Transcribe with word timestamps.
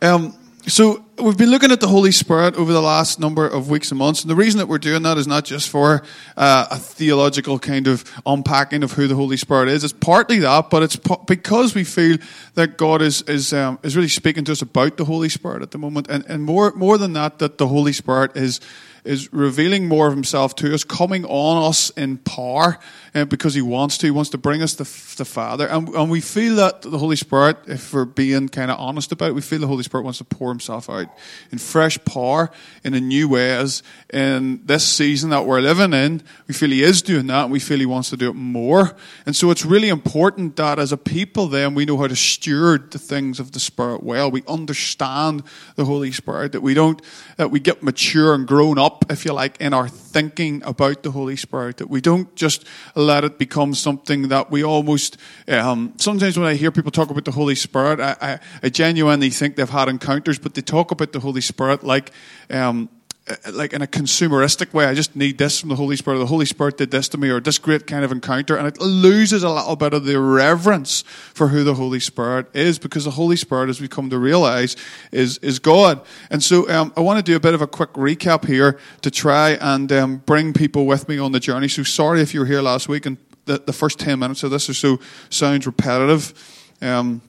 Um, 0.00 0.34
so 0.68 1.04
we've 1.18 1.36
been 1.36 1.50
looking 1.50 1.72
at 1.72 1.80
the 1.80 1.88
Holy 1.88 2.12
Spirit 2.12 2.54
over 2.54 2.72
the 2.72 2.80
last 2.80 3.18
number 3.18 3.46
of 3.48 3.68
weeks 3.68 3.90
and 3.90 3.98
months, 3.98 4.22
and 4.22 4.30
the 4.30 4.36
reason 4.36 4.58
that 4.58 4.66
we're 4.66 4.78
doing 4.78 5.02
that 5.02 5.18
is 5.18 5.26
not 5.26 5.44
just 5.44 5.68
for 5.68 6.02
uh, 6.36 6.66
a 6.70 6.76
theological 6.76 7.58
kind 7.58 7.88
of 7.88 8.04
unpacking 8.24 8.84
of 8.84 8.92
who 8.92 9.08
the 9.08 9.16
Holy 9.16 9.36
Spirit 9.36 9.68
is. 9.68 9.82
It's 9.82 9.92
partly 9.92 10.38
that, 10.40 10.70
but 10.70 10.82
it's 10.84 10.96
because 11.26 11.74
we 11.74 11.82
feel 11.84 12.18
that 12.54 12.76
God 12.76 13.02
is 13.02 13.22
is 13.22 13.52
um, 13.52 13.80
is 13.82 13.96
really 13.96 14.08
speaking 14.08 14.44
to 14.44 14.52
us 14.52 14.62
about 14.62 14.98
the 14.98 15.04
Holy 15.04 15.28
Spirit 15.28 15.62
at 15.62 15.72
the 15.72 15.78
moment, 15.78 16.06
and 16.08 16.24
and 16.26 16.44
more 16.44 16.72
more 16.72 16.96
than 16.96 17.14
that, 17.14 17.38
that 17.40 17.58
the 17.58 17.66
Holy 17.66 17.92
Spirit 17.92 18.36
is 18.36 18.60
is 19.08 19.32
revealing 19.32 19.88
more 19.88 20.06
of 20.06 20.12
himself 20.12 20.54
to 20.56 20.74
us, 20.74 20.84
coming 20.84 21.24
on 21.24 21.66
us 21.66 21.88
in 21.90 22.18
power 22.18 22.78
uh, 23.14 23.24
because 23.24 23.54
he 23.54 23.62
wants 23.62 23.96
to. 23.98 24.06
He 24.06 24.10
wants 24.10 24.28
to 24.30 24.38
bring 24.38 24.62
us 24.62 24.74
the, 24.74 24.84
the 25.16 25.24
Father. 25.24 25.66
And, 25.66 25.88
and 25.88 26.10
we 26.10 26.20
feel 26.20 26.56
that 26.56 26.82
the 26.82 26.98
Holy 26.98 27.16
Spirit, 27.16 27.56
if 27.66 27.94
we're 27.94 28.04
being 28.04 28.50
kind 28.50 28.70
of 28.70 28.78
honest 28.78 29.10
about 29.10 29.30
it, 29.30 29.34
we 29.34 29.40
feel 29.40 29.60
the 29.60 29.66
Holy 29.66 29.82
Spirit 29.82 30.04
wants 30.04 30.18
to 30.18 30.24
pour 30.24 30.50
himself 30.50 30.90
out 30.90 31.08
in 31.50 31.56
fresh 31.56 31.98
power, 32.04 32.50
in 32.84 32.92
a 32.92 33.00
new 33.00 33.30
ways. 33.30 33.82
In 34.12 34.60
this 34.66 34.86
season 34.86 35.30
that 35.30 35.46
we're 35.46 35.60
living 35.60 35.94
in, 35.94 36.22
we 36.46 36.52
feel 36.52 36.68
he 36.68 36.82
is 36.82 37.00
doing 37.00 37.28
that 37.28 37.44
and 37.44 37.52
we 37.52 37.60
feel 37.60 37.78
he 37.78 37.86
wants 37.86 38.10
to 38.10 38.16
do 38.18 38.28
it 38.28 38.36
more. 38.36 38.94
And 39.24 39.34
so 39.34 39.50
it's 39.50 39.64
really 39.64 39.88
important 39.88 40.56
that 40.56 40.78
as 40.78 40.92
a 40.92 40.98
people 40.98 41.46
then 41.46 41.74
we 41.74 41.86
know 41.86 41.96
how 41.96 42.08
to 42.08 42.16
steward 42.16 42.90
the 42.90 42.98
things 42.98 43.40
of 43.40 43.52
the 43.52 43.60
Spirit 43.60 44.02
well. 44.02 44.30
We 44.30 44.42
understand 44.46 45.44
the 45.76 45.86
Holy 45.86 46.12
Spirit, 46.12 46.52
that 46.52 46.60
we 46.60 46.74
don't, 46.74 47.00
that 47.38 47.50
we 47.50 47.58
get 47.58 47.82
mature 47.82 48.34
and 48.34 48.46
grown 48.46 48.78
up 48.78 48.97
if 49.08 49.24
you 49.24 49.32
like, 49.32 49.60
in 49.60 49.72
our 49.74 49.88
thinking 49.88 50.62
about 50.64 51.02
the 51.02 51.10
Holy 51.10 51.36
Spirit. 51.36 51.78
That 51.78 51.88
we 51.88 52.00
don't 52.00 52.34
just 52.34 52.64
let 52.94 53.24
it 53.24 53.38
become 53.38 53.74
something 53.74 54.28
that 54.28 54.50
we 54.50 54.64
almost. 54.64 55.16
Um, 55.46 55.94
sometimes 55.96 56.38
when 56.38 56.46
I 56.46 56.54
hear 56.54 56.70
people 56.70 56.90
talk 56.90 57.10
about 57.10 57.24
the 57.24 57.32
Holy 57.32 57.54
Spirit, 57.54 58.00
I, 58.00 58.16
I, 58.20 58.38
I, 58.62 58.68
genuinely 58.68 59.30
think 59.30 59.56
they've 59.56 59.68
had 59.68 59.88
encounters, 59.88 60.38
but 60.38 60.54
they 60.54 60.62
talk 60.62 60.90
about 60.90 61.12
the 61.12 61.20
Holy 61.20 61.40
Spirit 61.40 61.84
like. 61.84 62.12
Um, 62.50 62.88
like 63.52 63.72
in 63.72 63.82
a 63.82 63.86
consumeristic 63.86 64.72
way. 64.72 64.86
I 64.86 64.94
just 64.94 65.16
need 65.16 65.38
this 65.38 65.60
from 65.60 65.68
the 65.68 65.76
Holy 65.76 65.96
Spirit. 65.96 66.18
The 66.18 66.26
Holy 66.26 66.46
Spirit 66.46 66.76
did 66.78 66.90
this 66.90 67.08
to 67.10 67.18
me, 67.18 67.30
or 67.30 67.40
this 67.40 67.58
great 67.58 67.86
kind 67.86 68.04
of 68.04 68.12
encounter, 68.12 68.56
and 68.56 68.66
it 68.66 68.80
loses 68.80 69.42
a 69.42 69.50
little 69.50 69.76
bit 69.76 69.94
of 69.94 70.04
the 70.04 70.18
reverence 70.20 71.02
for 71.34 71.48
who 71.48 71.64
the 71.64 71.74
Holy 71.74 72.00
Spirit 72.00 72.46
is, 72.54 72.78
because 72.78 73.04
the 73.04 73.12
Holy 73.12 73.36
Spirit, 73.36 73.68
as 73.68 73.80
we 73.80 73.88
come 73.88 74.10
to 74.10 74.18
realize, 74.18 74.76
is 75.12 75.38
is 75.38 75.58
God. 75.58 76.00
And 76.30 76.42
so, 76.42 76.68
um, 76.70 76.92
I 76.96 77.00
want 77.00 77.18
to 77.18 77.22
do 77.22 77.36
a 77.36 77.40
bit 77.40 77.54
of 77.54 77.62
a 77.62 77.66
quick 77.66 77.92
recap 77.94 78.46
here 78.46 78.78
to 79.02 79.10
try 79.10 79.50
and 79.60 79.90
um, 79.92 80.16
bring 80.18 80.52
people 80.52 80.86
with 80.86 81.08
me 81.08 81.18
on 81.18 81.32
the 81.32 81.40
journey. 81.40 81.68
So, 81.68 81.82
sorry 81.82 82.20
if 82.20 82.34
you 82.34 82.40
were 82.40 82.46
here 82.46 82.62
last 82.62 82.88
week 82.88 83.06
and 83.06 83.16
the, 83.44 83.58
the 83.58 83.72
first 83.72 83.98
ten 83.98 84.18
minutes 84.18 84.42
of 84.42 84.50
this 84.50 84.68
or 84.68 84.74
so 84.74 85.00
sounds 85.30 85.66
repetitive. 85.66 86.32
Um, 86.80 87.22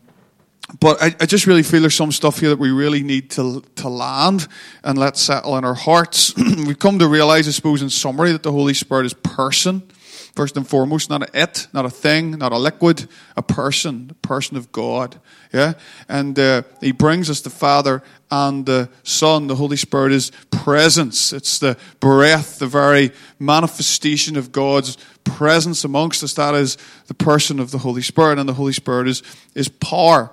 but 0.79 1.01
I, 1.01 1.15
I, 1.19 1.25
just 1.25 1.47
really 1.47 1.63
feel 1.63 1.81
there's 1.81 1.95
some 1.95 2.11
stuff 2.11 2.39
here 2.39 2.49
that 2.49 2.59
we 2.59 2.69
really 2.69 3.01
need 3.01 3.31
to, 3.31 3.61
to 3.77 3.89
land 3.89 4.47
and 4.83 4.97
let 4.97 5.17
settle 5.17 5.57
in 5.57 5.65
our 5.65 5.73
hearts. 5.73 6.35
We've 6.37 6.77
come 6.77 6.99
to 6.99 7.07
realize, 7.07 7.47
I 7.47 7.51
suppose, 7.51 7.81
in 7.81 7.89
summary, 7.89 8.31
that 8.33 8.43
the 8.43 8.51
Holy 8.51 8.75
Spirit 8.75 9.05
is 9.07 9.13
person, 9.13 9.81
first 10.35 10.57
and 10.57 10.67
foremost, 10.67 11.09
not 11.09 11.23
a 11.23 11.29
it, 11.33 11.67
not 11.73 11.85
a 11.85 11.89
thing, 11.89 12.31
not 12.31 12.51
a 12.51 12.57
liquid, 12.57 13.07
a 13.35 13.41
person, 13.41 14.07
the 14.07 14.13
person 14.15 14.57
of 14.57 14.71
God. 14.71 15.19
Yeah? 15.53 15.73
And 16.07 16.37
uh, 16.37 16.63
He 16.81 16.91
brings 16.91 17.29
us 17.29 17.41
the 17.41 17.49
Father 17.49 18.03
and 18.31 18.65
the 18.65 18.89
Son. 19.03 19.47
The 19.47 19.55
Holy 19.55 19.77
Spirit 19.77 20.11
is 20.11 20.31
presence. 20.51 21.33
It's 21.33 21.59
the 21.59 21.77
breath, 21.99 22.59
the 22.59 22.67
very 22.67 23.11
manifestation 23.39 24.37
of 24.37 24.51
God's 24.51 24.97
presence 25.23 25.83
amongst 25.83 26.23
us. 26.23 26.33
That 26.33 26.55
is 26.55 26.77
the 27.07 27.13
person 27.13 27.59
of 27.59 27.71
the 27.71 27.79
Holy 27.79 28.01
Spirit. 28.01 28.39
And 28.39 28.47
the 28.47 28.53
Holy 28.53 28.73
Spirit 28.73 29.07
is, 29.07 29.23
is 29.55 29.67
power. 29.67 30.31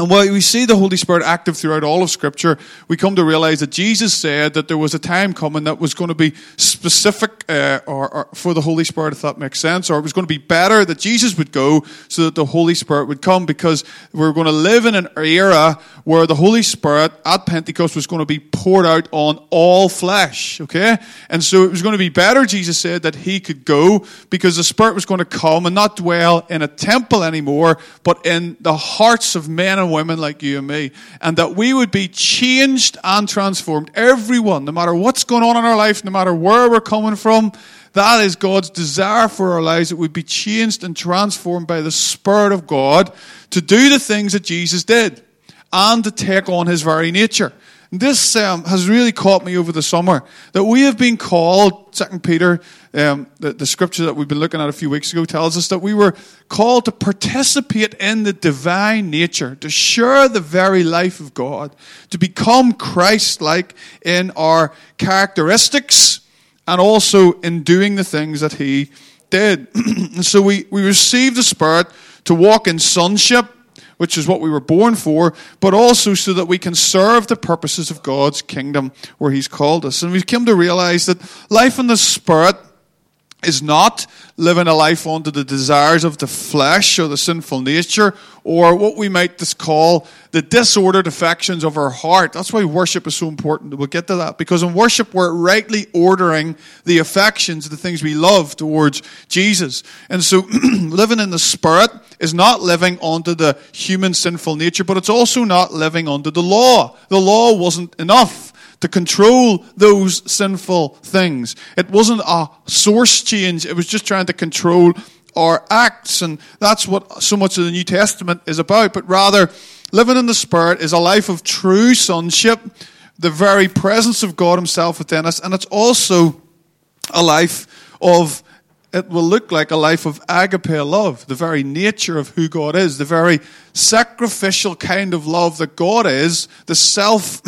And 0.00 0.08
while 0.08 0.30
we 0.30 0.40
see 0.40 0.64
the 0.64 0.76
Holy 0.76 0.96
Spirit 0.96 1.24
active 1.24 1.56
throughout 1.56 1.82
all 1.82 2.04
of 2.04 2.10
Scripture, 2.10 2.56
we 2.86 2.96
come 2.96 3.16
to 3.16 3.24
realize 3.24 3.58
that 3.58 3.70
Jesus 3.70 4.14
said 4.14 4.54
that 4.54 4.68
there 4.68 4.78
was 4.78 4.94
a 4.94 4.98
time 4.98 5.32
coming 5.32 5.64
that 5.64 5.80
was 5.80 5.92
going 5.92 6.06
to 6.06 6.14
be 6.14 6.34
specific 6.56 7.44
uh, 7.48 7.80
or, 7.84 8.08
or, 8.14 8.28
for 8.32 8.54
the 8.54 8.60
Holy 8.60 8.84
Spirit, 8.84 9.12
if 9.12 9.22
that 9.22 9.38
makes 9.38 9.58
sense, 9.58 9.90
or 9.90 9.98
it 9.98 10.02
was 10.02 10.12
going 10.12 10.24
to 10.24 10.28
be 10.32 10.38
better 10.38 10.84
that 10.84 11.00
Jesus 11.00 11.36
would 11.36 11.50
go 11.50 11.84
so 12.06 12.26
that 12.26 12.36
the 12.36 12.44
Holy 12.44 12.74
Spirit 12.74 13.06
would 13.06 13.22
come 13.22 13.44
because 13.44 13.82
we're 14.12 14.32
going 14.32 14.46
to 14.46 14.52
live 14.52 14.86
in 14.86 14.94
an 14.94 15.08
era 15.16 15.80
where 16.04 16.28
the 16.28 16.36
Holy 16.36 16.62
Spirit 16.62 17.10
at 17.26 17.44
Pentecost 17.46 17.96
was 17.96 18.06
going 18.06 18.20
to 18.20 18.26
be 18.26 18.38
poured 18.38 18.86
out 18.86 19.08
on 19.10 19.44
all 19.50 19.88
flesh, 19.88 20.60
okay? 20.60 20.98
And 21.28 21.42
so 21.42 21.64
it 21.64 21.72
was 21.72 21.82
going 21.82 21.94
to 21.94 21.98
be 21.98 22.08
better, 22.08 22.46
Jesus 22.46 22.78
said, 22.78 23.02
that 23.02 23.16
he 23.16 23.40
could 23.40 23.64
go 23.64 24.06
because 24.30 24.56
the 24.56 24.64
Spirit 24.64 24.94
was 24.94 25.06
going 25.06 25.18
to 25.18 25.24
come 25.24 25.66
and 25.66 25.74
not 25.74 25.96
dwell 25.96 26.46
in 26.48 26.62
a 26.62 26.68
temple 26.68 27.24
anymore, 27.24 27.78
but 28.04 28.24
in 28.24 28.56
the 28.60 28.76
hearts 28.76 29.34
of 29.34 29.48
men 29.48 29.80
and 29.80 29.87
and 29.88 29.94
women 29.94 30.18
like 30.18 30.42
you 30.42 30.58
and 30.58 30.66
me, 30.66 30.92
and 31.20 31.36
that 31.38 31.56
we 31.56 31.72
would 31.72 31.90
be 31.90 32.08
changed 32.08 32.98
and 33.02 33.28
transformed. 33.28 33.90
Everyone, 33.94 34.64
no 34.64 34.72
matter 34.72 34.94
what's 34.94 35.24
going 35.24 35.42
on 35.42 35.56
in 35.56 35.64
our 35.64 35.76
life, 35.76 36.04
no 36.04 36.10
matter 36.10 36.34
where 36.34 36.70
we're 36.70 36.80
coming 36.80 37.16
from, 37.16 37.52
that 37.94 38.22
is 38.22 38.36
God's 38.36 38.70
desire 38.70 39.28
for 39.28 39.52
our 39.52 39.62
lives, 39.62 39.88
that 39.88 39.96
we'd 39.96 40.12
be 40.12 40.22
changed 40.22 40.84
and 40.84 40.96
transformed 40.96 41.66
by 41.66 41.80
the 41.80 41.90
Spirit 41.90 42.52
of 42.52 42.66
God 42.66 43.12
to 43.50 43.60
do 43.60 43.88
the 43.88 43.98
things 43.98 44.34
that 44.34 44.44
Jesus 44.44 44.84
did 44.84 45.22
and 45.72 46.04
to 46.04 46.10
take 46.10 46.48
on 46.48 46.66
His 46.66 46.82
very 46.82 47.10
nature. 47.10 47.52
This 47.90 48.36
um, 48.36 48.64
has 48.64 48.86
really 48.86 49.12
caught 49.12 49.44
me 49.44 49.56
over 49.56 49.72
the 49.72 49.82
summer 49.82 50.22
that 50.52 50.64
we 50.64 50.82
have 50.82 50.98
been 50.98 51.16
called, 51.16 51.94
Second 51.94 52.22
Peter, 52.22 52.60
um, 52.92 53.26
the, 53.40 53.54
the 53.54 53.64
scripture 53.64 54.04
that 54.04 54.14
we've 54.14 54.28
been 54.28 54.40
looking 54.40 54.60
at 54.60 54.68
a 54.68 54.72
few 54.72 54.90
weeks 54.90 55.10
ago 55.12 55.24
tells 55.24 55.56
us 55.56 55.68
that 55.68 55.78
we 55.78 55.94
were 55.94 56.14
called 56.48 56.84
to 56.84 56.92
participate 56.92 57.94
in 57.94 58.24
the 58.24 58.34
divine 58.34 59.08
nature, 59.08 59.54
to 59.56 59.70
share 59.70 60.28
the 60.28 60.40
very 60.40 60.84
life 60.84 61.18
of 61.18 61.32
God, 61.32 61.74
to 62.10 62.18
become 62.18 62.72
Christ 62.72 63.40
like 63.40 63.74
in 64.04 64.32
our 64.32 64.72
characteristics 64.98 66.20
and 66.66 66.82
also 66.82 67.40
in 67.40 67.62
doing 67.62 67.94
the 67.94 68.04
things 68.04 68.40
that 68.40 68.54
He 68.54 68.90
did. 69.30 69.68
so 70.22 70.42
we, 70.42 70.66
we 70.70 70.82
received 70.82 71.36
the 71.36 71.42
Spirit 71.42 71.86
to 72.24 72.34
walk 72.34 72.66
in 72.66 72.78
sonship 72.78 73.46
which 73.98 74.16
is 74.16 74.26
what 74.26 74.40
we 74.40 74.50
were 74.50 74.60
born 74.60 74.94
for, 74.94 75.34
but 75.60 75.74
also 75.74 76.14
so 76.14 76.32
that 76.32 76.46
we 76.46 76.58
can 76.58 76.74
serve 76.74 77.26
the 77.26 77.36
purposes 77.36 77.90
of 77.90 78.02
God's 78.02 78.42
kingdom 78.42 78.90
where 79.18 79.30
He's 79.30 79.48
called 79.48 79.84
us. 79.84 80.02
And 80.02 80.10
we've 80.10 80.26
come 80.26 80.46
to 80.46 80.54
realize 80.54 81.06
that 81.06 81.18
life 81.50 81.78
in 81.78 81.86
the 81.86 81.96
Spirit 81.96 82.56
is 83.44 83.62
not 83.62 84.06
living 84.36 84.66
a 84.66 84.74
life 84.74 85.06
under 85.06 85.30
the 85.30 85.44
desires 85.44 86.02
of 86.02 86.18
the 86.18 86.26
flesh 86.26 86.98
or 86.98 87.06
the 87.06 87.16
sinful 87.16 87.60
nature 87.60 88.14
or 88.42 88.74
what 88.74 88.96
we 88.96 89.08
might 89.08 89.38
just 89.38 89.58
call 89.58 90.08
the 90.32 90.42
disordered 90.42 91.06
affections 91.06 91.62
of 91.62 91.76
our 91.76 91.90
heart. 91.90 92.32
That's 92.32 92.52
why 92.52 92.64
worship 92.64 93.06
is 93.06 93.14
so 93.14 93.28
important. 93.28 93.74
We'll 93.74 93.86
get 93.86 94.08
to 94.08 94.16
that 94.16 94.38
because 94.38 94.62
in 94.64 94.74
worship 94.74 95.14
we're 95.14 95.32
rightly 95.32 95.86
ordering 95.92 96.56
the 96.84 96.98
affections, 96.98 97.68
the 97.68 97.76
things 97.76 98.02
we 98.02 98.14
love 98.14 98.56
towards 98.56 99.02
Jesus. 99.28 99.84
And 100.08 100.22
so 100.22 100.38
living 100.72 101.20
in 101.20 101.30
the 101.30 101.38
spirit 101.38 101.90
is 102.18 102.34
not 102.34 102.60
living 102.60 102.98
under 103.00 103.34
the 103.34 103.56
human 103.72 104.14
sinful 104.14 104.56
nature, 104.56 104.82
but 104.82 104.96
it's 104.96 105.10
also 105.10 105.44
not 105.44 105.72
living 105.72 106.08
under 106.08 106.30
the 106.32 106.42
law. 106.42 106.96
The 107.08 107.20
law 107.20 107.56
wasn't 107.56 107.94
enough 108.00 108.47
to 108.80 108.88
control 108.88 109.64
those 109.76 110.30
sinful 110.30 110.90
things. 111.02 111.56
It 111.76 111.90
wasn't 111.90 112.22
a 112.26 112.48
source 112.66 113.22
change, 113.22 113.66
it 113.66 113.74
was 113.74 113.86
just 113.86 114.06
trying 114.06 114.26
to 114.26 114.32
control 114.32 114.94
our 115.36 115.64
acts. 115.70 116.22
And 116.22 116.38
that's 116.58 116.86
what 116.86 117.22
so 117.22 117.36
much 117.36 117.58
of 117.58 117.64
the 117.64 117.70
New 117.70 117.84
Testament 117.84 118.42
is 118.46 118.58
about. 118.58 118.92
But 118.92 119.08
rather, 119.08 119.50
living 119.92 120.16
in 120.16 120.26
the 120.26 120.34
Spirit 120.34 120.80
is 120.80 120.92
a 120.92 120.98
life 120.98 121.28
of 121.28 121.42
true 121.42 121.94
sonship, 121.94 122.60
the 123.18 123.30
very 123.30 123.68
presence 123.68 124.22
of 124.22 124.36
God 124.36 124.58
Himself 124.58 124.98
within 124.98 125.26
us. 125.26 125.40
And 125.40 125.54
it's 125.54 125.66
also 125.66 126.40
a 127.12 127.22
life 127.22 127.66
of 128.00 128.42
it 128.92 129.10
will 129.10 129.22
look 129.22 129.52
like 129.52 129.70
a 129.70 129.76
life 129.76 130.06
of 130.06 130.20
agape 130.28 130.68
love, 130.68 131.26
the 131.26 131.34
very 131.34 131.62
nature 131.62 132.18
of 132.18 132.30
who 132.30 132.48
God 132.48 132.74
is, 132.74 132.98
the 132.98 133.04
very 133.04 133.40
sacrificial 133.74 134.74
kind 134.74 135.12
of 135.12 135.26
love 135.26 135.58
that 135.58 135.76
God 135.76 136.06
is, 136.06 136.48
the 136.66 136.74
self 136.74 137.42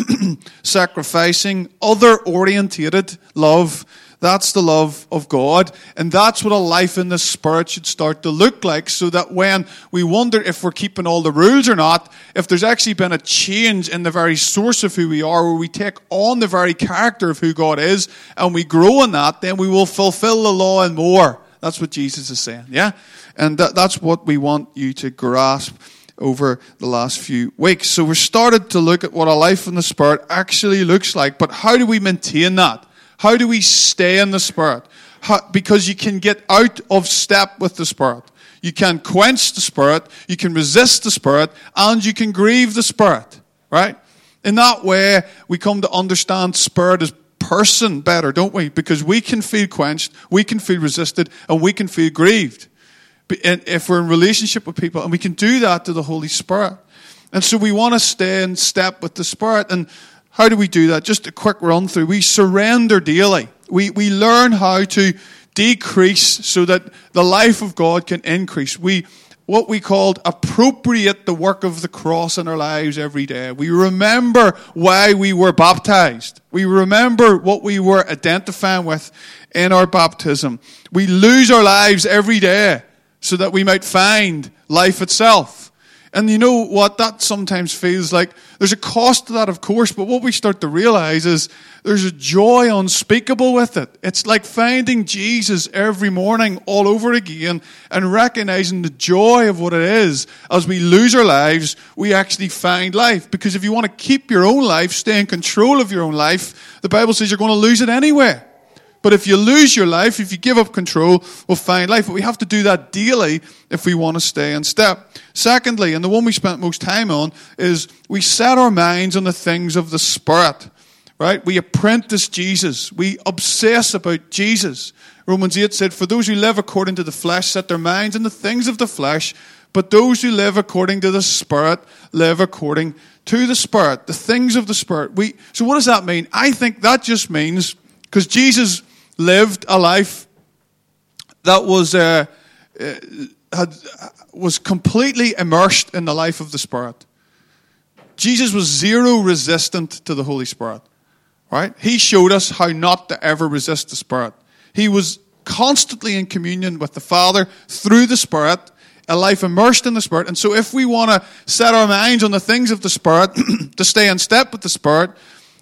sacrificing, 0.62 1.70
other 1.80 2.18
orientated 2.18 3.16
love 3.34 3.86
that's 4.20 4.52
the 4.52 4.62
love 4.62 5.06
of 5.10 5.28
God. 5.28 5.72
And 5.96 6.12
that's 6.12 6.44
what 6.44 6.52
a 6.52 6.56
life 6.56 6.98
in 6.98 7.08
the 7.08 7.18
Spirit 7.18 7.70
should 7.70 7.86
start 7.86 8.22
to 8.22 8.30
look 8.30 8.64
like 8.64 8.90
so 8.90 9.08
that 9.10 9.32
when 9.32 9.66
we 9.90 10.02
wonder 10.02 10.40
if 10.40 10.62
we're 10.62 10.72
keeping 10.72 11.06
all 11.06 11.22
the 11.22 11.32
rules 11.32 11.68
or 11.68 11.76
not, 11.76 12.12
if 12.34 12.46
there's 12.46 12.62
actually 12.62 12.94
been 12.94 13.12
a 13.12 13.18
change 13.18 13.88
in 13.88 14.02
the 14.02 14.10
very 14.10 14.36
source 14.36 14.84
of 14.84 14.94
who 14.94 15.08
we 15.08 15.22
are, 15.22 15.44
where 15.44 15.58
we 15.58 15.68
take 15.68 15.96
on 16.10 16.38
the 16.38 16.46
very 16.46 16.74
character 16.74 17.30
of 17.30 17.38
who 17.38 17.54
God 17.54 17.78
is 17.78 18.08
and 18.36 18.54
we 18.54 18.62
grow 18.62 19.02
in 19.04 19.12
that, 19.12 19.40
then 19.40 19.56
we 19.56 19.68
will 19.68 19.86
fulfill 19.86 20.42
the 20.42 20.52
law 20.52 20.82
and 20.82 20.94
more. 20.94 21.40
That's 21.60 21.80
what 21.80 21.90
Jesus 21.90 22.28
is 22.30 22.40
saying. 22.40 22.66
Yeah? 22.68 22.92
And 23.36 23.56
that, 23.56 23.74
that's 23.74 24.02
what 24.02 24.26
we 24.26 24.36
want 24.36 24.68
you 24.74 24.92
to 24.94 25.10
grasp 25.10 25.76
over 26.18 26.60
the 26.78 26.86
last 26.86 27.18
few 27.18 27.54
weeks. 27.56 27.88
So 27.88 28.04
we 28.04 28.14
started 28.14 28.68
to 28.70 28.80
look 28.80 29.02
at 29.02 29.14
what 29.14 29.28
a 29.28 29.32
life 29.32 29.66
in 29.66 29.74
the 29.74 29.82
Spirit 29.82 30.20
actually 30.28 30.84
looks 30.84 31.16
like, 31.16 31.38
but 31.38 31.50
how 31.50 31.78
do 31.78 31.86
we 31.86 31.98
maintain 31.98 32.56
that? 32.56 32.84
How 33.20 33.36
do 33.36 33.46
we 33.46 33.60
stay 33.60 34.18
in 34.18 34.30
the 34.30 34.40
Spirit? 34.40 34.84
How, 35.20 35.46
because 35.50 35.86
you 35.86 35.94
can 35.94 36.20
get 36.20 36.42
out 36.48 36.80
of 36.90 37.06
step 37.06 37.60
with 37.60 37.76
the 37.76 37.84
Spirit. 37.84 38.24
You 38.62 38.72
can 38.72 38.98
quench 38.98 39.52
the 39.52 39.60
Spirit, 39.60 40.04
you 40.26 40.38
can 40.38 40.54
resist 40.54 41.02
the 41.02 41.10
Spirit, 41.10 41.50
and 41.76 42.02
you 42.02 42.14
can 42.14 42.32
grieve 42.32 42.72
the 42.72 42.82
Spirit. 42.82 43.40
right? 43.68 43.96
In 44.42 44.54
that 44.54 44.84
way, 44.86 45.20
we 45.48 45.58
come 45.58 45.82
to 45.82 45.90
understand 45.90 46.56
Spirit 46.56 47.02
as 47.02 47.12
person 47.38 48.00
better, 48.00 48.32
don't 48.32 48.54
we? 48.54 48.70
Because 48.70 49.04
we 49.04 49.20
can 49.20 49.42
feel 49.42 49.68
quenched, 49.68 50.12
we 50.30 50.42
can 50.42 50.58
feel 50.58 50.80
resisted, 50.80 51.28
and 51.46 51.60
we 51.60 51.74
can 51.74 51.88
feel 51.88 52.08
grieved 52.08 52.68
if 53.28 53.90
we're 53.90 54.00
in 54.00 54.08
relationship 54.08 54.66
with 54.66 54.76
people, 54.76 55.02
and 55.02 55.12
we 55.12 55.18
can 55.18 55.32
do 55.32 55.60
that 55.60 55.84
to 55.84 55.92
the 55.92 56.04
Holy 56.04 56.28
Spirit. 56.28 56.78
And 57.32 57.44
so 57.44 57.58
we 57.58 57.70
want 57.70 57.92
to 57.92 58.00
stay 58.00 58.42
in 58.42 58.56
step 58.56 59.02
with 59.02 59.14
the 59.14 59.24
Spirit. 59.24 59.70
And 59.70 59.88
how 60.30 60.48
do 60.48 60.56
we 60.56 60.68
do 60.68 60.88
that? 60.88 61.04
Just 61.04 61.26
a 61.26 61.32
quick 61.32 61.60
run 61.60 61.88
through. 61.88 62.06
We 62.06 62.20
surrender 62.20 63.00
daily. 63.00 63.48
We, 63.68 63.90
we 63.90 64.10
learn 64.10 64.52
how 64.52 64.84
to 64.84 65.12
decrease 65.54 66.46
so 66.46 66.64
that 66.64 66.84
the 67.12 67.24
life 67.24 67.62
of 67.62 67.74
God 67.74 68.06
can 68.06 68.20
increase. 68.22 68.78
We, 68.78 69.06
what 69.50 69.68
we 69.68 69.80
called 69.80 70.20
appropriate 70.24 71.26
the 71.26 71.34
work 71.34 71.64
of 71.64 71.82
the 71.82 71.88
cross 71.88 72.38
in 72.38 72.46
our 72.46 72.56
lives 72.56 72.98
every 72.98 73.26
day. 73.26 73.50
We 73.50 73.68
remember 73.70 74.52
why 74.74 75.12
we 75.12 75.32
were 75.32 75.52
baptized. 75.52 76.40
We 76.52 76.64
remember 76.64 77.36
what 77.36 77.64
we 77.64 77.80
were 77.80 78.08
identifying 78.08 78.84
with 78.84 79.10
in 79.52 79.72
our 79.72 79.88
baptism. 79.88 80.60
We 80.92 81.08
lose 81.08 81.50
our 81.50 81.64
lives 81.64 82.06
every 82.06 82.38
day 82.38 82.82
so 83.20 83.36
that 83.38 83.52
we 83.52 83.64
might 83.64 83.84
find 83.84 84.50
life 84.68 85.02
itself. 85.02 85.69
And 86.12 86.28
you 86.28 86.38
know 86.38 86.64
what? 86.64 86.98
That 86.98 87.22
sometimes 87.22 87.72
feels 87.72 88.12
like 88.12 88.30
there's 88.58 88.72
a 88.72 88.76
cost 88.76 89.28
to 89.28 89.34
that, 89.34 89.48
of 89.48 89.60
course, 89.60 89.92
but 89.92 90.08
what 90.08 90.22
we 90.22 90.32
start 90.32 90.60
to 90.62 90.66
realize 90.66 91.24
is 91.24 91.48
there's 91.84 92.04
a 92.04 92.10
joy 92.10 92.76
unspeakable 92.76 93.54
with 93.54 93.76
it. 93.76 93.96
It's 94.02 94.26
like 94.26 94.44
finding 94.44 95.04
Jesus 95.04 95.68
every 95.72 96.10
morning 96.10 96.60
all 96.66 96.88
over 96.88 97.12
again 97.12 97.62
and 97.92 98.12
recognizing 98.12 98.82
the 98.82 98.90
joy 98.90 99.48
of 99.48 99.60
what 99.60 99.72
it 99.72 99.82
is. 99.82 100.26
As 100.50 100.66
we 100.66 100.80
lose 100.80 101.14
our 101.14 101.24
lives, 101.24 101.76
we 101.94 102.12
actually 102.12 102.48
find 102.48 102.92
life. 102.92 103.30
Because 103.30 103.54
if 103.54 103.62
you 103.62 103.72
want 103.72 103.86
to 103.86 103.92
keep 103.92 104.32
your 104.32 104.44
own 104.44 104.64
life, 104.64 104.90
stay 104.90 105.20
in 105.20 105.26
control 105.26 105.80
of 105.80 105.92
your 105.92 106.02
own 106.02 106.14
life, 106.14 106.80
the 106.82 106.88
Bible 106.88 107.14
says 107.14 107.30
you're 107.30 107.38
going 107.38 107.50
to 107.50 107.54
lose 107.54 107.82
it 107.82 107.88
anyway. 107.88 108.42
But 109.02 109.12
if 109.14 109.26
you 109.26 109.36
lose 109.36 109.74
your 109.74 109.86
life, 109.86 110.20
if 110.20 110.30
you 110.30 110.38
give 110.38 110.58
up 110.58 110.72
control, 110.72 111.24
we'll 111.48 111.56
find 111.56 111.90
life. 111.90 112.06
But 112.06 112.12
we 112.12 112.22
have 112.22 112.38
to 112.38 112.44
do 112.44 112.64
that 112.64 112.92
daily 112.92 113.40
if 113.70 113.86
we 113.86 113.94
want 113.94 114.16
to 114.16 114.20
stay 114.20 114.52
in 114.52 114.62
step. 114.62 115.08
Secondly, 115.32 115.94
and 115.94 116.04
the 116.04 116.08
one 116.08 116.24
we 116.24 116.32
spent 116.32 116.60
most 116.60 116.80
time 116.80 117.10
on, 117.10 117.32
is 117.58 117.88
we 118.08 118.20
set 118.20 118.58
our 118.58 118.70
minds 118.70 119.16
on 119.16 119.24
the 119.24 119.32
things 119.32 119.76
of 119.76 119.90
the 119.90 119.98
Spirit. 119.98 120.68
Right? 121.18 121.44
We 121.44 121.58
apprentice 121.58 122.28
Jesus. 122.28 122.92
We 122.92 123.18
obsess 123.26 123.92
about 123.92 124.30
Jesus. 124.30 124.94
Romans 125.26 125.56
8 125.56 125.72
said, 125.72 125.94
For 125.94 126.06
those 126.06 126.26
who 126.26 126.34
live 126.34 126.58
according 126.58 126.96
to 126.96 127.02
the 127.02 127.12
flesh 127.12 127.48
set 127.48 127.68
their 127.68 127.78
minds 127.78 128.16
on 128.16 128.22
the 128.22 128.30
things 128.30 128.68
of 128.68 128.78
the 128.78 128.86
flesh, 128.86 129.34
but 129.72 129.90
those 129.90 130.22
who 130.22 130.30
live 130.30 130.56
according 130.56 131.02
to 131.02 131.10
the 131.10 131.22
Spirit 131.22 131.80
live 132.12 132.40
according 132.40 132.94
to 133.26 133.46
the 133.46 133.54
Spirit, 133.54 134.06
the 134.06 134.12
things 134.12 134.56
of 134.56 134.66
the 134.66 134.74
Spirit. 134.74 135.12
We, 135.14 135.34
so 135.52 135.64
what 135.64 135.74
does 135.74 135.84
that 135.84 136.04
mean? 136.04 136.26
I 136.32 136.52
think 136.52 136.80
that 136.80 137.02
just 137.02 137.30
means, 137.30 137.76
because 138.10 138.26
Jesus 138.26 138.82
lived 139.16 139.64
a 139.68 139.78
life 139.78 140.26
that 141.44 141.64
was, 141.64 141.94
uh, 141.94 142.26
uh, 142.80 142.94
had, 143.52 143.74
was 144.32 144.58
completely 144.58 145.34
immersed 145.38 145.94
in 145.94 146.04
the 146.06 146.14
life 146.14 146.40
of 146.40 146.50
the 146.50 146.58
Spirit. 146.58 147.06
Jesus 148.16 148.52
was 148.52 148.66
zero 148.66 149.20
resistant 149.20 149.92
to 150.06 150.14
the 150.14 150.24
Holy 150.24 150.44
Spirit. 150.44 150.82
Right? 151.50 151.72
He 151.78 151.98
showed 151.98 152.32
us 152.32 152.50
how 152.50 152.66
not 152.66 153.08
to 153.08 153.24
ever 153.24 153.48
resist 153.48 153.90
the 153.90 153.96
Spirit. 153.96 154.34
He 154.72 154.88
was 154.88 155.18
constantly 155.44 156.16
in 156.16 156.26
communion 156.26 156.78
with 156.78 156.94
the 156.94 157.00
Father 157.00 157.46
through 157.66 158.06
the 158.06 158.16
Spirit, 158.16 158.60
a 159.08 159.16
life 159.16 159.42
immersed 159.42 159.86
in 159.86 159.94
the 159.94 160.00
Spirit. 160.00 160.28
And 160.28 160.38
so, 160.38 160.54
if 160.54 160.72
we 160.72 160.84
want 160.84 161.10
to 161.10 161.26
set 161.46 161.74
our 161.74 161.88
minds 161.88 162.22
on 162.22 162.30
the 162.30 162.38
things 162.38 162.70
of 162.70 162.82
the 162.82 162.90
Spirit, 162.90 163.30
to 163.76 163.84
stay 163.84 164.08
in 164.08 164.18
step 164.18 164.52
with 164.52 164.60
the 164.60 164.68
Spirit, 164.68 165.10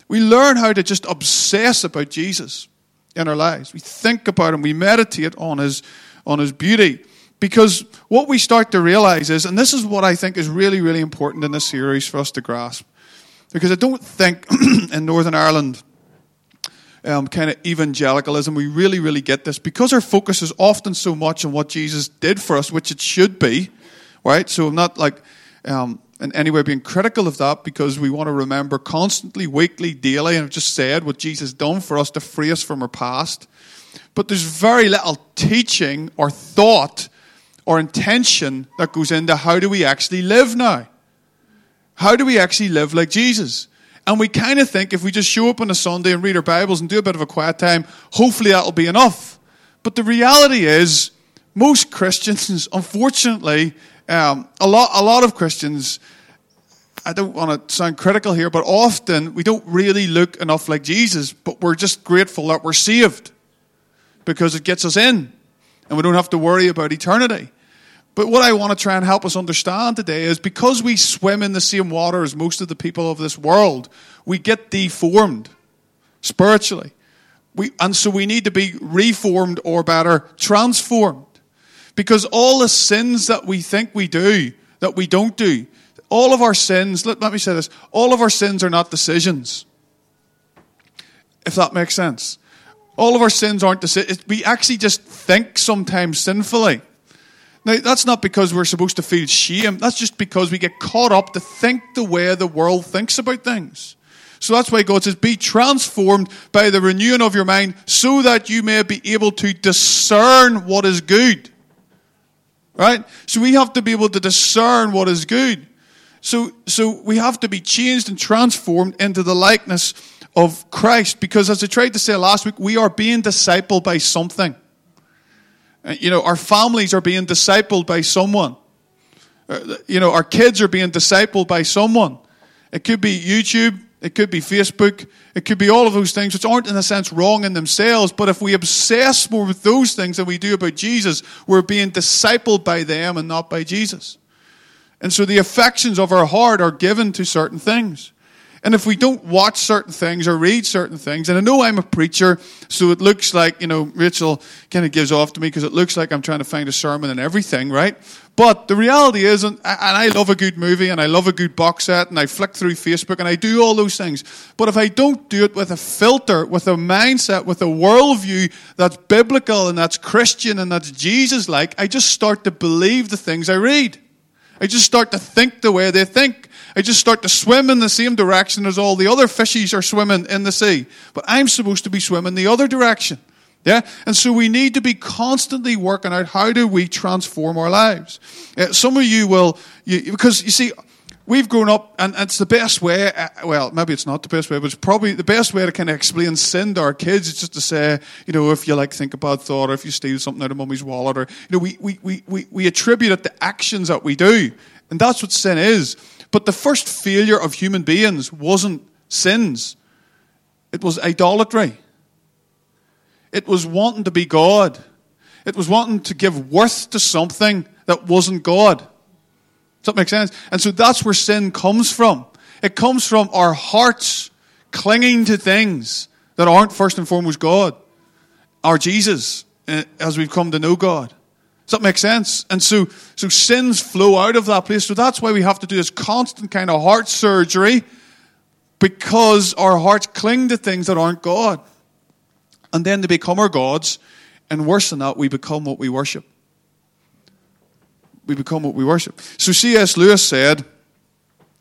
we 0.08 0.20
learn 0.20 0.56
how 0.56 0.72
to 0.72 0.82
just 0.82 1.04
obsess 1.06 1.84
about 1.84 2.10
Jesus 2.10 2.68
in 3.14 3.28
our 3.28 3.36
lives. 3.36 3.72
We 3.72 3.80
think 3.80 4.26
about 4.26 4.54
him, 4.54 4.62
we 4.62 4.72
meditate 4.72 5.34
on 5.36 5.58
his, 5.58 5.82
on 6.26 6.38
his 6.38 6.52
beauty. 6.52 7.04
Because 7.40 7.84
what 8.08 8.28
we 8.28 8.38
start 8.38 8.72
to 8.72 8.80
realize 8.80 9.30
is, 9.30 9.44
and 9.44 9.56
this 9.56 9.72
is 9.72 9.86
what 9.86 10.04
I 10.04 10.16
think 10.16 10.36
is 10.36 10.48
really, 10.48 10.80
really 10.80 11.00
important 11.00 11.44
in 11.44 11.52
this 11.52 11.64
series 11.64 12.06
for 12.06 12.18
us 12.18 12.32
to 12.32 12.40
grasp, 12.40 12.84
because 13.52 13.70
I 13.70 13.76
don't 13.76 14.02
think 14.02 14.46
in 14.92 15.06
Northern 15.06 15.34
Ireland, 15.34 15.82
um, 17.04 17.28
kind 17.28 17.50
of 17.50 17.56
evangelicalism, 17.64 18.54
we 18.54 18.66
really, 18.66 18.98
really 18.98 19.20
get 19.20 19.44
this. 19.44 19.58
Because 19.58 19.92
our 19.92 20.00
focus 20.00 20.42
is 20.42 20.52
often 20.58 20.94
so 20.94 21.14
much 21.14 21.44
on 21.44 21.52
what 21.52 21.68
Jesus 21.68 22.08
did 22.08 22.42
for 22.42 22.56
us, 22.56 22.72
which 22.72 22.90
it 22.90 23.00
should 23.00 23.38
be, 23.38 23.70
right? 24.24 24.48
So 24.48 24.66
I'm 24.66 24.74
not 24.74 24.98
like 24.98 25.22
um, 25.64 26.00
in 26.20 26.34
any 26.34 26.50
way 26.50 26.62
being 26.62 26.80
critical 26.80 27.28
of 27.28 27.38
that 27.38 27.62
because 27.64 27.98
we 27.98 28.10
want 28.10 28.26
to 28.26 28.32
remember 28.32 28.78
constantly, 28.78 29.46
weekly, 29.46 29.94
daily, 29.94 30.36
and 30.36 30.44
I've 30.44 30.50
just 30.50 30.74
said 30.74 31.04
what 31.04 31.18
Jesus 31.18 31.52
done 31.52 31.80
for 31.80 31.98
us 31.98 32.10
to 32.12 32.20
free 32.20 32.50
us 32.50 32.62
from 32.62 32.82
our 32.82 32.88
past. 32.88 33.48
But 34.14 34.28
there's 34.28 34.42
very 34.42 34.88
little 34.88 35.16
teaching 35.36 36.10
or 36.16 36.30
thought 36.30 37.08
or 37.64 37.78
intention 37.78 38.66
that 38.78 38.92
goes 38.92 39.12
into 39.12 39.36
how 39.36 39.60
do 39.60 39.68
we 39.68 39.84
actually 39.84 40.22
live 40.22 40.56
now? 40.56 40.88
How 41.94 42.16
do 42.16 42.24
we 42.24 42.38
actually 42.38 42.70
live 42.70 42.94
like 42.94 43.10
Jesus? 43.10 43.68
And 44.06 44.18
we 44.18 44.26
kind 44.26 44.58
of 44.58 44.70
think 44.70 44.92
if 44.92 45.04
we 45.04 45.10
just 45.10 45.28
show 45.28 45.50
up 45.50 45.60
on 45.60 45.70
a 45.70 45.74
Sunday 45.74 46.12
and 46.12 46.22
read 46.22 46.36
our 46.36 46.42
Bibles 46.42 46.80
and 46.80 46.88
do 46.88 46.98
a 46.98 47.02
bit 47.02 47.14
of 47.14 47.20
a 47.20 47.26
quiet 47.26 47.58
time, 47.58 47.84
hopefully 48.12 48.50
that'll 48.50 48.72
be 48.72 48.86
enough. 48.86 49.38
But 49.82 49.96
the 49.96 50.02
reality 50.02 50.64
is, 50.64 51.10
most 51.54 51.90
Christians, 51.90 52.68
unfortunately, 52.72 53.74
um, 54.08 54.48
a 54.60 54.66
lot, 54.66 54.90
a 54.94 55.02
lot 55.02 55.24
of 55.24 55.34
Christians, 55.34 56.00
I 57.04 57.12
don't 57.12 57.34
want 57.34 57.68
to 57.68 57.74
sound 57.74 57.98
critical 57.98 58.32
here, 58.32 58.50
but 58.50 58.64
often 58.64 59.34
we 59.34 59.42
don't 59.42 59.64
really 59.66 60.06
look 60.06 60.36
enough 60.36 60.68
like 60.68 60.82
Jesus, 60.82 61.32
but 61.32 61.60
we're 61.60 61.74
just 61.74 62.04
grateful 62.04 62.48
that 62.48 62.64
we're 62.64 62.72
saved 62.72 63.30
because 64.24 64.54
it 64.54 64.64
gets 64.64 64.84
us 64.84 64.96
in 64.96 65.32
and 65.88 65.96
we 65.96 66.02
don't 66.02 66.14
have 66.14 66.30
to 66.30 66.38
worry 66.38 66.68
about 66.68 66.92
eternity. 66.92 67.50
But 68.14 68.28
what 68.28 68.42
I 68.42 68.52
want 68.52 68.76
to 68.76 68.82
try 68.82 68.96
and 68.96 69.04
help 69.04 69.24
us 69.24 69.36
understand 69.36 69.96
today 69.96 70.24
is 70.24 70.40
because 70.40 70.82
we 70.82 70.96
swim 70.96 71.42
in 71.42 71.52
the 71.52 71.60
same 71.60 71.88
water 71.88 72.24
as 72.24 72.34
most 72.34 72.60
of 72.60 72.68
the 72.68 72.74
people 72.74 73.10
of 73.10 73.18
this 73.18 73.38
world, 73.38 73.88
we 74.24 74.38
get 74.38 74.70
deformed 74.70 75.48
spiritually. 76.20 76.92
We, 77.54 77.70
and 77.78 77.94
so 77.94 78.10
we 78.10 78.26
need 78.26 78.44
to 78.44 78.50
be 78.50 78.74
reformed 78.80 79.60
or 79.64 79.82
better, 79.82 80.28
transformed. 80.36 81.26
Because 81.98 82.26
all 82.26 82.60
the 82.60 82.68
sins 82.68 83.26
that 83.26 83.44
we 83.44 83.60
think 83.60 83.90
we 83.92 84.06
do, 84.06 84.52
that 84.78 84.94
we 84.94 85.08
don't 85.08 85.36
do, 85.36 85.66
all 86.08 86.32
of 86.32 86.40
our 86.42 86.54
sins, 86.54 87.04
let, 87.04 87.20
let 87.20 87.32
me 87.32 87.38
say 87.38 87.54
this, 87.54 87.68
all 87.90 88.12
of 88.12 88.20
our 88.20 88.30
sins 88.30 88.62
are 88.62 88.70
not 88.70 88.92
decisions. 88.92 89.66
If 91.44 91.56
that 91.56 91.72
makes 91.72 91.96
sense. 91.96 92.38
All 92.96 93.16
of 93.16 93.20
our 93.20 93.30
sins 93.30 93.64
aren't 93.64 93.80
decisions. 93.80 94.24
We 94.28 94.44
actually 94.44 94.76
just 94.76 95.02
think 95.02 95.58
sometimes 95.58 96.20
sinfully. 96.20 96.82
Now, 97.64 97.78
that's 97.78 98.06
not 98.06 98.22
because 98.22 98.54
we're 98.54 98.64
supposed 98.64 98.94
to 98.94 99.02
feel 99.02 99.26
shame. 99.26 99.78
That's 99.78 99.98
just 99.98 100.18
because 100.18 100.52
we 100.52 100.58
get 100.58 100.78
caught 100.78 101.10
up 101.10 101.32
to 101.32 101.40
think 101.40 101.82
the 101.96 102.04
way 102.04 102.32
the 102.36 102.46
world 102.46 102.86
thinks 102.86 103.18
about 103.18 103.42
things. 103.42 103.96
So 104.38 104.54
that's 104.54 104.70
why 104.70 104.84
God 104.84 105.02
says, 105.02 105.16
Be 105.16 105.34
transformed 105.36 106.30
by 106.52 106.70
the 106.70 106.80
renewing 106.80 107.22
of 107.22 107.34
your 107.34 107.44
mind 107.44 107.74
so 107.86 108.22
that 108.22 108.48
you 108.48 108.62
may 108.62 108.84
be 108.84 109.00
able 109.14 109.32
to 109.32 109.52
discern 109.52 110.64
what 110.64 110.84
is 110.84 111.00
good. 111.00 111.50
Right? 112.78 113.04
So 113.26 113.40
we 113.40 113.54
have 113.54 113.72
to 113.72 113.82
be 113.82 113.90
able 113.90 114.08
to 114.08 114.20
discern 114.20 114.92
what 114.92 115.08
is 115.08 115.24
good. 115.24 115.66
So, 116.20 116.52
so 116.66 117.02
we 117.02 117.16
have 117.16 117.40
to 117.40 117.48
be 117.48 117.60
changed 117.60 118.08
and 118.08 118.18
transformed 118.18 119.00
into 119.00 119.22
the 119.22 119.34
likeness 119.34 119.94
of 120.36 120.70
Christ 120.70 121.20
because, 121.20 121.50
as 121.50 121.62
I 121.62 121.66
tried 121.66 121.92
to 121.94 121.98
say 121.98 122.14
last 122.14 122.46
week, 122.46 122.58
we 122.58 122.76
are 122.76 122.88
being 122.88 123.22
discipled 123.22 123.82
by 123.82 123.98
something. 123.98 124.54
Uh, 125.84 125.94
you 125.98 126.10
know, 126.10 126.22
our 126.22 126.36
families 126.36 126.94
are 126.94 127.00
being 127.00 127.26
discipled 127.26 127.86
by 127.86 128.00
someone. 128.00 128.56
Uh, 129.48 129.76
you 129.86 129.98
know, 129.98 130.12
our 130.12 130.24
kids 130.24 130.62
are 130.62 130.68
being 130.68 130.90
discipled 130.90 131.48
by 131.48 131.62
someone. 131.62 132.18
It 132.72 132.84
could 132.84 133.00
be 133.00 133.18
YouTube, 133.18 133.80
it 134.00 134.14
could 134.14 134.30
be 134.30 134.40
Facebook. 134.40 135.08
It 135.34 135.44
could 135.44 135.58
be 135.58 135.70
all 135.70 135.86
of 135.86 135.92
those 135.92 136.12
things 136.12 136.32
which 136.32 136.44
aren't, 136.44 136.68
in 136.68 136.76
a 136.76 136.82
sense, 136.82 137.12
wrong 137.12 137.44
in 137.44 137.52
themselves. 137.52 138.12
But 138.12 138.28
if 138.28 138.40
we 138.40 138.54
obsess 138.54 139.30
more 139.30 139.44
with 139.44 139.62
those 139.62 139.94
things 139.94 140.18
than 140.18 140.26
we 140.26 140.38
do 140.38 140.54
about 140.54 140.76
Jesus, 140.76 141.22
we're 141.46 141.62
being 141.62 141.90
discipled 141.90 142.64
by 142.64 142.84
them 142.84 143.16
and 143.16 143.26
not 143.26 143.50
by 143.50 143.64
Jesus. 143.64 144.18
And 145.00 145.12
so 145.12 145.24
the 145.24 145.38
affections 145.38 145.98
of 145.98 146.12
our 146.12 146.26
heart 146.26 146.60
are 146.60 146.70
given 146.70 147.12
to 147.12 147.24
certain 147.24 147.58
things. 147.58 148.12
And 148.68 148.74
if 148.74 148.84
we 148.84 148.96
don't 148.96 149.24
watch 149.24 149.56
certain 149.56 149.94
things 149.94 150.28
or 150.28 150.36
read 150.36 150.66
certain 150.66 150.98
things, 150.98 151.30
and 151.30 151.38
I 151.38 151.40
know 151.40 151.62
I'm 151.62 151.78
a 151.78 151.82
preacher, 151.82 152.38
so 152.68 152.90
it 152.90 153.00
looks 153.00 153.32
like, 153.32 153.62
you 153.62 153.66
know, 153.66 153.84
Rachel 153.94 154.42
kind 154.70 154.84
of 154.84 154.92
gives 154.92 155.10
off 155.10 155.32
to 155.32 155.40
me 155.40 155.46
because 155.46 155.64
it 155.64 155.72
looks 155.72 155.96
like 155.96 156.12
I'm 156.12 156.20
trying 156.20 156.40
to 156.40 156.44
find 156.44 156.68
a 156.68 156.72
sermon 156.72 157.08
and 157.08 157.18
everything, 157.18 157.70
right? 157.70 157.96
But 158.36 158.68
the 158.68 158.76
reality 158.76 159.24
is, 159.24 159.42
and 159.42 159.58
I 159.64 160.08
love 160.08 160.28
a 160.28 160.34
good 160.34 160.58
movie 160.58 160.90
and 160.90 161.00
I 161.00 161.06
love 161.06 161.26
a 161.26 161.32
good 161.32 161.56
box 161.56 161.84
set 161.84 162.10
and 162.10 162.18
I 162.18 162.26
flick 162.26 162.52
through 162.52 162.72
Facebook 162.72 163.20
and 163.20 163.26
I 163.26 163.36
do 163.36 163.62
all 163.62 163.74
those 163.74 163.96
things. 163.96 164.22
But 164.58 164.68
if 164.68 164.76
I 164.76 164.88
don't 164.88 165.30
do 165.30 165.44
it 165.44 165.54
with 165.54 165.70
a 165.70 165.76
filter, 165.78 166.44
with 166.44 166.68
a 166.68 166.76
mindset, 166.76 167.46
with 167.46 167.62
a 167.62 167.64
worldview 167.64 168.52
that's 168.76 168.98
biblical 168.98 169.68
and 169.68 169.78
that's 169.78 169.96
Christian 169.96 170.58
and 170.58 170.70
that's 170.70 170.90
Jesus 170.90 171.48
like, 171.48 171.74
I 171.80 171.86
just 171.86 172.10
start 172.10 172.44
to 172.44 172.50
believe 172.50 173.08
the 173.08 173.16
things 173.16 173.48
I 173.48 173.54
read. 173.54 173.98
I 174.60 174.66
just 174.66 174.84
start 174.84 175.10
to 175.12 175.18
think 175.18 175.62
the 175.62 175.72
way 175.72 175.90
they 175.90 176.04
think. 176.04 176.47
I 176.76 176.82
just 176.82 177.00
start 177.00 177.22
to 177.22 177.28
swim 177.28 177.70
in 177.70 177.80
the 177.80 177.88
same 177.88 178.14
direction 178.14 178.66
as 178.66 178.78
all 178.78 178.96
the 178.96 179.06
other 179.06 179.26
fishies 179.26 179.76
are 179.76 179.82
swimming 179.82 180.26
in 180.26 180.42
the 180.44 180.52
sea. 180.52 180.86
But 181.14 181.24
I'm 181.26 181.48
supposed 181.48 181.84
to 181.84 181.90
be 181.90 182.00
swimming 182.00 182.34
the 182.34 182.46
other 182.46 182.68
direction. 182.68 183.18
Yeah? 183.64 183.82
And 184.06 184.16
so 184.16 184.32
we 184.32 184.48
need 184.48 184.74
to 184.74 184.80
be 184.80 184.94
constantly 184.94 185.76
working 185.76 186.12
out 186.12 186.26
how 186.26 186.52
do 186.52 186.66
we 186.66 186.88
transform 186.88 187.58
our 187.58 187.70
lives. 187.70 188.20
Uh, 188.56 188.72
some 188.72 188.96
of 188.96 189.04
you 189.04 189.26
will, 189.26 189.58
you, 189.84 190.12
because 190.12 190.42
you 190.42 190.50
see, 190.50 190.72
we've 191.26 191.48
grown 191.48 191.68
up, 191.68 191.94
and 191.98 192.14
it's 192.16 192.38
the 192.38 192.46
best 192.46 192.80
way. 192.80 193.12
Uh, 193.12 193.28
well, 193.44 193.70
maybe 193.70 193.92
it's 193.92 194.06
not 194.06 194.22
the 194.22 194.28
best 194.28 194.50
way, 194.50 194.58
but 194.58 194.66
it's 194.66 194.74
probably 194.74 195.12
the 195.12 195.24
best 195.24 195.52
way 195.54 195.66
to 195.66 195.70
kind 195.70 195.90
of 195.90 195.96
explain 195.96 196.34
sin 196.34 196.74
to 196.74 196.80
our 196.80 196.94
kids. 196.94 197.28
It's 197.28 197.40
just 197.40 197.52
to 197.52 197.60
say, 197.60 198.00
you 198.26 198.32
know, 198.32 198.50
if 198.50 198.66
you 198.66 198.74
like 198.74 198.92
think 198.92 199.14
about 199.14 199.42
thought, 199.42 199.70
or 199.70 199.74
if 199.74 199.84
you 199.84 199.90
steal 199.90 200.18
something 200.18 200.42
out 200.42 200.50
of 200.50 200.56
mummy's 200.56 200.82
wallet, 200.82 201.18
or 201.18 201.26
you 201.50 201.56
know, 201.56 201.58
we 201.58 201.76
we 201.80 201.98
we 202.02 202.22
we, 202.26 202.46
we 202.50 202.66
attribute 202.66 203.12
it 203.12 203.22
to 203.24 203.44
actions 203.44 203.88
that 203.88 204.02
we 204.02 204.16
do, 204.16 204.50
and 204.90 204.98
that's 204.98 205.22
what 205.22 205.30
sin 205.30 205.58
is. 205.58 205.96
But 206.30 206.46
the 206.46 206.52
first 206.52 206.88
failure 206.88 207.40
of 207.40 207.54
human 207.54 207.82
beings 207.82 208.32
wasn't 208.32 208.82
sins; 209.08 209.76
it 210.72 210.82
was 210.82 210.98
idolatry. 210.98 211.78
It 213.32 213.46
was 213.46 213.66
wanting 213.66 214.04
to 214.04 214.10
be 214.10 214.24
God. 214.24 214.78
It 215.44 215.56
was 215.56 215.68
wanting 215.68 216.00
to 216.00 216.14
give 216.14 216.50
worth 216.50 216.90
to 216.90 216.98
something 216.98 217.66
that 217.86 218.06
wasn't 218.06 218.42
God. 218.42 218.78
Does 218.78 219.94
that 219.94 219.96
make 219.96 220.08
sense? 220.08 220.32
And 220.50 220.60
so 220.60 220.70
that's 220.70 221.04
where 221.04 221.14
sin 221.14 221.50
comes 221.52 221.92
from. 221.92 222.26
It 222.62 222.74
comes 222.74 223.06
from 223.06 223.30
our 223.32 223.54
hearts 223.54 224.30
clinging 224.70 225.24
to 225.26 225.36
things 225.36 226.08
that 226.36 226.48
aren't 226.48 226.72
first 226.72 226.98
and 226.98 227.08
foremost 227.08 227.38
God, 227.38 227.74
our 228.62 228.78
Jesus, 228.78 229.44
eh, 229.66 229.84
as 229.98 230.18
we've 230.18 230.30
come 230.30 230.50
to 230.50 230.58
know 230.58 230.76
God. 230.76 231.14
Does 231.68 231.72
that 231.72 231.82
make 231.82 231.98
sense? 231.98 232.46
And 232.48 232.62
so, 232.62 232.86
so 233.14 233.28
sins 233.28 233.78
flow 233.78 234.16
out 234.16 234.36
of 234.36 234.46
that 234.46 234.64
place. 234.64 234.86
So 234.86 234.94
that's 234.94 235.20
why 235.20 235.32
we 235.32 235.42
have 235.42 235.58
to 235.58 235.66
do 235.66 235.76
this 235.76 235.90
constant 235.90 236.50
kind 236.50 236.70
of 236.70 236.80
heart 236.80 237.08
surgery 237.08 237.84
because 238.78 239.52
our 239.52 239.76
hearts 239.76 240.06
cling 240.06 240.48
to 240.48 240.56
things 240.56 240.86
that 240.86 240.96
aren't 240.96 241.20
God. 241.20 241.60
And 242.72 242.86
then 242.86 243.02
they 243.02 243.06
become 243.06 243.38
our 243.38 243.50
gods. 243.50 243.98
And 244.48 244.66
worse 244.66 244.88
than 244.88 245.00
that, 245.00 245.18
we 245.18 245.28
become 245.28 245.64
what 245.64 245.78
we 245.78 245.90
worship. 245.90 246.24
We 248.24 248.34
become 248.34 248.62
what 248.62 248.72
we 248.72 248.82
worship. 248.82 249.20
So 249.36 249.52
C.S. 249.52 249.98
Lewis 249.98 250.26
said, 250.26 250.64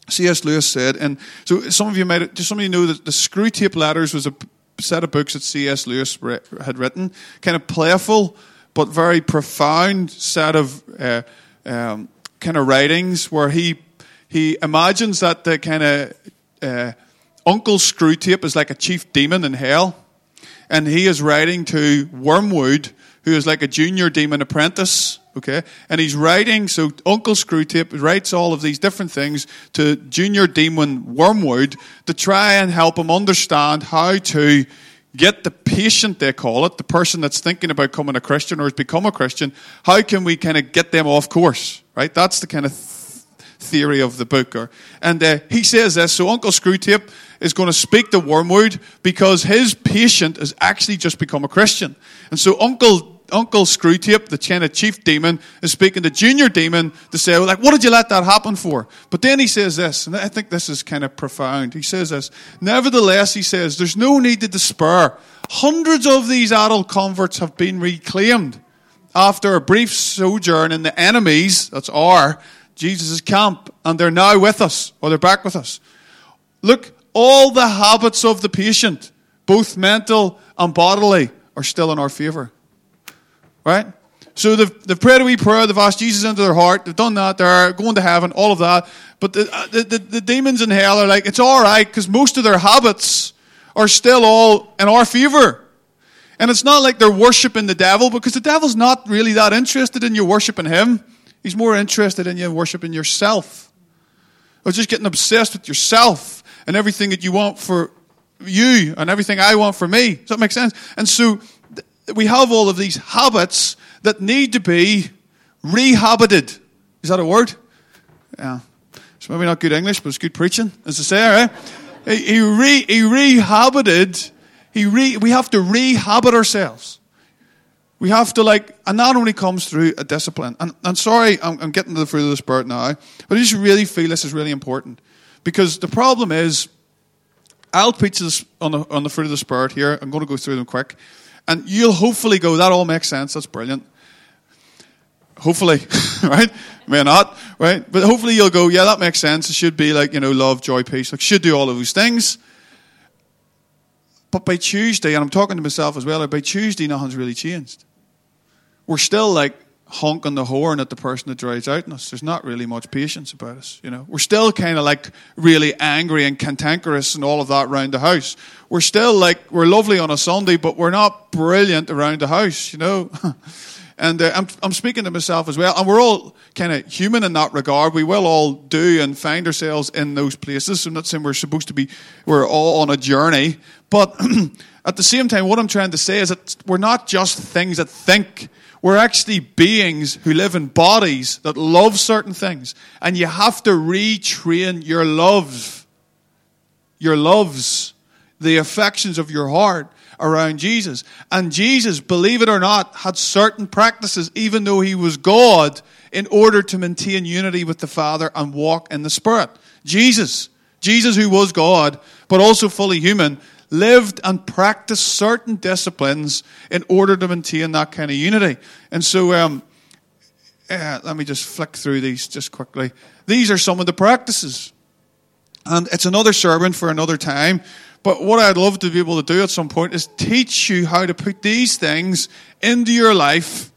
C.S. 0.08 0.46
Lewis 0.46 0.66
said, 0.66 0.96
and 0.96 1.18
so 1.44 1.70
some 1.70 1.90
of 1.90 1.98
you 1.98 2.06
might, 2.06 2.38
some 2.38 2.60
of 2.60 2.64
you 2.64 2.70
know 2.70 2.86
that 2.86 3.04
the 3.04 3.12
Screw 3.12 3.50
Screwtape 3.50 3.76
Letters 3.76 4.14
was 4.14 4.26
a 4.26 4.34
set 4.80 5.04
of 5.04 5.12
books 5.12 5.34
that 5.34 5.44
C.S. 5.44 5.86
Lewis 5.86 6.18
had 6.64 6.78
written, 6.78 7.12
kind 7.42 7.58
of 7.58 7.68
playful 7.68 8.38
but 8.78 8.90
very 8.90 9.22
profound 9.22 10.12
set 10.12 10.56
of 10.56 10.84
uh, 11.00 11.24
um, 11.66 12.08
kind 12.40 12.56
of 12.56 12.68
writings 12.68 13.32
where 13.32 13.50
he 13.50 13.80
he 14.28 14.56
imagines 14.62 15.22
that 15.22 15.44
the 15.44 15.58
kind 15.58 15.82
of 15.82 16.14
uh, 16.62 16.92
Uncle 17.44 17.80
Screwtape 17.80 18.46
is 18.46 18.56
like 18.56 18.70
a 18.70 18.76
chief 18.76 19.12
demon 19.12 19.44
in 19.44 19.54
hell 19.54 19.96
and 20.70 20.88
he 20.88 21.08
is 21.08 21.24
writing 21.24 21.66
to 21.66 22.08
Wormwood, 22.14 22.92
who 23.24 23.32
is 23.32 23.48
like 23.48 23.64
a 23.64 23.68
junior 23.68 24.12
demon 24.12 24.42
apprentice. 24.42 25.20
Okay, 25.36 25.62
and 25.90 26.02
he's 26.02 26.16
writing. 26.16 26.68
So 26.68 26.90
Uncle 27.06 27.34
Screwtape 27.34 28.00
writes 28.02 28.34
all 28.34 28.54
of 28.54 28.62
these 28.62 28.80
different 28.80 29.12
things 29.12 29.46
to 29.74 29.96
junior 29.96 30.48
demon 30.48 31.16
Wormwood 31.16 31.76
to 32.06 32.14
try 32.14 32.54
and 32.54 32.72
help 32.72 32.98
him 32.98 33.12
understand 33.12 33.84
how 33.84 34.18
to 34.18 34.66
get 35.18 35.44
the 35.44 35.52
patient, 35.52 36.20
they 36.20 36.32
call 36.32 36.66
it, 36.66 36.78
the 36.78 36.84
person 36.84 37.20
that's 37.20 37.40
thinking 37.40 37.72
about 37.72 37.92
becoming 37.92 38.16
a 38.16 38.22
Christian 38.22 38.60
or 38.60 38.64
has 38.64 38.74
become 38.74 39.06
a 39.06 39.12
Christian. 39.12 39.52
How 39.84 40.02
can 40.02 40.24
we 40.24 40.38
kind 40.38 40.58
of 40.58 40.72
get 40.72 40.92
them 40.92 41.08
off 41.08 41.28
course? 41.28 41.82
Right? 41.96 42.14
That's 42.14 42.40
the 42.40 42.48
kind 42.48 42.66
of 42.66 42.72
theory 42.72 44.02
of 44.02 44.18
the 44.18 44.26
book. 44.26 44.56
Or, 44.56 44.70
and 45.02 45.22
uh, 45.22 45.40
he 45.50 45.64
says 45.64 45.96
this. 45.96 46.14
So 46.14 46.30
Uncle 46.30 46.52
Screwtape 46.52 47.10
is 47.42 47.54
going 47.54 47.68
to 47.68 47.74
speak 47.74 48.12
to 48.12 48.20
Wormwood 48.20 48.80
because 49.04 49.44
his 49.44 49.74
patient 49.74 50.38
has 50.38 50.54
actually 50.62 50.98
just 50.98 51.20
become 51.20 51.44
a 51.44 51.48
Christian. 51.50 51.96
And 52.30 52.40
so 52.40 52.60
Uncle 52.62 53.17
Uncle 53.32 53.66
Screwtape, 53.66 54.30
the 54.30 54.38
kind 54.38 54.64
of 54.64 54.74
chief 54.74 55.04
demon, 55.04 55.40
is 55.62 55.72
speaking 55.72 56.04
to 56.04 56.10
Junior 56.10 56.50
Demon 56.50 56.92
to 57.12 57.18
say, 57.18 57.38
like, 57.38 57.62
what 57.62 57.72
did 57.72 57.84
you 57.84 57.90
let 57.90 58.10
that 58.10 58.24
happen 58.24 58.56
for? 58.56 58.88
But 59.10 59.22
then 59.22 59.40
he 59.40 59.48
says 59.48 59.76
this, 59.76 60.08
and 60.08 60.16
I 60.16 60.28
think 60.28 60.50
this 60.50 60.70
is 60.70 60.84
kind 60.84 61.04
of 61.04 61.16
profound. 61.16 61.74
He 61.74 61.82
says 61.82 62.10
this, 62.10 62.32
nevertheless, 62.62 63.34
he 63.34 63.42
says, 63.42 63.78
there's 63.78 63.98
no 63.98 64.20
need 64.20 64.42
to 64.42 64.48
despair. 64.48 65.18
Hundreds 65.50 66.06
of 66.06 66.28
these 66.28 66.52
adult 66.52 66.88
converts 66.88 67.40
have 67.40 67.56
been 67.58 67.80
reclaimed 67.80 68.62
after 69.16 69.56
a 69.56 69.62
brief 69.62 69.92
sojourn 69.92 70.72
in 70.72 70.84
the 70.84 70.98
enemies, 71.00 71.70
that's 71.70 71.90
our, 71.90 72.40
Jesus' 72.76 73.20
camp, 73.22 73.74
and 73.84 74.00
they're 74.00 74.12
now 74.12 74.38
with 74.38 74.62
us, 74.62 74.94
or 75.02 75.10
they're 75.10 75.18
back 75.18 75.44
with 75.44 75.56
us. 75.56 75.80
Look, 76.62 76.92
all 77.14 77.50
the 77.50 77.68
habits 77.68 78.24
of 78.24 78.42
the 78.42 78.50
patient, 78.50 79.12
both 79.48 79.76
mental 79.76 80.40
and 80.58 80.74
bodily, 80.74 81.32
are 81.56 81.64
still 81.64 81.92
in 81.92 81.98
our 81.98 82.10
favor. 82.10 82.52
Right? 83.68 83.86
So 84.34 84.56
they've, 84.56 84.84
they've 84.84 85.00
prayed 85.00 85.20
a 85.20 85.26
wee 85.26 85.36
prayer, 85.36 85.68
they've 85.68 85.78
asked 85.78 86.00
Jesus 86.00 86.24
into 86.24 86.42
their 86.42 86.54
heart, 86.54 86.86
they've 86.86 86.96
done 86.96 87.16
that, 87.16 87.38
they're 87.38 87.74
going 87.74 87.96
to 87.96 88.02
heaven, 88.02 88.32
all 88.32 88.54
of 88.54 88.60
that. 88.60 88.88
But 89.20 89.34
the, 89.34 89.50
uh, 89.52 89.68
the, 89.68 89.84
the, 89.84 89.98
the 89.98 90.22
demons 90.22 90.62
in 90.62 90.70
hell 90.70 91.00
are 91.00 91.06
like, 91.06 91.26
it's 91.26 91.40
all 91.40 91.62
right, 91.62 91.86
because 91.86 92.08
most 92.08 92.38
of 92.38 92.46
their 92.46 92.58
habits 92.58 93.34
are 93.76 93.90
still 93.90 94.24
all 94.24 94.74
in 94.80 94.88
our 94.88 95.04
favor. 95.04 95.66
And 96.40 96.50
it's 96.50 96.64
not 96.64 96.82
like 96.82 96.98
they're 96.98 97.12
worshiping 97.12 97.66
the 97.66 97.76
devil, 97.76 98.10
because 98.10 98.34
the 98.34 98.40
devil's 98.40 98.78
not 98.78 99.10
really 99.10 99.34
that 99.34 99.52
interested 99.52 100.02
in 100.02 100.16
you 100.16 100.24
worshiping 100.24 100.66
him. 100.66 101.04
He's 101.44 101.58
more 101.58 101.76
interested 101.76 102.26
in 102.26 102.38
you 102.38 102.50
worshiping 102.50 102.94
yourself. 102.94 103.70
Or 104.64 104.72
just 104.72 104.88
getting 104.88 105.06
obsessed 105.06 105.54
with 105.54 105.68
yourself 105.68 106.42
and 106.68 106.78
everything 106.78 107.10
that 107.10 107.22
you 107.22 107.34
want 107.34 107.60
for 107.60 107.92
you 108.40 108.94
and 108.98 109.10
everything 109.10 109.42
I 109.42 109.56
want 109.56 109.76
for 109.76 109.88
me. 109.90 110.16
Does 110.16 110.30
that 110.30 110.40
make 110.40 110.52
sense? 110.52 110.74
And 110.96 111.10
so 111.10 111.42
we 112.16 112.26
have 112.26 112.52
all 112.52 112.70
of 112.70 112.78
these 112.78 112.98
habits 112.98 113.76
that 114.04 114.22
need 114.22 114.54
to 114.54 114.60
be 114.60 115.10
rehabited. 115.64 116.60
Is 117.04 117.10
that 117.10 117.20
a 117.20 117.26
word? 117.26 117.54
Yeah. 118.38 118.60
It's 119.16 119.30
maybe 119.30 119.46
not 119.46 119.60
good 119.60 119.72
English, 119.72 120.00
but 120.00 120.10
it's 120.10 120.18
good 120.18 120.34
preaching, 120.34 120.72
as 120.86 121.00
I 121.00 121.04
say, 121.04 121.28
right? 121.28 121.52
He, 122.06 122.16
he, 122.26 122.40
re, 122.40 122.86
he 122.88 123.02
rehabited, 123.02 124.32
he 124.74 124.86
re, 124.86 125.18
we 125.18 125.32
have 125.32 125.50
to 125.50 125.58
rehabit 125.58 126.34
ourselves. 126.34 127.00
We 128.00 128.10
have 128.10 128.34
to 128.36 128.44
like, 128.44 128.78
and 128.86 129.00
that 129.00 129.16
only 129.16 129.34
comes 129.34 129.68
through 129.68 129.94
a 129.98 130.04
discipline. 130.04 130.56
And, 130.60 130.74
and 130.84 130.98
sorry, 130.98 131.42
I'm, 131.42 131.60
I'm 131.60 131.72
getting 131.72 131.96
to 131.96 132.00
the 132.00 132.06
fruit 132.06 132.24
of 132.24 132.30
the 132.30 132.38
Spirit 132.38 132.68
now, 132.68 132.94
but 133.28 133.38
I 133.38 133.42
just 133.42 133.54
really 133.54 133.86
feel 133.86 134.08
this 134.08 134.24
is 134.24 134.34
really 134.34 134.52
important. 134.52 135.02
Because 135.44 135.80
the 135.80 135.88
problem 135.88 136.32
is, 136.32 136.70
I'll 137.74 137.94
preach 137.94 138.20
this 138.20 138.46
on 138.62 138.72
the, 138.72 138.86
on 138.92 139.04
the 139.04 139.10
fruit 139.10 139.26
of 139.26 139.32
the 139.32 139.38
Spirit 139.38 139.72
here. 139.72 139.98
I'm 140.02 140.12
going 140.12 140.22
to 140.22 140.28
go 140.28 140.38
through 140.38 140.58
them 140.58 140.66
quick. 140.66 140.96
And 141.48 141.70
you'll 141.70 141.94
hopefully 141.94 142.40
go, 142.40 142.58
that 142.58 142.72
all 142.72 142.86
makes 142.86 143.08
sense. 143.08 143.34
That's 143.34 143.46
brilliant. 143.46 143.86
Hopefully, 145.38 145.80
right? 146.24 146.52
May 146.88 147.04
not, 147.04 147.38
right? 147.60 147.90
But 147.90 148.04
hopefully 148.04 148.34
you'll 148.34 148.50
go, 148.50 148.68
yeah, 148.68 148.86
that 148.86 149.00
makes 149.00 149.20
sense. 149.20 149.50
It 149.50 149.54
should 149.54 149.78
be 149.78 149.94
like, 149.94 150.14
you 150.14 150.20
know, 150.20 150.32
love, 150.32 150.62
joy, 150.62 150.84
peace. 150.84 151.12
Like, 151.12 151.22
should 151.22 151.42
do 151.42 151.56
all 151.56 151.70
of 151.70 151.78
those 151.78 151.92
things. 151.92 152.38
But 154.32 154.46
by 154.46 154.58
Tuesday, 154.58 155.14
and 155.14 155.24
I'm 155.24 155.30
talking 155.30 155.56
to 155.58 155.64
myself 155.64 155.96
as 155.96 156.06
well, 156.06 156.26
by 156.28 156.42
Tuesday, 156.42 156.88
nothing's 156.88 157.16
really 157.16 157.34
changed. 157.34 157.86
We're 158.86 158.98
still 158.98 159.32
like, 159.32 159.56
honking 159.90 160.36
the 160.36 160.46
horn 160.46 160.80
at 160.80 160.90
the 160.90 160.96
person 160.96 161.30
that 161.30 161.38
drives 161.38 161.68
out 161.68 161.88
in 161.88 161.94
us. 161.94 162.10
There's 162.10 162.24
not 162.24 162.44
really 162.44 162.66
much 162.66 162.92
patience 162.92 163.32
about 163.32 163.58
us, 163.58 163.80
you 163.84 163.90
know. 163.90 164.06
We're 164.08 164.20
still 164.20 164.52
kind 164.52 164.78
of 164.78 164.84
like 164.84 165.12
really 165.36 165.74
angry 165.80 166.26
and 166.26 166.38
cantankerous 166.38 167.16
and 167.16 167.24
all 167.24 167.42
of 167.42 167.48
that 167.48 167.68
around 167.68 167.94
the 167.94 168.00
house. 168.00 168.36
We're 168.70 168.82
still 168.82 169.16
like, 169.16 169.52
we're 169.52 169.66
lovely 169.66 170.00
on 170.00 170.12
a 170.12 170.18
Sunday, 170.18 170.58
but 170.58 170.78
we're 170.78 170.92
not 170.92 171.32
brilliant 171.32 171.90
around 171.90 172.20
the 172.20 172.28
house, 172.28 172.74
you 172.74 172.80
know. 172.80 173.10
and 173.98 174.22
uh, 174.22 174.32
I'm, 174.36 174.48
I'm 174.62 174.74
speaking 174.74 175.06
to 175.06 175.12
myself 175.12 175.48
as 175.48 175.58
well. 175.58 175.74
And 175.78 175.88
we're 175.88 176.02
all 176.02 176.36
kind 176.54 176.72
of 176.72 176.86
human 176.86 177.24
in 177.24 177.34
that 177.34 177.54
regard. 177.54 177.94
We 177.94 178.04
will 178.04 178.28
all 178.28 178.54
do 178.54 179.02
and 179.02 179.18
find 179.18 179.48
ourselves 179.48 179.90
in 179.90 180.16
those 180.16 180.36
places. 180.36 180.86
I'm 180.86 180.94
not 180.94 181.08
saying 181.08 181.24
we're 181.24 181.34
supposed 181.34 181.70
to 181.70 181.74
be, 181.74 181.90
we're 182.26 182.48
all 182.48 182.82
on 182.82 182.90
a 182.90 182.98
journey. 182.98 183.58
But 183.90 184.20
at 184.88 184.96
the 184.96 185.04
same 185.04 185.28
time, 185.28 185.48
what 185.48 185.60
I'm 185.60 185.68
trying 185.68 185.92
to 185.92 185.98
say 185.98 186.20
is 186.20 186.30
that 186.30 186.56
we're 186.66 186.78
not 186.78 187.06
just 187.06 187.38
things 187.38 187.78
that 187.78 187.90
think 187.90 188.50
we're 188.82 188.98
actually 188.98 189.40
beings 189.40 190.16
who 190.24 190.34
live 190.34 190.56
in 190.56 190.68
bodies 190.68 191.40
that 191.40 191.58
love 191.58 192.00
certain 192.00 192.34
things. 192.34 192.76
And 193.02 193.18
you 193.18 193.26
have 193.26 193.62
to 193.64 193.72
retrain 193.72 194.86
your 194.86 195.04
love, 195.04 195.86
your 197.00 197.18
loves, 197.18 197.94
the 198.40 198.58
affections 198.58 199.18
of 199.18 199.32
your 199.32 199.50
heart 199.50 199.92
around 200.20 200.60
Jesus. 200.60 201.04
And 201.32 201.52
Jesus, 201.52 202.00
believe 202.00 202.42
it 202.42 202.50
or 202.50 202.60
not, 202.60 202.96
had 202.96 203.18
certain 203.18 203.68
practices, 203.68 204.32
even 204.36 204.64
though 204.64 204.80
he 204.82 204.96
was 204.96 205.18
God, 205.18 205.82
in 206.12 206.28
order 206.28 206.62
to 206.64 206.78
maintain 206.78 207.26
unity 207.26 207.64
with 207.64 207.80
the 207.80 207.88
Father 207.88 208.32
and 208.36 208.54
walk 208.54 208.94
in 208.94 209.04
the 209.04 209.10
Spirit. 209.10 209.50
Jesus, 209.86 210.50
Jesus 210.80 211.16
who 211.16 211.30
was 211.30 211.52
God, 211.52 212.00
but 212.28 212.40
also 212.40 212.70
fully 212.70 213.00
human, 213.00 213.40
lived 213.70 214.20
and 214.24 214.46
practiced 214.46 215.08
certain 215.08 215.56
disciplines 215.56 216.44
in 216.72 216.84
order 216.88 217.18
to 217.18 217.28
maintain 217.28 217.72
that 217.74 217.92
kind 217.92 218.10
of 218.10 218.18
unity. 218.18 218.60
And 218.92 219.04
so, 219.04 219.34
um, 219.34 219.64
uh, 220.70 221.00
let 221.04 221.16
me 221.16 221.24
just 221.24 221.46
flick 221.46 221.76
through 221.76 222.02
these 222.02 222.28
just 222.28 222.52
quickly. 222.52 222.92
These 223.26 223.52
are 223.52 223.58
some 223.58 223.80
of 223.80 223.86
the 223.86 223.94
practices. 223.94 224.74
And 225.66 225.88
it's 225.92 226.06
another 226.06 226.34
sermon 226.34 226.74
for 226.74 226.90
another 226.90 227.18
time. 227.18 227.62
But 228.04 228.24
what 228.24 228.40
I'd 228.40 228.58
love 228.58 228.80
to 228.80 228.90
be 228.90 229.00
able 229.00 229.22
to 229.22 229.34
do 229.34 229.44
at 229.44 229.50
some 229.50 229.70
point 229.70 229.94
is 229.94 230.08
teach 230.18 230.70
you 230.70 230.86
how 230.86 231.06
to 231.06 231.14
put 231.14 231.42
these 231.42 231.78
things 231.78 232.30
into 232.62 232.94
your 232.94 233.14
life, 233.14 233.72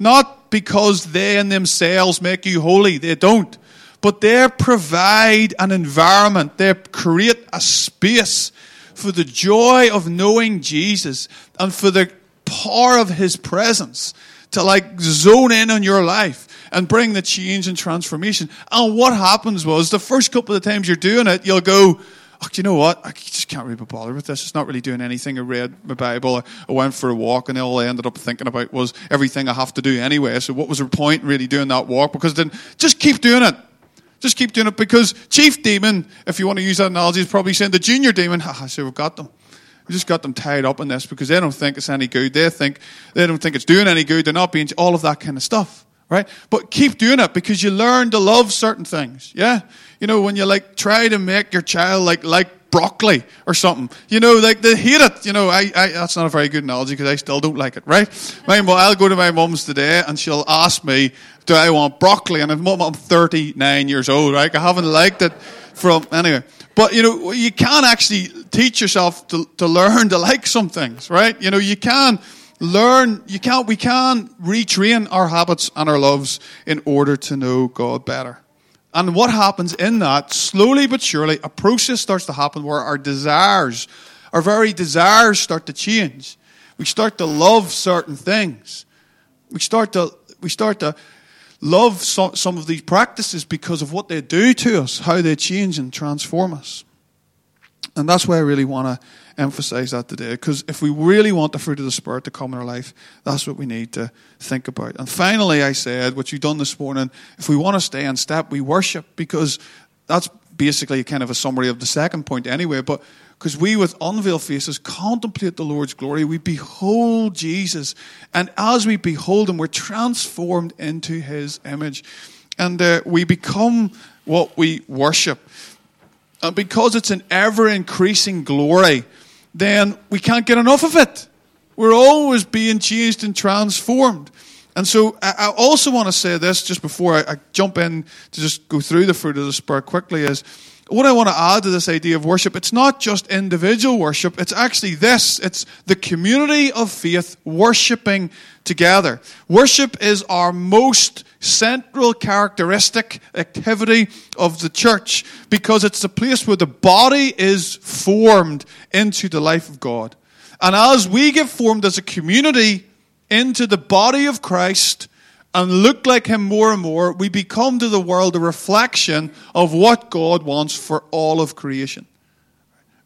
not 0.00 0.50
because 0.50 1.12
they 1.12 1.38
in 1.38 1.48
themselves 1.48 2.20
make 2.20 2.46
you 2.46 2.60
holy, 2.60 2.98
they 2.98 3.14
don't, 3.14 3.56
but 4.00 4.20
they 4.20 4.48
provide 4.58 5.54
an 5.58 5.70
environment, 5.70 6.56
they 6.56 6.74
create 6.74 7.46
a 7.52 7.60
space 7.60 8.50
for 8.98 9.12
the 9.12 9.24
joy 9.24 9.90
of 9.90 10.08
knowing 10.08 10.60
Jesus 10.60 11.28
and 11.58 11.72
for 11.72 11.90
the 11.90 12.12
power 12.44 12.98
of 12.98 13.08
His 13.08 13.36
presence 13.36 14.14
to 14.50 14.62
like 14.62 15.00
zone 15.00 15.52
in 15.52 15.70
on 15.70 15.82
your 15.82 16.02
life 16.02 16.48
and 16.72 16.88
bring 16.88 17.12
the 17.12 17.22
change 17.22 17.68
and 17.68 17.76
transformation. 17.76 18.48
And 18.70 18.96
what 18.96 19.14
happens 19.14 19.64
was 19.64 19.90
the 19.90 19.98
first 19.98 20.32
couple 20.32 20.54
of 20.54 20.62
times 20.62 20.88
you're 20.88 20.96
doing 20.96 21.26
it, 21.26 21.46
you'll 21.46 21.60
go, 21.60 22.00
oh, 22.40 22.48
you 22.54 22.62
know 22.62 22.74
what? 22.74 23.04
I 23.04 23.12
just 23.12 23.48
can't 23.48 23.64
really 23.64 23.76
be 23.76 23.84
bothered 23.84 24.14
with 24.14 24.26
this. 24.26 24.42
It's 24.42 24.54
not 24.54 24.66
really 24.66 24.80
doing 24.80 25.00
anything. 25.00 25.38
I 25.38 25.42
read 25.42 25.74
my 25.84 25.94
Bible. 25.94 26.44
I 26.68 26.72
went 26.72 26.94
for 26.94 27.10
a 27.10 27.14
walk, 27.14 27.48
and 27.48 27.58
all 27.58 27.78
I 27.78 27.86
ended 27.86 28.06
up 28.06 28.16
thinking 28.16 28.46
about 28.46 28.72
was 28.72 28.94
everything 29.10 29.48
I 29.48 29.54
have 29.54 29.74
to 29.74 29.82
do 29.82 30.00
anyway. 30.00 30.38
So 30.40 30.52
what 30.52 30.68
was 30.68 30.78
the 30.78 30.86
point 30.86 31.24
really 31.24 31.46
doing 31.46 31.68
that 31.68 31.86
walk? 31.86 32.12
Because 32.12 32.34
then 32.34 32.52
just 32.76 33.00
keep 33.00 33.20
doing 33.20 33.42
it. 33.42 33.56
Just 34.20 34.36
keep 34.36 34.52
doing 34.52 34.66
it 34.66 34.76
because 34.76 35.14
chief 35.28 35.62
demon, 35.62 36.06
if 36.26 36.38
you 36.38 36.46
want 36.46 36.58
to 36.58 36.64
use 36.64 36.78
that 36.78 36.86
analogy, 36.86 37.20
is 37.20 37.28
probably 37.28 37.52
saying 37.52 37.70
the 37.70 37.78
junior 37.78 38.12
demon, 38.12 38.40
haha, 38.40 38.66
so 38.66 38.84
we've 38.84 38.94
got 38.94 39.16
them. 39.16 39.28
We 39.86 39.92
just 39.92 40.06
got 40.06 40.22
them 40.22 40.34
tied 40.34 40.64
up 40.64 40.80
in 40.80 40.88
this 40.88 41.06
because 41.06 41.28
they 41.28 41.40
don't 41.40 41.54
think 41.54 41.76
it's 41.78 41.88
any 41.88 42.08
good. 42.08 42.34
They 42.34 42.50
think 42.50 42.80
they 43.14 43.26
don't 43.26 43.38
think 43.38 43.56
it's 43.56 43.64
doing 43.64 43.88
any 43.88 44.04
good. 44.04 44.24
They're 44.24 44.34
not 44.34 44.52
being 44.52 44.68
all 44.76 44.94
of 44.94 45.02
that 45.02 45.20
kind 45.20 45.36
of 45.36 45.42
stuff 45.42 45.84
right? 46.10 46.26
But 46.48 46.70
keep 46.70 46.96
doing 46.96 47.20
it 47.20 47.34
because 47.34 47.62
you 47.62 47.70
learn 47.70 48.10
to 48.12 48.18
love 48.18 48.50
certain 48.50 48.86
things. 48.86 49.32
Yeah, 49.34 49.60
you 50.00 50.06
know 50.06 50.22
when 50.22 50.36
you 50.36 50.46
like 50.46 50.76
try 50.76 51.08
to 51.08 51.18
make 51.18 51.52
your 51.52 51.62
child 51.62 52.04
like 52.04 52.24
like 52.24 52.70
broccoli 52.70 53.24
or 53.46 53.54
something. 53.54 53.90
You 54.08 54.20
know, 54.20 54.34
like 54.34 54.60
they 54.60 54.76
hate 54.76 55.00
it. 55.00 55.26
You 55.26 55.32
know, 55.32 55.48
I, 55.48 55.70
I 55.74 55.88
that's 55.88 56.16
not 56.16 56.26
a 56.26 56.28
very 56.28 56.48
good 56.48 56.64
analogy 56.64 56.94
because 56.94 57.08
I 57.08 57.16
still 57.16 57.40
don't 57.40 57.56
like 57.56 57.76
it, 57.76 57.86
right? 57.86 58.08
My 58.46 58.58
I'll 58.58 58.94
go 58.94 59.08
to 59.08 59.16
my 59.16 59.30
mum's 59.30 59.64
today 59.64 60.02
and 60.06 60.18
she'll 60.18 60.44
ask 60.46 60.84
me, 60.84 61.12
"Do 61.48 61.54
I 61.54 61.70
want 61.70 61.98
broccoli?" 61.98 62.42
And 62.42 62.52
I'm, 62.52 62.66
I'm 62.66 62.92
39 62.92 63.88
years 63.88 64.08
old, 64.08 64.34
right? 64.34 64.54
I 64.54 64.60
haven't 64.60 64.84
liked 64.84 65.22
it 65.22 65.32
from 65.74 66.06
anyway. 66.12 66.42
But 66.74 66.92
you 66.92 67.02
know, 67.02 67.32
you 67.32 67.50
can 67.50 67.84
actually 67.84 68.28
teach 68.50 68.80
yourself 68.80 69.26
to, 69.28 69.46
to 69.56 69.66
learn 69.66 70.10
to 70.10 70.18
like 70.18 70.46
some 70.46 70.68
things, 70.68 71.10
right? 71.10 71.40
You 71.42 71.50
know, 71.50 71.58
you 71.58 71.76
can 71.76 72.20
learn, 72.60 73.22
you 73.26 73.40
can't, 73.40 73.66
we 73.66 73.76
can 73.76 74.28
retrain 74.42 75.08
our 75.10 75.28
habits 75.28 75.70
and 75.74 75.88
our 75.88 75.98
loves 75.98 76.40
in 76.66 76.82
order 76.84 77.16
to 77.16 77.36
know 77.36 77.68
God 77.68 78.04
better. 78.04 78.40
And 78.94 79.14
what 79.14 79.30
happens 79.30 79.74
in 79.74 79.98
that, 80.00 80.32
slowly 80.32 80.86
but 80.86 81.02
surely, 81.02 81.38
a 81.42 81.48
process 81.48 82.00
starts 82.00 82.26
to 82.26 82.32
happen 82.32 82.62
where 82.62 82.80
our 82.80 82.98
desires, 82.98 83.86
our 84.32 84.42
very 84.42 84.72
desires 84.72 85.38
start 85.40 85.66
to 85.66 85.72
change. 85.72 86.36
We 86.78 86.84
start 86.84 87.18
to 87.18 87.26
love 87.26 87.72
certain 87.72 88.16
things. 88.16 88.86
We 89.50 89.60
start 89.60 89.92
to, 89.94 90.14
we 90.40 90.48
start 90.48 90.80
to 90.80 90.94
love 91.60 92.02
some, 92.02 92.36
some 92.36 92.56
of 92.56 92.66
these 92.66 92.82
practices 92.82 93.44
because 93.44 93.82
of 93.82 93.92
what 93.92 94.08
they 94.08 94.20
do 94.20 94.54
to 94.54 94.82
us, 94.82 95.00
how 95.00 95.20
they 95.20 95.36
change 95.36 95.78
and 95.78 95.92
transform 95.92 96.54
us. 96.54 96.84
And 97.96 98.08
that's 98.08 98.28
why 98.28 98.36
I 98.36 98.40
really 98.40 98.64
want 98.64 99.00
to 99.00 99.06
emphasize 99.36 99.92
that 99.92 100.08
today, 100.08 100.32
because 100.32 100.64
if 100.68 100.82
we 100.82 100.90
really 100.90 101.32
want 101.32 101.52
the 101.52 101.58
fruit 101.58 101.78
of 101.78 101.84
the 101.84 101.92
Spirit 101.92 102.24
to 102.24 102.30
come 102.30 102.52
in 102.52 102.58
our 102.58 102.64
life, 102.64 102.92
that's 103.24 103.46
what 103.46 103.56
we 103.56 103.66
need 103.66 103.92
to 103.92 104.10
think 104.40 104.68
about. 104.68 104.96
And 104.98 105.08
finally, 105.08 105.62
I 105.62 105.72
said, 105.72 106.16
what 106.16 106.32
you've 106.32 106.40
done 106.40 106.58
this 106.58 106.78
morning, 106.78 107.10
if 107.38 107.48
we 107.48 107.56
want 107.56 107.74
to 107.74 107.80
stay 107.80 108.04
in 108.04 108.16
step, 108.16 108.50
we 108.50 108.60
worship, 108.60 109.04
because 109.16 109.58
that's 110.06 110.28
basically 110.56 111.04
kind 111.04 111.22
of 111.22 111.30
a 111.30 111.34
summary 111.34 111.68
of 111.68 111.78
the 111.78 111.86
second 111.86 112.26
point 112.26 112.46
anyway, 112.46 112.82
but 112.82 113.00
because 113.38 113.56
we 113.56 113.76
with 113.76 113.94
unveiled 114.00 114.42
faces 114.42 114.78
contemplate 114.78 115.56
the 115.56 115.64
Lord's 115.64 115.94
glory, 115.94 116.24
we 116.24 116.38
behold 116.38 117.34
Jesus, 117.34 117.94
and 118.34 118.50
as 118.56 118.86
we 118.86 118.96
behold 118.96 119.48
him, 119.48 119.58
we're 119.58 119.68
transformed 119.68 120.72
into 120.78 121.20
his 121.20 121.60
image, 121.64 122.02
and 122.58 122.82
uh, 122.82 123.00
we 123.06 123.22
become 123.22 123.92
what 124.24 124.56
we 124.56 124.82
worship. 124.88 125.38
And 126.42 126.54
because 126.54 126.96
it's 126.96 127.10
an 127.10 127.22
ever 127.30 127.68
increasing 127.68 128.42
glory, 128.42 129.04
then 129.54 129.96
we 130.10 130.18
can't 130.18 130.46
get 130.46 130.58
enough 130.58 130.82
of 130.82 130.96
it. 130.96 131.28
We're 131.76 131.94
always 131.94 132.44
being 132.44 132.80
changed 132.80 133.22
and 133.22 133.36
transformed. 133.36 134.30
And 134.74 134.86
so 134.86 135.16
I 135.20 135.52
also 135.56 135.90
want 135.90 136.06
to 136.06 136.12
say 136.12 136.38
this 136.38 136.62
just 136.62 136.82
before 136.82 137.14
I 137.14 137.36
jump 137.52 137.78
in 137.78 138.04
to 138.30 138.40
just 138.40 138.68
go 138.68 138.80
through 138.80 139.06
the 139.06 139.14
fruit 139.14 139.36
of 139.36 139.46
the 139.46 139.52
Spirit 139.52 139.86
quickly 139.86 140.22
is 140.22 140.44
what 140.88 141.06
I 141.06 141.12
want 141.12 141.28
to 141.28 141.38
add 141.38 141.62
to 141.64 141.70
this 141.70 141.88
idea 141.88 142.16
of 142.16 142.24
worship, 142.24 142.56
it's 142.56 142.72
not 142.72 143.00
just 143.00 143.26
individual 143.28 143.98
worship, 143.98 144.40
it's 144.40 144.52
actually 144.52 144.94
this. 144.94 145.38
It's 145.38 145.66
the 145.86 145.96
community 145.96 146.72
of 146.72 146.90
faith 146.90 147.36
worshiping 147.44 148.30
together. 148.64 149.20
Worship 149.48 150.02
is 150.02 150.22
our 150.24 150.52
most 150.52 151.24
central 151.40 152.12
characteristic 152.14 153.20
activity 153.34 154.08
of 154.36 154.60
the 154.60 154.68
church 154.68 155.24
because 155.50 155.84
it's 155.84 156.00
the 156.00 156.08
place 156.08 156.46
where 156.46 156.56
the 156.56 156.66
body 156.66 157.32
is 157.36 157.76
formed 157.76 158.64
into 158.92 159.28
the 159.28 159.40
life 159.40 159.68
of 159.68 159.80
God. 159.80 160.16
And 160.60 160.74
as 160.74 161.08
we 161.08 161.32
get 161.32 161.48
formed 161.48 161.84
as 161.84 161.98
a 161.98 162.02
community 162.02 162.86
into 163.30 163.66
the 163.66 163.78
body 163.78 164.26
of 164.26 164.42
Christ, 164.42 165.08
and 165.54 165.70
look 165.70 166.06
like 166.06 166.26
Him 166.26 166.42
more 166.42 166.72
and 166.72 166.82
more, 166.82 167.12
we 167.12 167.28
become 167.28 167.78
to 167.78 167.88
the 167.88 168.00
world 168.00 168.36
a 168.36 168.40
reflection 168.40 169.32
of 169.54 169.72
what 169.72 170.10
God 170.10 170.42
wants 170.42 170.74
for 170.74 171.04
all 171.10 171.40
of 171.40 171.56
creation. 171.56 172.06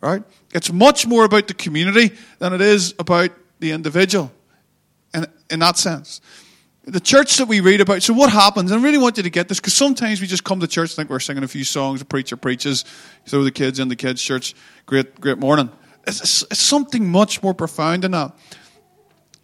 Right? 0.01 0.23
It's 0.53 0.73
much 0.73 1.07
more 1.07 1.25
about 1.25 1.47
the 1.47 1.55
community 1.55 2.17
than 2.39 2.53
it 2.53 2.61
is 2.61 2.95
about 2.99 3.31
the 3.61 3.71
individual. 3.71 4.33
In, 5.15 5.27
in 5.51 5.61
that 5.61 5.77
sense. 5.77 6.21
The 6.85 6.99
church 6.99 7.37
that 7.37 7.47
we 7.47 7.61
read 7.61 7.81
about, 7.81 8.03
so 8.03 8.13
what 8.13 8.33
happens, 8.33 8.73
and 8.73 8.81
I 8.81 8.83
really 8.83 8.99
want 8.99 9.17
you 9.17 9.23
to 9.23 9.31
get 9.31 9.49
this, 9.49 9.61
because 9.61 9.75
sometimes 9.75 10.21
we 10.21 10.27
just 10.27 10.43
come 10.43 10.59
to 10.59 10.67
church, 10.67 10.97
think 10.97 11.11
we're 11.11 11.21
singing 11.21 11.45
a 11.45 11.49
few 11.49 11.63
songs, 11.63 12.01
a 12.01 12.05
preacher 12.05 12.37
preaches, 12.37 12.85
throw 13.27 13.45
the 13.45 13.53
kids 13.53 13.79
in 13.79 13.87
the 13.87 13.95
kids' 13.95 14.21
church, 14.21 14.55
great, 14.87 15.21
great 15.21 15.39
morning. 15.39 15.71
It's, 16.07 16.43
it's 16.43 16.59
something 16.59 17.09
much 17.09 17.41
more 17.41 17.55
profound 17.55 18.03
than 18.03 18.13
that. 18.13 18.33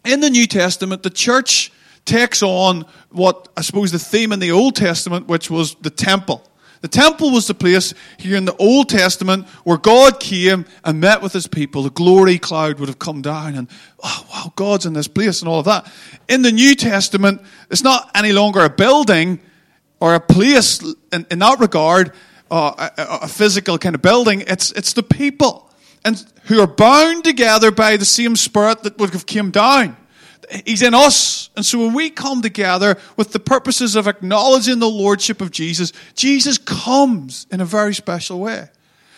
In 0.03 0.19
the 0.19 0.29
New 0.29 0.47
Testament, 0.47 1.03
the 1.03 1.09
church 1.09 1.71
takes 2.09 2.43
on 2.43 2.85
what 3.11 3.47
I 3.55 3.61
suppose 3.61 3.91
the 3.91 3.99
theme 3.99 4.33
in 4.33 4.39
the 4.39 4.51
Old 4.51 4.75
Testament, 4.75 5.27
which 5.27 5.49
was 5.49 5.75
the 5.75 5.89
temple. 5.89 6.43
The 6.81 6.87
temple 6.87 7.31
was 7.31 7.45
the 7.45 7.53
place 7.53 7.93
here 8.17 8.37
in 8.37 8.45
the 8.45 8.55
Old 8.55 8.87
Testament 8.87 9.47
where 9.65 9.77
God 9.77 10.19
came 10.19 10.65
and 10.83 10.99
met 10.99 11.21
with 11.21 11.33
his 11.33 11.45
people. 11.45 11.83
The 11.83 11.89
glory 11.89 12.39
cloud 12.39 12.79
would 12.79 12.87
have 12.87 12.99
come 12.99 13.21
down 13.21 13.55
and, 13.55 13.67
oh, 14.01 14.25
wow, 14.31 14.53
God's 14.55 14.85
in 14.85 14.93
this 14.93 15.07
place 15.07 15.41
and 15.41 15.49
all 15.49 15.59
of 15.59 15.65
that. 15.65 15.91
In 16.29 16.41
the 16.41 16.53
New 16.53 16.75
Testament, 16.75 17.41
it's 17.69 17.83
not 17.83 18.09
any 18.15 18.31
longer 18.31 18.61
a 18.61 18.69
building 18.69 19.41
or 19.99 20.15
a 20.15 20.21
place 20.21 20.81
in, 21.11 21.27
in 21.29 21.39
that 21.39 21.59
regard, 21.59 22.13
uh, 22.49 22.89
a, 22.97 23.23
a 23.23 23.27
physical 23.27 23.77
kind 23.77 23.93
of 23.93 24.01
building. 24.01 24.45
It's, 24.47 24.71
it's 24.71 24.93
the 24.93 25.03
people 25.03 25.69
and 26.05 26.23
who 26.45 26.61
are 26.61 26.67
bound 26.67 27.25
together 27.25 27.71
by 27.71 27.97
the 27.97 28.05
same 28.05 28.37
spirit 28.37 28.83
that 28.83 28.97
would 28.97 29.09
have 29.11 29.25
come 29.25 29.51
down. 29.51 29.97
He's 30.65 30.81
in 30.81 30.93
us. 30.93 31.49
And 31.55 31.65
so 31.65 31.79
when 31.79 31.93
we 31.93 32.09
come 32.09 32.41
together 32.41 32.97
with 33.17 33.33
the 33.33 33.39
purposes 33.39 33.95
of 33.95 34.07
acknowledging 34.07 34.79
the 34.79 34.89
Lordship 34.89 35.41
of 35.41 35.51
Jesus, 35.51 35.93
Jesus 36.15 36.57
comes 36.57 37.45
in 37.51 37.61
a 37.61 37.65
very 37.65 37.93
special 37.93 38.39
way. 38.39 38.69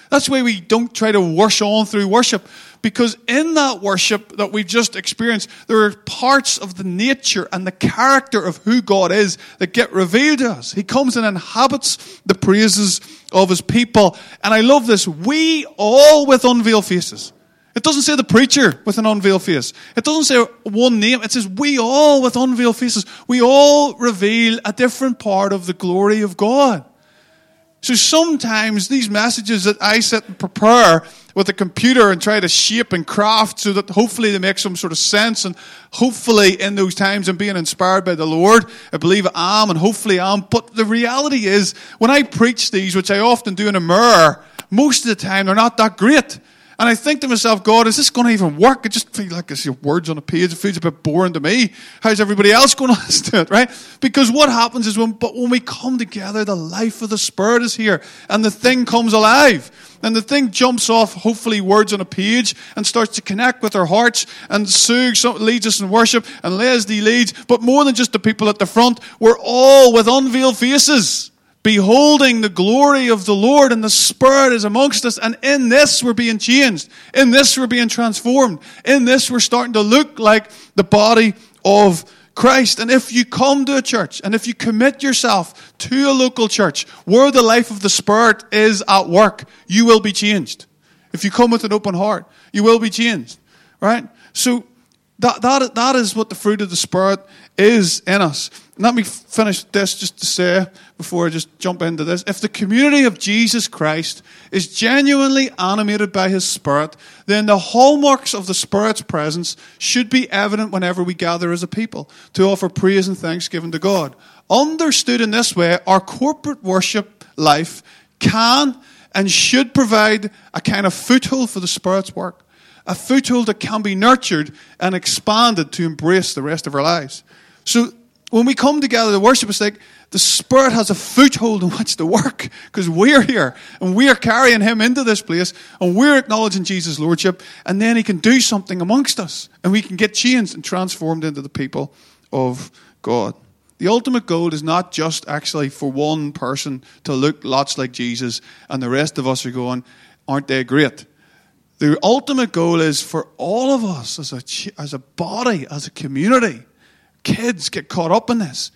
That's 0.10 0.28
why 0.28 0.42
we 0.42 0.60
don't 0.60 0.94
try 0.94 1.14
to 1.14 1.22
worship 1.22 1.66
on 1.66 1.86
through 1.86 2.06
worship, 2.10 2.46
because 2.82 3.16
in 3.30 3.54
that 3.54 3.82
worship 3.82 4.36
that 4.36 4.52
we've 4.52 4.68
just 4.68 4.98
experienced, 4.98 5.50
there 5.68 5.84
are 5.84 5.92
parts 5.92 6.58
of 6.58 6.76
the 6.76 6.84
nature 6.84 7.48
and 7.54 7.66
the 7.66 7.72
character 7.72 8.44
of 8.44 8.58
who 8.58 8.82
God 8.82 9.14
is 9.14 9.38
that 9.60 9.72
get 9.72 9.94
revealed 9.94 10.40
to 10.40 10.52
us. 10.52 10.74
He 10.74 10.84
comes 10.84 11.16
and 11.16 11.26
inhabits 11.26 12.22
the 12.26 12.36
praises 12.36 13.00
of 13.32 13.48
his 13.48 13.62
people. 13.62 14.18
And 14.44 14.54
I 14.54 14.60
love 14.60 14.86
this. 14.86 15.08
We 15.08 15.66
all 15.78 16.26
with 16.26 16.44
unveiled 16.44 16.86
faces. 16.86 17.32
It 17.74 17.84
doesn't 17.84 18.02
say 18.02 18.16
the 18.16 18.24
preacher 18.24 18.82
with 18.86 18.98
an 18.98 19.06
unveiled 19.06 19.44
face. 19.44 19.72
It 19.96 20.04
doesn't 20.04 20.26
say 20.26 20.44
one 20.64 21.00
name. 21.00 21.22
It 21.24 21.32
says 21.32 21.48
we 21.48 21.80
all 21.80 22.22
with 22.22 22.36
unveiled 22.36 22.76
faces. 22.76 23.06
We 23.28 23.42
all 23.42 23.94
reveal 23.94 24.60
a 24.66 24.74
different 24.74 25.20
part 25.20 25.54
of 25.54 25.66
the 25.66 25.74
glory 25.74 26.22
of 26.22 26.36
God. 26.36 26.84
So 27.82 27.96
sometimes 27.96 28.90
these 28.90 29.10
messages 29.10 29.64
that 29.64 29.82
I 29.82 30.02
sit 30.02 30.28
and 30.28 30.38
prepare 30.38 31.04
with 31.34 31.50
a 31.50 31.54
computer 31.54 32.12
and 32.12 32.22
try 32.22 32.40
to 32.40 32.48
shape 32.48 32.94
and 32.94 33.08
craft 33.08 33.60
so 33.60 33.74
that 33.74 33.90
hopefully 33.90 34.32
they 34.32 34.38
make 34.38 34.60
some 34.60 34.76
sort 34.76 34.92
of 34.92 35.00
sense 35.00 35.46
and 35.46 35.56
hopefully 35.92 36.62
in 36.62 36.76
those 36.76 36.94
times 36.94 37.28
I'm 37.28 37.38
being 37.38 37.58
inspired 37.58 38.06
by 38.06 38.14
the 38.14 38.28
Lord. 38.28 38.66
I 38.94 38.98
believe 38.98 39.28
I 39.34 39.64
am 39.64 39.72
and 39.72 39.80
hopefully 39.80 40.20
I 40.20 40.32
am. 40.32 40.42
But 40.42 40.76
the 40.76 40.86
reality 40.86 41.46
is 41.46 41.74
when 41.98 42.12
I 42.12 42.22
preach 42.22 42.70
these, 42.70 42.96
which 42.96 43.10
I 43.10 43.20
often 43.20 43.56
do 43.56 43.68
in 43.68 43.76
a 43.76 43.80
mirror, 43.80 44.44
most 44.70 45.06
of 45.06 45.10
the 45.10 45.16
time 45.16 45.48
they're 45.48 45.56
not 45.56 45.78
that 45.78 45.98
great. 45.98 46.40
And 46.82 46.90
I 46.90 46.96
think 46.96 47.22
to 47.22 47.28
myself, 47.28 47.64
God, 47.64 47.86
is 47.86 47.98
this 47.98 48.10
going 48.10 48.26
to 48.26 48.34
even 48.34 48.58
work? 48.58 48.88
It 48.88 48.92
just 48.92 49.16
feels 49.16 49.32
like 49.32 49.52
it's 49.52 49.64
your 49.64 49.78
words 49.84 50.10
on 50.10 50.18
a 50.18 50.22
page. 50.22 50.52
It 50.52 50.56
feels 50.56 50.78
a 50.78 50.82
bit 50.82 51.04
boring 51.04 51.34
to 51.34 51.40
me. 51.40 51.74
How's 52.02 52.20
everybody 52.20 52.52
else 52.52 52.74
going 52.74 52.92
to 52.96 53.00
listen 53.00 53.32
to 53.34 53.42
it, 53.42 53.52
right? 53.52 53.70
Because 54.00 54.32
what 54.32 54.50
happens 54.50 54.88
is 54.88 54.98
when, 54.98 55.12
but 55.12 55.36
when 55.36 55.52
we 55.52 55.60
come 55.60 56.00
together, 56.00 56.44
the 56.44 56.56
life 56.56 57.04
of 57.04 57.12
the 57.12 57.20
Spirit 57.20 57.62
is 57.62 57.76
here 57.76 58.02
and 58.32 58.44
the 58.44 58.50
thing 58.50 58.86
comes 58.86 59.14
alive. 59.14 59.70
And 60.02 60.16
the 60.16 60.24
thing 60.24 60.50
jumps 60.50 60.90
off, 60.90 61.14
hopefully, 61.14 61.62
words 61.62 61.94
on 61.94 62.02
a 62.02 62.06
page 62.06 62.56
and 62.76 62.88
starts 62.88 63.14
to 63.18 63.22
connect 63.22 63.62
with 63.62 63.76
our 63.76 63.86
hearts. 63.86 64.26
And 64.50 64.68
Sue 64.68 65.14
leads 65.34 65.68
us 65.68 65.82
in 65.82 65.90
worship, 65.92 66.26
and 66.42 66.58
Leslie 66.58 67.02
leads. 67.02 67.34
But 67.46 67.62
more 67.62 67.86
than 67.86 67.94
just 67.94 68.12
the 68.12 68.18
people 68.18 68.50
at 68.50 68.58
the 68.58 68.66
front, 68.66 69.02
we're 69.20 69.38
all 69.40 69.94
with 69.94 70.08
unveiled 70.08 70.58
faces 70.58 71.31
beholding 71.64 72.42
the 72.42 72.50
glory 72.50 73.10
of 73.10 73.26
the 73.26 73.36
Lord, 73.36 73.72
and 73.72 73.84
the 73.84 73.90
Spirit 73.90 74.54
is 74.54 74.64
amongst 74.64 75.06
us. 75.06 75.18
And 75.18 75.38
in 75.44 75.70
this, 75.70 76.04
we're 76.04 76.14
being 76.14 76.38
changed. 76.38 76.90
In 77.14 77.32
this, 77.32 77.58
we're 77.58 77.68
being 77.68 77.88
transformed. 77.88 78.60
In 78.86 79.06
this, 79.06 79.30
we're 79.30 79.40
starting 79.40 79.74
to 79.74 79.82
look 79.82 80.20
like 80.20 80.50
the 80.76 80.84
body 80.84 81.34
of 81.64 82.04
Christ. 82.34 82.80
And 82.80 82.90
if 82.90 83.12
you 83.12 83.26
come 83.26 83.66
to 83.66 83.78
a 83.78 83.82
church 83.82 84.22
and 84.24 84.34
if 84.34 84.48
you 84.48 84.54
commit 84.54 85.04
yourself 85.04 85.78
to 85.80 86.10
a 86.10 86.14
local 86.14 86.48
church 86.48 86.88
where 87.06 87.32
the 87.32 87.42
life 87.42 87.70
of 87.70 87.82
the 87.82 87.90
Spirit 87.90 88.44
is 88.52 88.84
at 88.88 89.08
work, 89.08 89.44
you 89.68 89.86
will 89.86 90.00
be 90.00 90.12
changed. 90.12 90.66
If 91.14 91.24
you 91.24 91.32
come 91.32 91.52
with 91.52 91.64
an 91.64 91.74
open 91.74 91.94
heart, 91.94 92.26
you 92.54 92.64
will 92.64 92.80
be 92.80 92.90
changed. 92.90 93.38
Right? 93.82 94.08
So 94.34 94.66
that, 95.20 95.42
that, 95.42 95.76
that 95.76 95.96
is 95.96 96.16
what 96.16 96.30
the 96.30 96.36
fruit 96.36 96.62
of 96.62 96.70
the 96.70 96.76
Spirit 96.76 97.20
is 97.58 98.00
in 98.08 98.22
us. 98.22 98.50
Let 98.82 98.96
me 98.96 99.04
finish 99.04 99.64
this 99.66 99.94
just 100.00 100.18
to 100.18 100.26
say 100.26 100.66
before 100.98 101.28
I 101.28 101.30
just 101.30 101.60
jump 101.60 101.84
into 101.84 102.04
this. 102.04 102.24
If 102.26 102.42
the 102.42 102.50
community 102.50 103.04
of 103.04 103.20
Jesus 103.20 103.68
Christ 103.68 104.24
is 104.52 104.74
genuinely 104.74 105.52
animated 105.60 106.12
by 106.12 106.30
His 106.30 106.46
Spirit, 106.46 106.98
then 107.28 107.46
the 107.46 107.60
hallmarks 107.60 108.34
of 108.34 108.48
the 108.48 108.56
Spirit's 108.56 109.04
presence 109.04 109.56
should 109.78 110.10
be 110.10 110.30
evident 110.32 110.72
whenever 110.72 111.04
we 111.04 111.14
gather 111.14 111.52
as 111.52 111.62
a 111.62 111.68
people 111.68 112.10
to 112.34 112.44
offer 112.44 112.70
praise 112.70 113.08
and 113.08 113.16
thanksgiving 113.16 113.72
to 113.72 113.80
God. 113.80 114.16
Understood 114.50 115.22
in 115.22 115.30
this 115.30 115.56
way, 115.56 115.78
our 115.86 116.00
corporate 116.00 116.64
worship 116.64 117.24
life 117.36 117.84
can 118.18 118.76
and 119.14 119.30
should 119.30 119.76
provide 119.76 120.32
a 120.56 120.62
kind 120.62 120.88
of 120.88 120.94
foothold 120.96 121.52
for 121.52 121.60
the 121.60 121.68
Spirit's 121.68 122.16
work 122.16 122.46
a 122.88 122.96
foothold 122.96 123.46
that 123.46 123.60
can 123.60 123.84
be 123.84 123.94
nurtured 123.94 124.52
and 124.80 124.96
expanded 124.96 125.72
to 125.72 125.86
embrace 125.86 126.34
the 126.34 126.42
rest 126.42 126.66
of 126.66 126.74
our 126.74 126.82
lives. 126.82 127.24
So 127.64 127.92
when 128.32 128.46
we 128.46 128.56
come 128.56 128.82
together 128.82 129.12
to 129.12 129.20
worship, 129.20 129.50
it's 129.50 129.62
like 129.62 129.76
the 130.10 130.18
Spirit 130.20 130.72
has 130.74 130.90
a 130.90 130.96
foothold 130.96 131.64
in 131.64 131.70
which 131.70 131.98
to 131.98 132.06
work 132.06 132.50
because 132.66 132.90
we're 132.90 133.22
here 133.22 133.56
and 133.80 133.96
we're 133.96 134.16
carrying 134.16 134.62
Him 134.62 134.82
into 134.82 135.04
this 135.04 135.22
place 135.22 135.54
and 135.80 135.96
we're 135.96 136.18
acknowledging 136.18 136.64
Jesus' 136.64 136.98
Lordship, 136.98 137.44
and 137.66 137.82
then 137.82 137.96
He 137.96 138.04
can 138.04 138.18
do 138.18 138.40
something 138.40 138.82
amongst 138.82 139.20
us 139.20 139.50
and 139.64 139.72
we 139.72 139.82
can 139.82 139.98
get 139.98 140.14
changed 140.14 140.56
and 140.56 140.64
transformed 140.64 141.24
into 141.24 141.42
the 141.42 141.50
people 141.50 141.94
of 142.34 142.72
God. 143.02 143.36
The 143.78 143.90
ultimate 143.90 144.26
goal 144.26 144.54
is 144.54 144.64
not 144.64 144.92
just 144.92 145.28
actually 145.28 145.70
for 145.70 145.92
one 145.92 146.32
person 146.32 146.84
to 147.04 147.14
look 147.14 147.44
lots 147.44 147.78
like 147.78 147.92
Jesus 147.92 148.40
and 148.70 148.82
the 148.82 148.90
rest 148.90 149.18
of 149.18 149.28
us 149.28 149.46
are 149.46 149.52
going, 149.52 149.84
aren't 150.28 150.48
they 150.48 150.64
great? 150.64 151.06
The 151.80 151.98
ultimate 152.04 152.54
goal 152.54 152.80
is 152.80 153.02
for 153.02 153.28
all 153.38 153.74
of 153.74 153.84
us 153.84 154.20
as 154.20 154.32
a, 154.32 154.82
as 154.82 154.94
a 154.94 155.00
body, 155.00 155.66
as 155.70 155.88
a 155.88 155.92
community. 155.92 156.64
Kids 157.24 157.70
get 157.70 157.90
caught 157.90 158.12
up 158.12 158.30
in 158.30 158.40
this. 158.40 158.72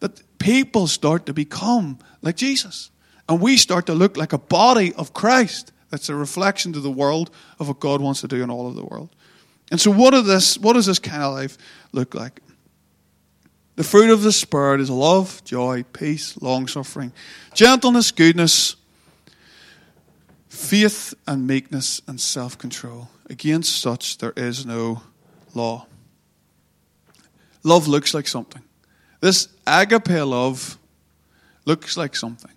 That 0.00 0.22
people 0.38 0.86
start 0.86 1.26
to 1.26 1.32
become 1.32 1.98
like 2.22 2.36
Jesus. 2.36 2.90
And 3.28 3.40
we 3.40 3.56
start 3.56 3.86
to 3.86 3.94
look 3.94 4.16
like 4.16 4.32
a 4.32 4.38
body 4.38 4.92
of 4.94 5.12
Christ 5.12 5.72
that's 5.90 6.08
a 6.08 6.14
reflection 6.14 6.72
to 6.72 6.80
the 6.80 6.90
world 6.90 7.30
of 7.58 7.68
what 7.68 7.80
God 7.80 8.00
wants 8.00 8.20
to 8.22 8.28
do 8.28 8.42
in 8.42 8.50
all 8.50 8.66
of 8.66 8.74
the 8.74 8.84
world. 8.84 9.10
And 9.70 9.80
so, 9.80 9.90
what, 9.90 10.10
this, 10.24 10.58
what 10.58 10.72
does 10.72 10.86
this 10.86 10.98
kind 10.98 11.22
of 11.22 11.34
life 11.34 11.56
look 11.92 12.14
like? 12.14 12.40
The 13.76 13.84
fruit 13.84 14.10
of 14.10 14.22
the 14.22 14.32
Spirit 14.32 14.80
is 14.80 14.90
love, 14.90 15.42
joy, 15.44 15.84
peace, 15.92 16.40
long 16.42 16.66
suffering, 16.66 17.12
gentleness, 17.54 18.10
goodness, 18.10 18.76
faith 20.48 21.14
and 21.26 21.46
meekness 21.46 22.02
and 22.06 22.20
self 22.20 22.58
control. 22.58 23.08
Against 23.28 23.80
such 23.80 24.18
there 24.18 24.32
is 24.36 24.66
no 24.66 25.02
law. 25.54 25.86
Love 27.62 27.88
looks 27.88 28.14
like 28.14 28.26
something. 28.26 28.62
This 29.20 29.48
agape 29.66 30.08
love 30.08 30.78
looks 31.64 31.96
like 31.96 32.16
something. 32.16 32.50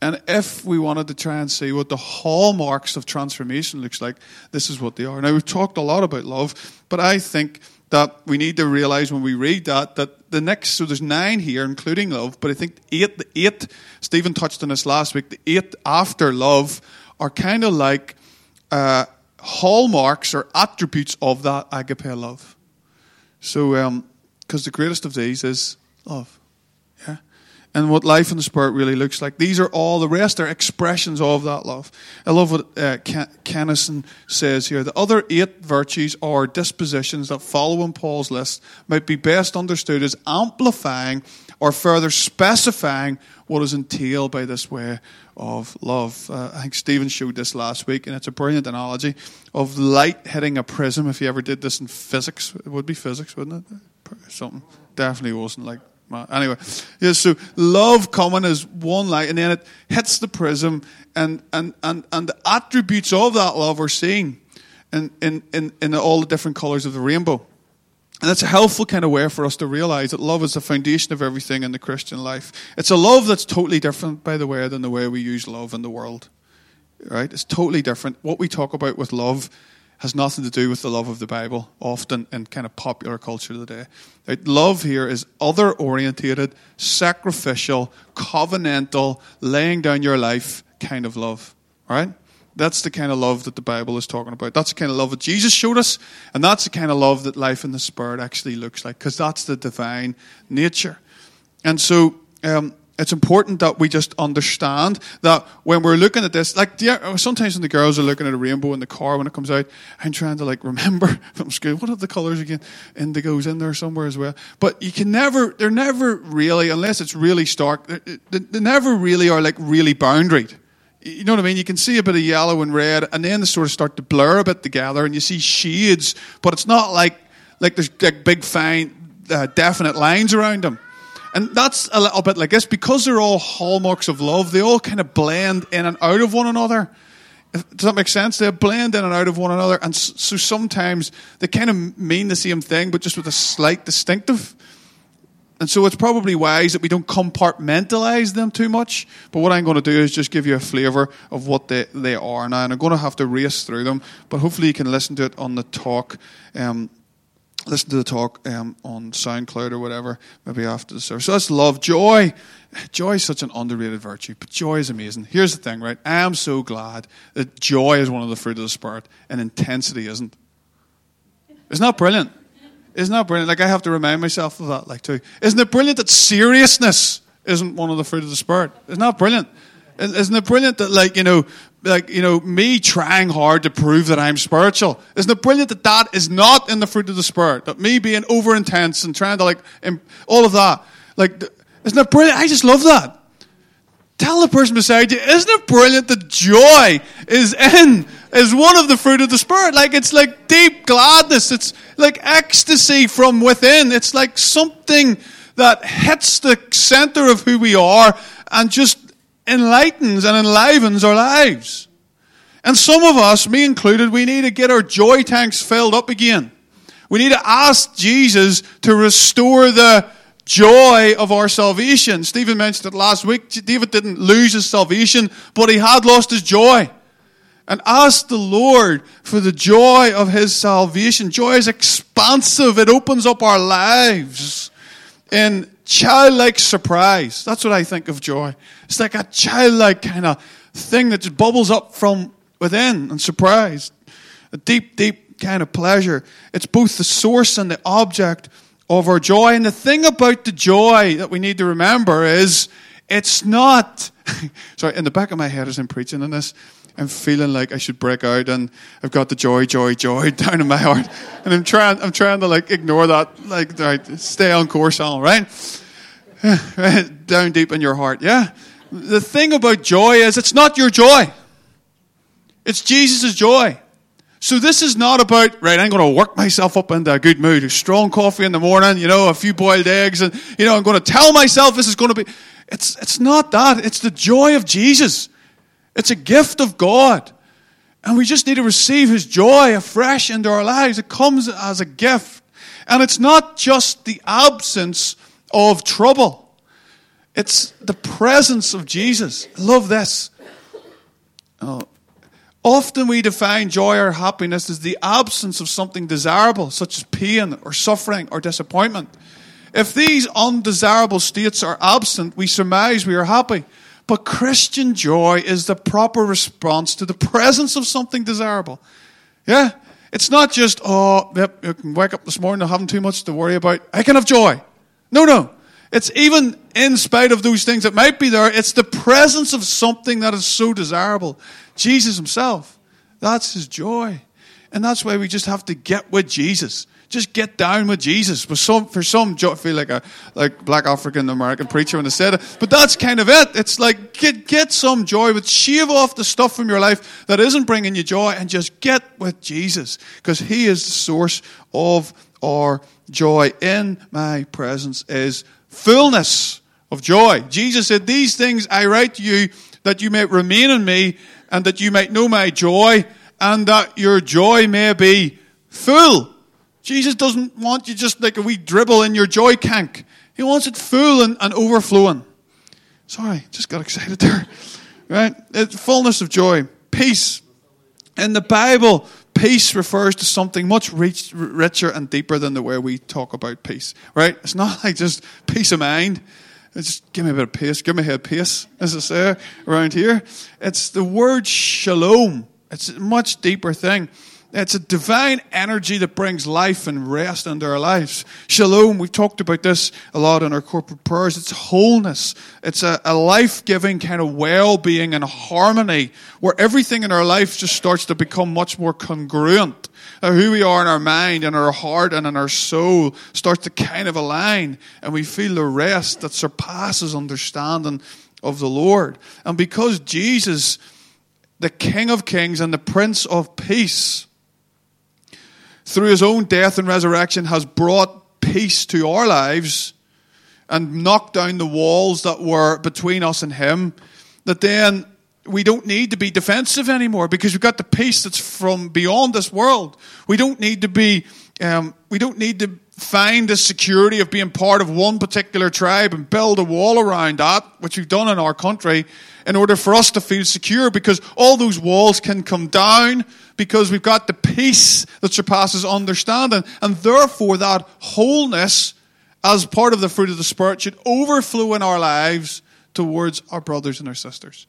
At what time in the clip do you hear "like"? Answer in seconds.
4.00-4.16, 17.72-18.16, 29.22-29.38, 55.66-55.80, 98.84-98.98, 106.56-106.78, 110.44-110.62, 119.40-119.56, 126.92-127.18, 127.58-127.74, 128.02-128.24, 132.36-132.50, 173.48-173.60, 174.88-175.02, 180.90-181.16, 181.84-182.08, 189.44-189.58, 191.16-191.42, 199.74-199.94, 200.12-200.48, 201.96-202.18, 204.14-204.38, 239.00-239.14, 257.52-257.72, 262.46-262.70, 263.46-263.78, 339.76-339.90, 340.34-340.64, 343.78-344.14, 368.20-368.36, 384.84-384.96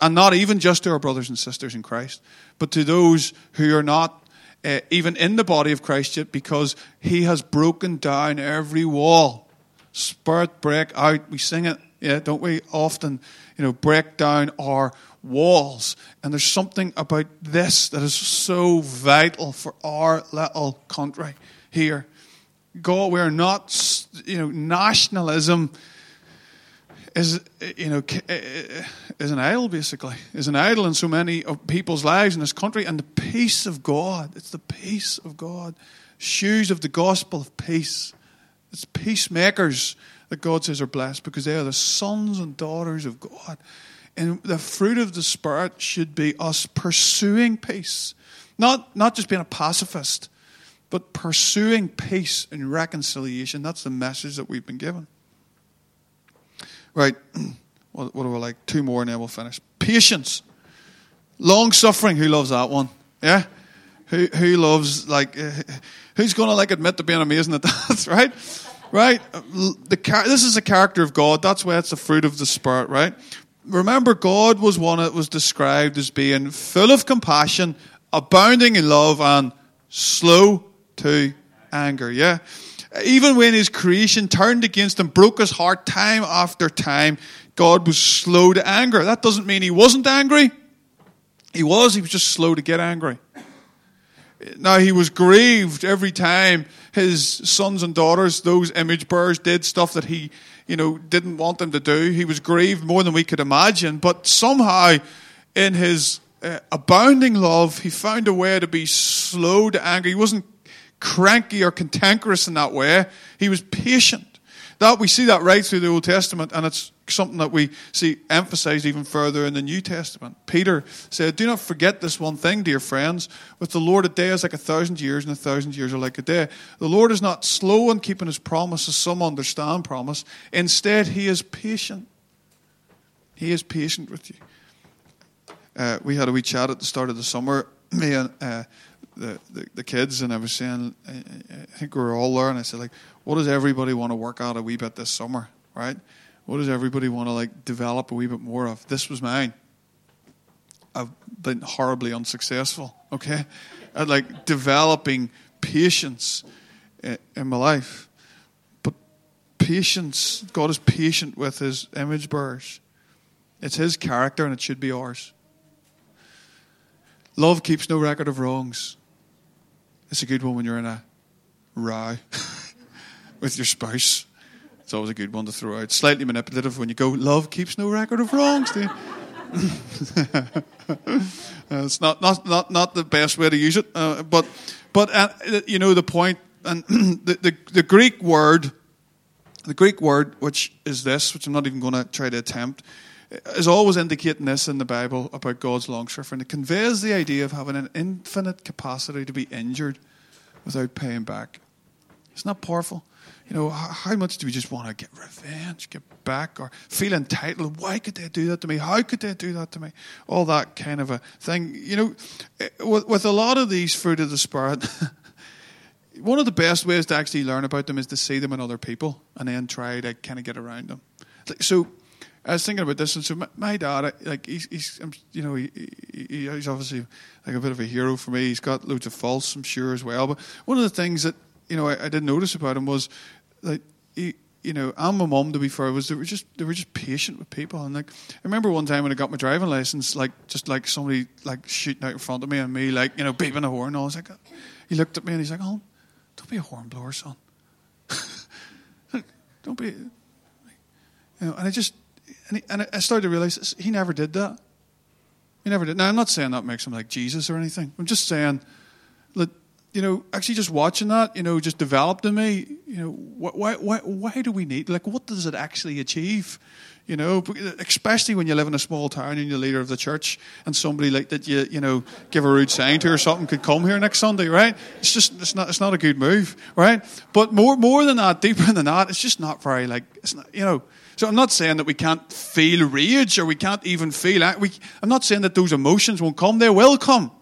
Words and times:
And 0.00 0.14
not 0.14 0.34
even 0.34 0.58
just 0.58 0.84
to 0.84 0.90
our 0.90 0.98
brothers 0.98 1.28
and 1.28 1.38
sisters 1.38 1.74
in 1.74 1.82
Christ, 1.82 2.22
but 2.58 2.70
to 2.72 2.84
those 2.84 3.32
who 3.52 3.76
are 3.76 3.82
not 3.82 4.24
uh, 4.64 4.80
even 4.90 5.16
in 5.16 5.36
the 5.36 5.44
body 5.44 5.72
of 5.72 5.82
Christ 5.82 6.16
yet 6.16 6.32
because 6.32 6.76
He 7.00 7.22
has 7.22 7.42
broken 7.42 7.96
down 7.96 8.38
every 8.38 8.84
wall. 8.84 9.48
Spirit 9.92 10.60
break 10.60 10.96
out. 10.96 11.30
We 11.30 11.38
sing 11.38 11.64
it, 11.64 11.78
yeah, 12.00 12.20
don't 12.20 12.40
we? 12.40 12.60
Often, 12.72 13.20
you 13.56 13.64
know, 13.64 13.72
break 13.72 14.16
down 14.16 14.50
our 14.58 14.92
walls. 15.22 15.96
And 16.22 16.32
there's 16.32 16.44
something 16.44 16.92
about 16.96 17.26
this 17.42 17.88
that 17.90 18.02
is 18.02 18.14
so 18.14 18.80
vital 18.80 19.52
for 19.52 19.74
our 19.84 20.24
little 20.32 20.78
country 20.88 21.34
here. 21.70 22.06
God, 22.80 23.12
we're 23.12 23.30
not, 23.30 24.06
you 24.24 24.38
know, 24.38 24.50
nationalism 24.50 25.72
is, 27.16 27.40
you 27.76 27.88
know, 27.88 28.02
is 29.18 29.30
an 29.30 29.38
idol, 29.38 29.68
basically, 29.68 30.14
is 30.32 30.46
an 30.46 30.54
idol 30.54 30.86
in 30.86 30.94
so 30.94 31.08
many 31.08 31.44
of 31.44 31.66
people's 31.66 32.04
lives 32.04 32.34
in 32.34 32.40
this 32.40 32.52
country. 32.52 32.84
And 32.84 32.98
the 32.98 33.22
peace 33.22 33.66
of 33.66 33.82
God, 33.82 34.36
it's 34.36 34.50
the 34.50 34.58
peace 34.58 35.18
of 35.18 35.36
God. 35.36 35.74
Shoes 36.18 36.70
of 36.70 36.80
the 36.80 36.88
gospel 36.88 37.40
of 37.40 37.56
peace. 37.56 38.12
It's 38.72 38.84
peacemakers 38.84 39.96
that 40.28 40.40
God 40.40 40.64
says 40.64 40.80
are 40.80 40.86
blessed 40.86 41.24
because 41.24 41.44
they 41.44 41.56
are 41.56 41.64
the 41.64 41.72
sons 41.72 42.38
and 42.38 42.56
daughters 42.56 43.06
of 43.06 43.18
God. 43.18 43.56
And 44.18 44.42
the 44.42 44.58
fruit 44.58 44.98
of 44.98 45.14
the 45.14 45.22
Spirit 45.22 45.80
should 45.80 46.16
be 46.16 46.34
us 46.40 46.66
pursuing 46.66 47.56
peace. 47.56 48.14
Not, 48.58 48.96
not 48.96 49.14
just 49.14 49.28
being 49.28 49.40
a 49.40 49.44
pacifist, 49.44 50.28
but 50.90 51.12
pursuing 51.12 51.88
peace 51.88 52.48
and 52.50 52.70
reconciliation. 52.70 53.62
That's 53.62 53.84
the 53.84 53.90
message 53.90 54.34
that 54.34 54.48
we've 54.48 54.66
been 54.66 54.76
given. 54.76 55.06
Right. 56.94 57.14
What, 57.92 58.14
what 58.14 58.26
we 58.26 58.38
like? 58.38 58.54
Two 58.66 58.84
more 58.84 59.02
and 59.02 59.08
then 59.08 59.18
we'll 59.18 59.26
finish. 59.26 59.60
Patience. 59.80 60.42
Long 61.40 61.72
suffering. 61.72 62.16
Who 62.16 62.28
loves 62.28 62.50
that 62.50 62.70
one? 62.70 62.90
Yeah? 63.20 63.42
Who, 64.06 64.26
who 64.26 64.56
loves, 64.56 65.08
like, 65.08 65.36
uh, 65.36 65.50
who's 66.14 66.32
going 66.32 66.48
to, 66.48 66.54
like, 66.54 66.70
admit 66.70 66.96
to 66.98 67.02
being 67.02 67.20
amazing 67.20 67.54
at 67.54 67.62
that, 67.62 68.06
right? 68.08 68.32
Right? 68.92 69.20
The, 69.32 69.98
this 70.26 70.44
is 70.44 70.54
the 70.54 70.62
character 70.62 71.02
of 71.02 71.12
God. 71.12 71.42
That's 71.42 71.64
why 71.64 71.76
it's 71.78 71.90
the 71.90 71.96
fruit 71.96 72.24
of 72.24 72.38
the 72.38 72.46
Spirit, 72.46 72.88
right? 72.88 73.14
Remember, 73.68 74.14
God 74.14 74.60
was 74.60 74.78
one 74.78 74.98
that 74.98 75.12
was 75.12 75.28
described 75.28 75.98
as 75.98 76.10
being 76.10 76.50
full 76.50 76.90
of 76.90 77.06
compassion, 77.06 77.76
abounding 78.12 78.76
in 78.76 78.88
love, 78.88 79.20
and 79.20 79.52
slow 79.88 80.64
to 80.96 81.34
anger. 81.70 82.10
Yeah? 82.10 82.38
Even 83.04 83.36
when 83.36 83.52
his 83.52 83.68
creation 83.68 84.28
turned 84.28 84.64
against 84.64 84.98
him, 84.98 85.08
broke 85.08 85.38
his 85.38 85.50
heart 85.50 85.84
time 85.84 86.22
after 86.24 86.70
time, 86.70 87.18
God 87.56 87.86
was 87.86 87.98
slow 87.98 88.52
to 88.52 88.66
anger. 88.66 89.04
That 89.04 89.20
doesn't 89.20 89.46
mean 89.46 89.62
he 89.62 89.70
wasn't 89.70 90.06
angry. 90.06 90.50
He 91.52 91.62
was, 91.62 91.94
he 91.94 92.00
was 92.00 92.10
just 92.10 92.28
slow 92.28 92.54
to 92.54 92.62
get 92.62 92.80
angry. 92.80 93.18
Now, 94.56 94.78
he 94.78 94.92
was 94.92 95.10
grieved 95.10 95.84
every 95.84 96.12
time 96.12 96.66
his 96.92 97.26
sons 97.26 97.82
and 97.82 97.94
daughters, 97.94 98.42
those 98.42 98.70
image 98.72 99.08
bearers, 99.08 99.38
did 99.38 99.64
stuff 99.64 99.94
that 99.94 100.04
he, 100.04 100.30
you 100.66 100.76
know, 100.76 100.98
didn't 100.98 101.38
want 101.38 101.58
them 101.58 101.72
to 101.72 101.80
do. 101.80 102.10
He 102.10 102.24
was 102.24 102.38
grieved 102.38 102.84
more 102.84 103.02
than 103.02 103.14
we 103.14 103.24
could 103.24 103.40
imagine. 103.40 103.98
But 103.98 104.26
somehow, 104.26 104.98
in 105.56 105.74
his 105.74 106.20
uh, 106.42 106.60
abounding 106.70 107.34
love, 107.34 107.80
he 107.80 107.90
found 107.90 108.28
a 108.28 108.34
way 108.34 108.60
to 108.60 108.68
be 108.68 108.86
slow 108.86 109.70
to 109.70 109.84
anger. 109.84 110.08
He 110.08 110.14
wasn't 110.14 110.44
cranky 111.00 111.64
or 111.64 111.72
cantankerous 111.72 112.46
in 112.46 112.54
that 112.54 112.72
way. 112.72 113.06
He 113.38 113.48
was 113.48 113.62
patient. 113.62 114.38
That 114.78 115.00
we 115.00 115.08
see 115.08 115.24
that 115.24 115.42
right 115.42 115.64
through 115.64 115.80
the 115.80 115.88
Old 115.88 116.04
Testament, 116.04 116.52
and 116.54 116.64
it's 116.64 116.92
something 117.10 117.38
that 117.38 117.52
we 117.52 117.70
see 117.92 118.18
emphasized 118.30 118.86
even 118.86 119.04
further 119.04 119.46
in 119.46 119.54
the 119.54 119.62
New 119.62 119.80
Testament. 119.80 120.36
Peter 120.46 120.84
said, 121.10 121.36
Do 121.36 121.46
not 121.46 121.60
forget 121.60 122.00
this 122.00 122.18
one 122.18 122.36
thing, 122.36 122.62
dear 122.62 122.80
friends. 122.80 123.28
With 123.58 123.70
the 123.70 123.80
Lord, 123.80 124.04
a 124.06 124.08
day 124.08 124.28
is 124.28 124.42
like 124.42 124.52
a 124.52 124.58
thousand 124.58 125.00
years, 125.00 125.24
and 125.24 125.32
a 125.32 125.36
thousand 125.36 125.76
years 125.76 125.92
are 125.92 125.98
like 125.98 126.18
a 126.18 126.22
day. 126.22 126.48
The 126.78 126.88
Lord 126.88 127.12
is 127.12 127.22
not 127.22 127.44
slow 127.44 127.90
in 127.90 128.00
keeping 128.00 128.26
his 128.26 128.38
promise, 128.38 128.88
as 128.88 128.96
some 128.96 129.22
understand 129.22 129.84
promise. 129.84 130.24
Instead, 130.52 131.08
he 131.08 131.28
is 131.28 131.42
patient. 131.42 132.08
He 133.34 133.52
is 133.52 133.62
patient 133.62 134.10
with 134.10 134.30
you. 134.30 134.36
Uh, 135.76 135.98
we 136.02 136.16
had 136.16 136.28
a 136.28 136.32
wee 136.32 136.42
chat 136.42 136.70
at 136.70 136.80
the 136.80 136.84
start 136.84 137.08
of 137.08 137.16
the 137.16 137.22
summer, 137.22 137.68
me 137.92 138.14
and 138.14 138.30
uh, 138.40 138.64
the, 139.16 139.38
the, 139.50 139.66
the, 139.74 139.84
kids, 139.84 140.22
and 140.22 140.32
I 140.32 140.36
was 140.36 140.52
saying, 140.52 140.94
I, 141.06 141.12
I 141.12 141.66
think 141.78 141.94
we 141.94 142.02
were 142.02 142.14
all 142.14 142.34
there, 142.36 142.50
and 142.50 142.58
I 142.58 142.62
said, 142.62 142.80
like, 142.80 142.92
what 143.24 143.36
does 143.36 143.48
everybody 143.48 143.92
want 143.94 144.10
to 144.10 144.16
work 144.16 144.40
out 144.40 144.56
a 144.56 144.62
wee 144.62 144.76
bit 144.76 144.96
this 144.96 145.10
summer, 145.10 145.48
right? 145.74 145.96
What 146.48 146.56
does 146.56 146.70
everybody 146.70 147.10
want 147.10 147.28
to 147.28 147.32
like 147.32 147.66
develop 147.66 148.10
a 148.10 148.14
wee 148.14 148.26
bit 148.26 148.40
more 148.40 148.66
of? 148.68 148.88
This 148.88 149.10
was 149.10 149.20
mine. 149.20 149.52
I've 150.94 151.10
been 151.42 151.60
horribly 151.60 152.14
unsuccessful, 152.14 152.96
okay, 153.12 153.44
at 153.94 154.08
like 154.08 154.46
developing 154.46 155.28
patience 155.60 156.44
in 157.02 157.18
my 157.48 157.58
life. 157.58 158.08
But 158.82 158.94
patience, 159.58 160.42
God 160.54 160.70
is 160.70 160.78
patient 160.78 161.36
with 161.36 161.58
His 161.58 161.86
image 161.94 162.30
bearers. 162.30 162.80
It's 163.60 163.76
His 163.76 163.98
character, 163.98 164.46
and 164.46 164.54
it 164.54 164.60
should 164.62 164.80
be 164.80 164.90
ours. 164.90 165.34
Love 167.36 167.62
keeps 167.62 167.90
no 167.90 167.98
record 167.98 168.26
of 168.26 168.38
wrongs. 168.38 168.96
It's 170.10 170.22
a 170.22 170.26
good 170.26 170.42
one 170.42 170.54
when 170.54 170.64
you're 170.64 170.78
in 170.78 170.86
a 170.86 171.04
row 171.74 172.16
with 173.40 173.58
your 173.58 173.66
spouse. 173.66 174.24
It's 174.88 174.94
always 174.94 175.10
a 175.10 175.14
good 175.14 175.34
one 175.34 175.44
to 175.44 175.52
throw 175.52 175.78
out. 175.78 175.92
Slightly 175.92 176.24
manipulative 176.24 176.78
when 176.78 176.88
you 176.88 176.94
go, 176.94 177.10
love 177.10 177.50
keeps 177.50 177.76
no 177.76 177.90
record 177.90 178.20
of 178.20 178.32
wrongs, 178.32 178.70
do 178.70 178.88
it's 181.70 182.00
not, 182.00 182.22
not, 182.22 182.46
not, 182.46 182.70
not 182.70 182.94
the 182.94 183.04
best 183.04 183.36
way 183.36 183.50
to 183.50 183.56
use 183.58 183.76
it, 183.76 183.84
uh, 183.94 184.22
but, 184.22 184.46
but 184.94 185.10
uh, 185.12 185.28
you 185.66 185.78
know 185.78 185.92
the 185.92 186.02
point. 186.02 186.38
And 186.64 186.84
the, 186.88 187.38
the, 187.38 187.56
the 187.70 187.82
Greek 187.82 188.22
word, 188.22 188.72
the 189.66 189.74
Greek 189.74 190.00
word, 190.00 190.36
which 190.40 190.72
is 190.86 191.04
this, 191.04 191.34
which 191.34 191.46
I'm 191.46 191.52
not 191.52 191.66
even 191.66 191.80
going 191.80 191.92
to 191.92 192.04
try 192.04 192.30
to 192.30 192.38
attempt, 192.38 192.82
is 193.56 193.68
always 193.68 193.98
indicating 193.98 194.46
this 194.46 194.68
in 194.68 194.78
the 194.78 194.86
Bible 194.86 195.28
about 195.34 195.60
God's 195.60 195.90
long 195.90 196.08
suffering. 196.08 196.40
It 196.40 196.48
conveys 196.48 197.02
the 197.02 197.12
idea 197.12 197.44
of 197.44 197.52
having 197.52 197.76
an 197.76 197.90
infinite 197.94 198.64
capacity 198.64 199.26
to 199.26 199.34
be 199.34 199.48
injured 199.50 199.98
without 200.64 200.94
paying 200.94 201.24
back. 201.24 201.60
Isn't 202.34 202.48
that 202.48 202.66
powerful? 202.66 203.04
You 203.48 203.56
know, 203.56 203.70
how 203.70 204.14
much 204.14 204.36
do 204.36 204.46
we 204.46 204.52
just 204.52 204.70
want 204.70 204.88
to 204.88 204.94
get 204.94 205.08
revenge, 205.18 205.88
get 205.88 206.02
back, 206.24 206.60
or 206.60 206.70
feel 206.88 207.14
entitled? 207.14 207.80
Why 207.80 207.98
could 207.98 208.14
they 208.14 208.28
do 208.28 208.48
that 208.48 208.60
to 208.60 208.68
me? 208.68 208.76
How 208.76 209.00
could 209.00 209.20
they 209.20 209.32
do 209.32 209.54
that 209.54 209.72
to 209.72 209.80
me? 209.80 209.92
All 210.26 210.44
that 210.46 210.76
kind 210.76 211.00
of 211.00 211.10
a 211.10 211.18
thing. 211.40 211.72
You 211.74 211.96
know, 211.96 212.14
eh, 212.60 212.68
with, 212.80 213.08
with 213.08 213.24
a 213.24 213.30
lot 213.30 213.56
of 213.56 213.70
these 213.70 213.94
fruit 213.94 214.20
of 214.20 214.28
the 214.28 214.36
Spirit, 214.36 214.86
one 216.20 216.38
of 216.38 216.44
the 216.44 216.52
best 216.52 216.84
ways 216.84 217.06
to 217.06 217.14
actually 217.14 217.44
learn 217.44 217.64
about 217.64 217.86
them 217.86 217.96
is 217.96 218.06
to 218.08 218.18
see 218.18 218.38
them 218.38 218.52
in 218.52 218.60
other 218.60 218.76
people 218.76 219.22
and 219.36 219.48
then 219.48 219.66
try 219.66 220.02
to 220.02 220.12
kind 220.12 220.38
of 220.38 220.44
get 220.44 220.58
around 220.58 220.88
them. 220.88 221.00
So, 221.60 221.86
I 222.44 222.52
was 222.52 222.64
thinking 222.64 222.82
about 222.82 222.96
this, 222.96 223.14
and 223.14 223.24
so 223.24 223.34
my, 223.34 223.48
my 223.56 223.76
dad, 223.76 224.12
like 224.22 224.46
he's, 224.46 224.66
he's 224.70 225.00
you 225.32 225.42
know, 225.42 225.54
he, 225.54 225.70
he, 226.12 226.48
he's 226.48 226.68
obviously 226.68 227.06
like 227.46 227.56
a 227.56 227.60
bit 227.60 227.72
of 227.72 227.80
a 227.80 227.84
hero 227.84 228.16
for 228.16 228.30
me. 228.30 228.40
He's 228.40 228.60
got 228.60 228.86
loads 228.86 229.06
of 229.06 229.12
faults, 229.12 229.54
I'm 229.54 229.62
sure 229.62 229.92
as 229.92 230.04
well. 230.04 230.26
But 230.26 230.38
one 230.64 230.78
of 230.78 230.82
the 230.82 230.90
things 230.90 231.24
that 231.24 231.34
you 231.68 231.76
know 231.76 231.88
I, 231.88 232.06
I 232.06 232.08
did 232.08 232.22
notice 232.22 232.54
about 232.54 232.76
him 232.76 232.86
was 232.86 233.08
like 233.62 233.82
he, 234.14 234.34
you 234.62 234.72
know, 234.72 234.92
and 234.96 235.18
my 235.18 235.26
mum 235.26 235.52
to 235.52 235.58
be 235.58 235.68
fair 235.68 235.92
was 235.92 236.08
they 236.08 236.14
were 236.14 236.24
just 236.24 236.46
they 236.58 236.64
were 236.64 236.74
just 236.74 236.92
patient 236.92 237.38
with 237.38 237.48
people 237.50 237.84
and 237.84 237.94
like 237.94 238.10
I 238.10 238.40
remember 238.44 238.70
one 238.70 238.86
time 238.86 239.02
when 239.02 239.12
I 239.12 239.14
got 239.14 239.30
my 239.30 239.36
driving 239.36 239.68
license, 239.68 240.16
like 240.16 240.32
just 240.46 240.68
like 240.68 240.86
somebody 240.86 241.26
like 241.44 241.68
shooting 241.68 242.04
out 242.04 242.12
in 242.12 242.18
front 242.18 242.42
of 242.42 242.50
me 242.50 242.58
and 242.58 242.72
me 242.72 242.90
like 242.90 243.16
you 243.16 243.24
know 243.24 243.32
beeping 243.32 243.64
a 243.64 243.68
horn. 243.68 243.88
And 243.88 243.96
I 243.96 244.00
was 244.00 244.16
like, 244.16 244.28
he 244.88 244.94
looked 244.94 245.16
at 245.16 245.24
me 245.24 245.32
and 245.32 245.40
he's 245.40 245.50
like, 245.50 245.60
"Oh, 245.62 245.80
don't 246.36 246.50
be 246.50 246.56
a 246.56 246.60
horn 246.60 246.88
blower, 246.88 247.12
son. 247.12 247.36
don't 249.62 249.78
be." 249.78 249.86
You 249.86 250.10
know, 251.40 251.54
and 251.54 251.68
I 251.68 251.70
just 251.70 251.94
and, 252.48 252.58
he, 252.58 252.64
and 252.68 252.86
I 252.92 252.98
started 252.98 253.22
to 253.22 253.28
realize 253.28 253.74
he 253.78 253.90
never 253.90 254.12
did 254.12 254.32
that. 254.32 254.58
He 255.64 255.70
never 255.70 255.84
did. 255.84 255.96
Now 255.96 256.08
I'm 256.08 256.16
not 256.16 256.28
saying 256.28 256.50
that 256.52 256.64
makes 256.64 256.86
him 256.86 256.92
like 256.92 257.08
Jesus 257.08 257.50
or 257.50 257.56
anything. 257.56 257.92
I'm 257.98 258.06
just 258.06 258.26
saying 258.26 258.60
that 259.34 259.50
you 259.92 260.02
know, 260.02 260.24
actually 260.32 260.54
just 260.54 260.70
watching 260.70 261.08
that, 261.08 261.34
you 261.34 261.42
know, 261.42 261.58
just 261.60 261.78
developed 261.78 262.24
in 262.26 262.34
me, 262.34 262.76
you 262.86 262.96
know, 262.98 263.10
why, 263.10 263.74
why, 263.74 263.98
why 263.98 264.42
do 264.42 264.52
we 264.52 264.64
need, 264.64 264.88
like, 264.88 265.06
what 265.06 265.26
does 265.26 265.46
it 265.46 265.54
actually 265.54 265.98
achieve? 265.98 266.58
You 267.06 267.16
know, 267.16 267.42
especially 267.78 268.34
when 268.34 268.46
you 268.46 268.54
live 268.54 268.66
in 268.66 268.74
a 268.74 268.78
small 268.78 269.08
town 269.08 269.38
and 269.38 269.48
you're 269.48 269.56
leader 269.56 269.80
of 269.80 269.88
the 269.88 269.96
church 269.96 270.38
and 270.66 270.76
somebody 270.76 271.10
like 271.10 271.30
that 271.30 271.48
you, 271.48 271.66
you 271.70 271.80
know, 271.80 272.04
give 272.30 272.44
a 272.44 272.48
rude 272.48 272.68
sign 272.70 273.00
to 273.00 273.10
or 273.10 273.16
something 273.16 273.46
could 273.46 273.62
come 273.62 273.82
here 273.84 273.98
next 273.98 274.18
Sunday, 274.18 274.48
right? 274.48 274.76
It's 274.98 275.14
just, 275.14 275.40
it's 275.40 275.54
not, 275.54 275.70
it's 275.70 275.80
not 275.80 275.94
a 275.94 275.98
good 275.98 276.18
move, 276.18 276.54
right? 276.76 277.02
But 277.32 277.54
more, 277.54 277.78
more 277.78 278.04
than 278.04 278.18
that, 278.18 278.42
deeper 278.42 278.70
than 278.70 278.84
that, 278.84 279.08
it's 279.08 279.22
just 279.22 279.40
not 279.40 279.62
very, 279.62 279.86
like, 279.86 280.04
it's 280.16 280.34
not, 280.34 280.54
you 280.54 280.66
know, 280.66 280.82
so 281.16 281.26
I'm 281.26 281.34
not 281.34 281.50
saying 281.50 281.78
that 281.78 281.84
we 281.84 281.94
can't 281.94 282.30
feel 282.30 282.86
rage 282.86 283.38
or 283.38 283.46
we 283.46 283.54
can't 283.54 283.84
even 283.86 284.10
feel, 284.10 284.42
we, 284.60 284.70
I'm 285.02 285.08
not 285.08 285.24
saying 285.24 285.40
that 285.42 285.54
those 285.54 285.72
emotions 285.72 286.20
won't 286.20 286.36
come, 286.36 286.58
they 286.58 286.68
will 286.68 286.98
come. 286.98 287.32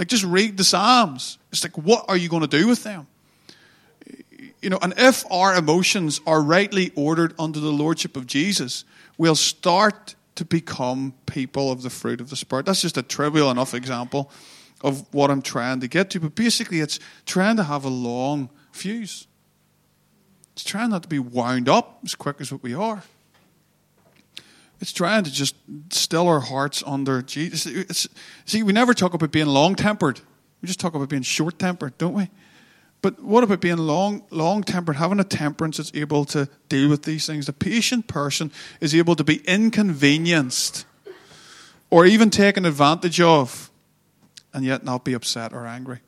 Like, 0.00 0.08
just 0.08 0.24
read 0.24 0.56
the 0.56 0.64
Psalms. 0.64 1.36
It's 1.52 1.62
like, 1.62 1.76
what 1.76 2.06
are 2.08 2.16
you 2.16 2.30
going 2.30 2.40
to 2.40 2.48
do 2.48 2.66
with 2.66 2.84
them? 2.84 3.06
You 4.62 4.70
know, 4.70 4.78
and 4.80 4.94
if 4.96 5.30
our 5.30 5.54
emotions 5.54 6.22
are 6.26 6.40
rightly 6.40 6.90
ordered 6.96 7.34
under 7.38 7.60
the 7.60 7.70
lordship 7.70 8.16
of 8.16 8.26
Jesus, 8.26 8.86
we'll 9.18 9.34
start 9.34 10.14
to 10.36 10.46
become 10.46 11.12
people 11.26 11.70
of 11.70 11.82
the 11.82 11.90
fruit 11.90 12.22
of 12.22 12.30
the 12.30 12.36
Spirit. 12.36 12.64
That's 12.64 12.80
just 12.80 12.96
a 12.96 13.02
trivial 13.02 13.50
enough 13.50 13.74
example 13.74 14.30
of 14.80 15.06
what 15.12 15.30
I'm 15.30 15.42
trying 15.42 15.80
to 15.80 15.86
get 15.86 16.08
to. 16.10 16.20
But 16.20 16.34
basically, 16.34 16.80
it's 16.80 16.98
trying 17.26 17.56
to 17.56 17.64
have 17.64 17.84
a 17.84 17.90
long 17.90 18.48
fuse. 18.72 19.26
It's 20.54 20.64
trying 20.64 20.88
not 20.88 21.02
to 21.02 21.10
be 21.10 21.18
wound 21.18 21.68
up 21.68 21.98
as 22.04 22.14
quick 22.14 22.40
as 22.40 22.50
what 22.50 22.62
we 22.62 22.72
are. 22.72 23.02
It's 24.80 24.92
trying 24.92 25.24
to 25.24 25.30
just 25.30 25.54
still 25.90 26.26
our 26.26 26.40
hearts 26.40 26.82
under 26.86 27.20
Jesus. 27.22 27.66
It's, 27.66 28.08
see, 28.46 28.62
we 28.62 28.72
never 28.72 28.94
talk 28.94 29.12
about 29.12 29.30
being 29.30 29.46
long 29.46 29.74
tempered. 29.74 30.20
We 30.62 30.66
just 30.66 30.80
talk 30.80 30.94
about 30.94 31.08
being 31.08 31.22
short 31.22 31.58
tempered, 31.58 31.96
don't 31.98 32.14
we? 32.14 32.30
But 33.02 33.22
what 33.22 33.44
about 33.44 33.60
being 33.60 33.78
long 33.78 34.24
long 34.30 34.62
tempered, 34.62 34.96
having 34.96 35.20
a 35.20 35.24
temperance 35.24 35.78
that's 35.78 35.92
able 35.94 36.24
to 36.26 36.48
deal 36.68 36.88
with 36.88 37.04
these 37.04 37.26
things? 37.26 37.46
The 37.46 37.52
patient 37.52 38.08
person 38.08 38.50
is 38.80 38.94
able 38.94 39.16
to 39.16 39.24
be 39.24 39.36
inconvenienced 39.46 40.84
or 41.88 42.04
even 42.06 42.30
taken 42.30 42.64
advantage 42.64 43.20
of 43.20 43.70
and 44.52 44.64
yet 44.64 44.84
not 44.84 45.04
be 45.04 45.12
upset 45.12 45.52
or 45.52 45.66
angry. 45.66 46.00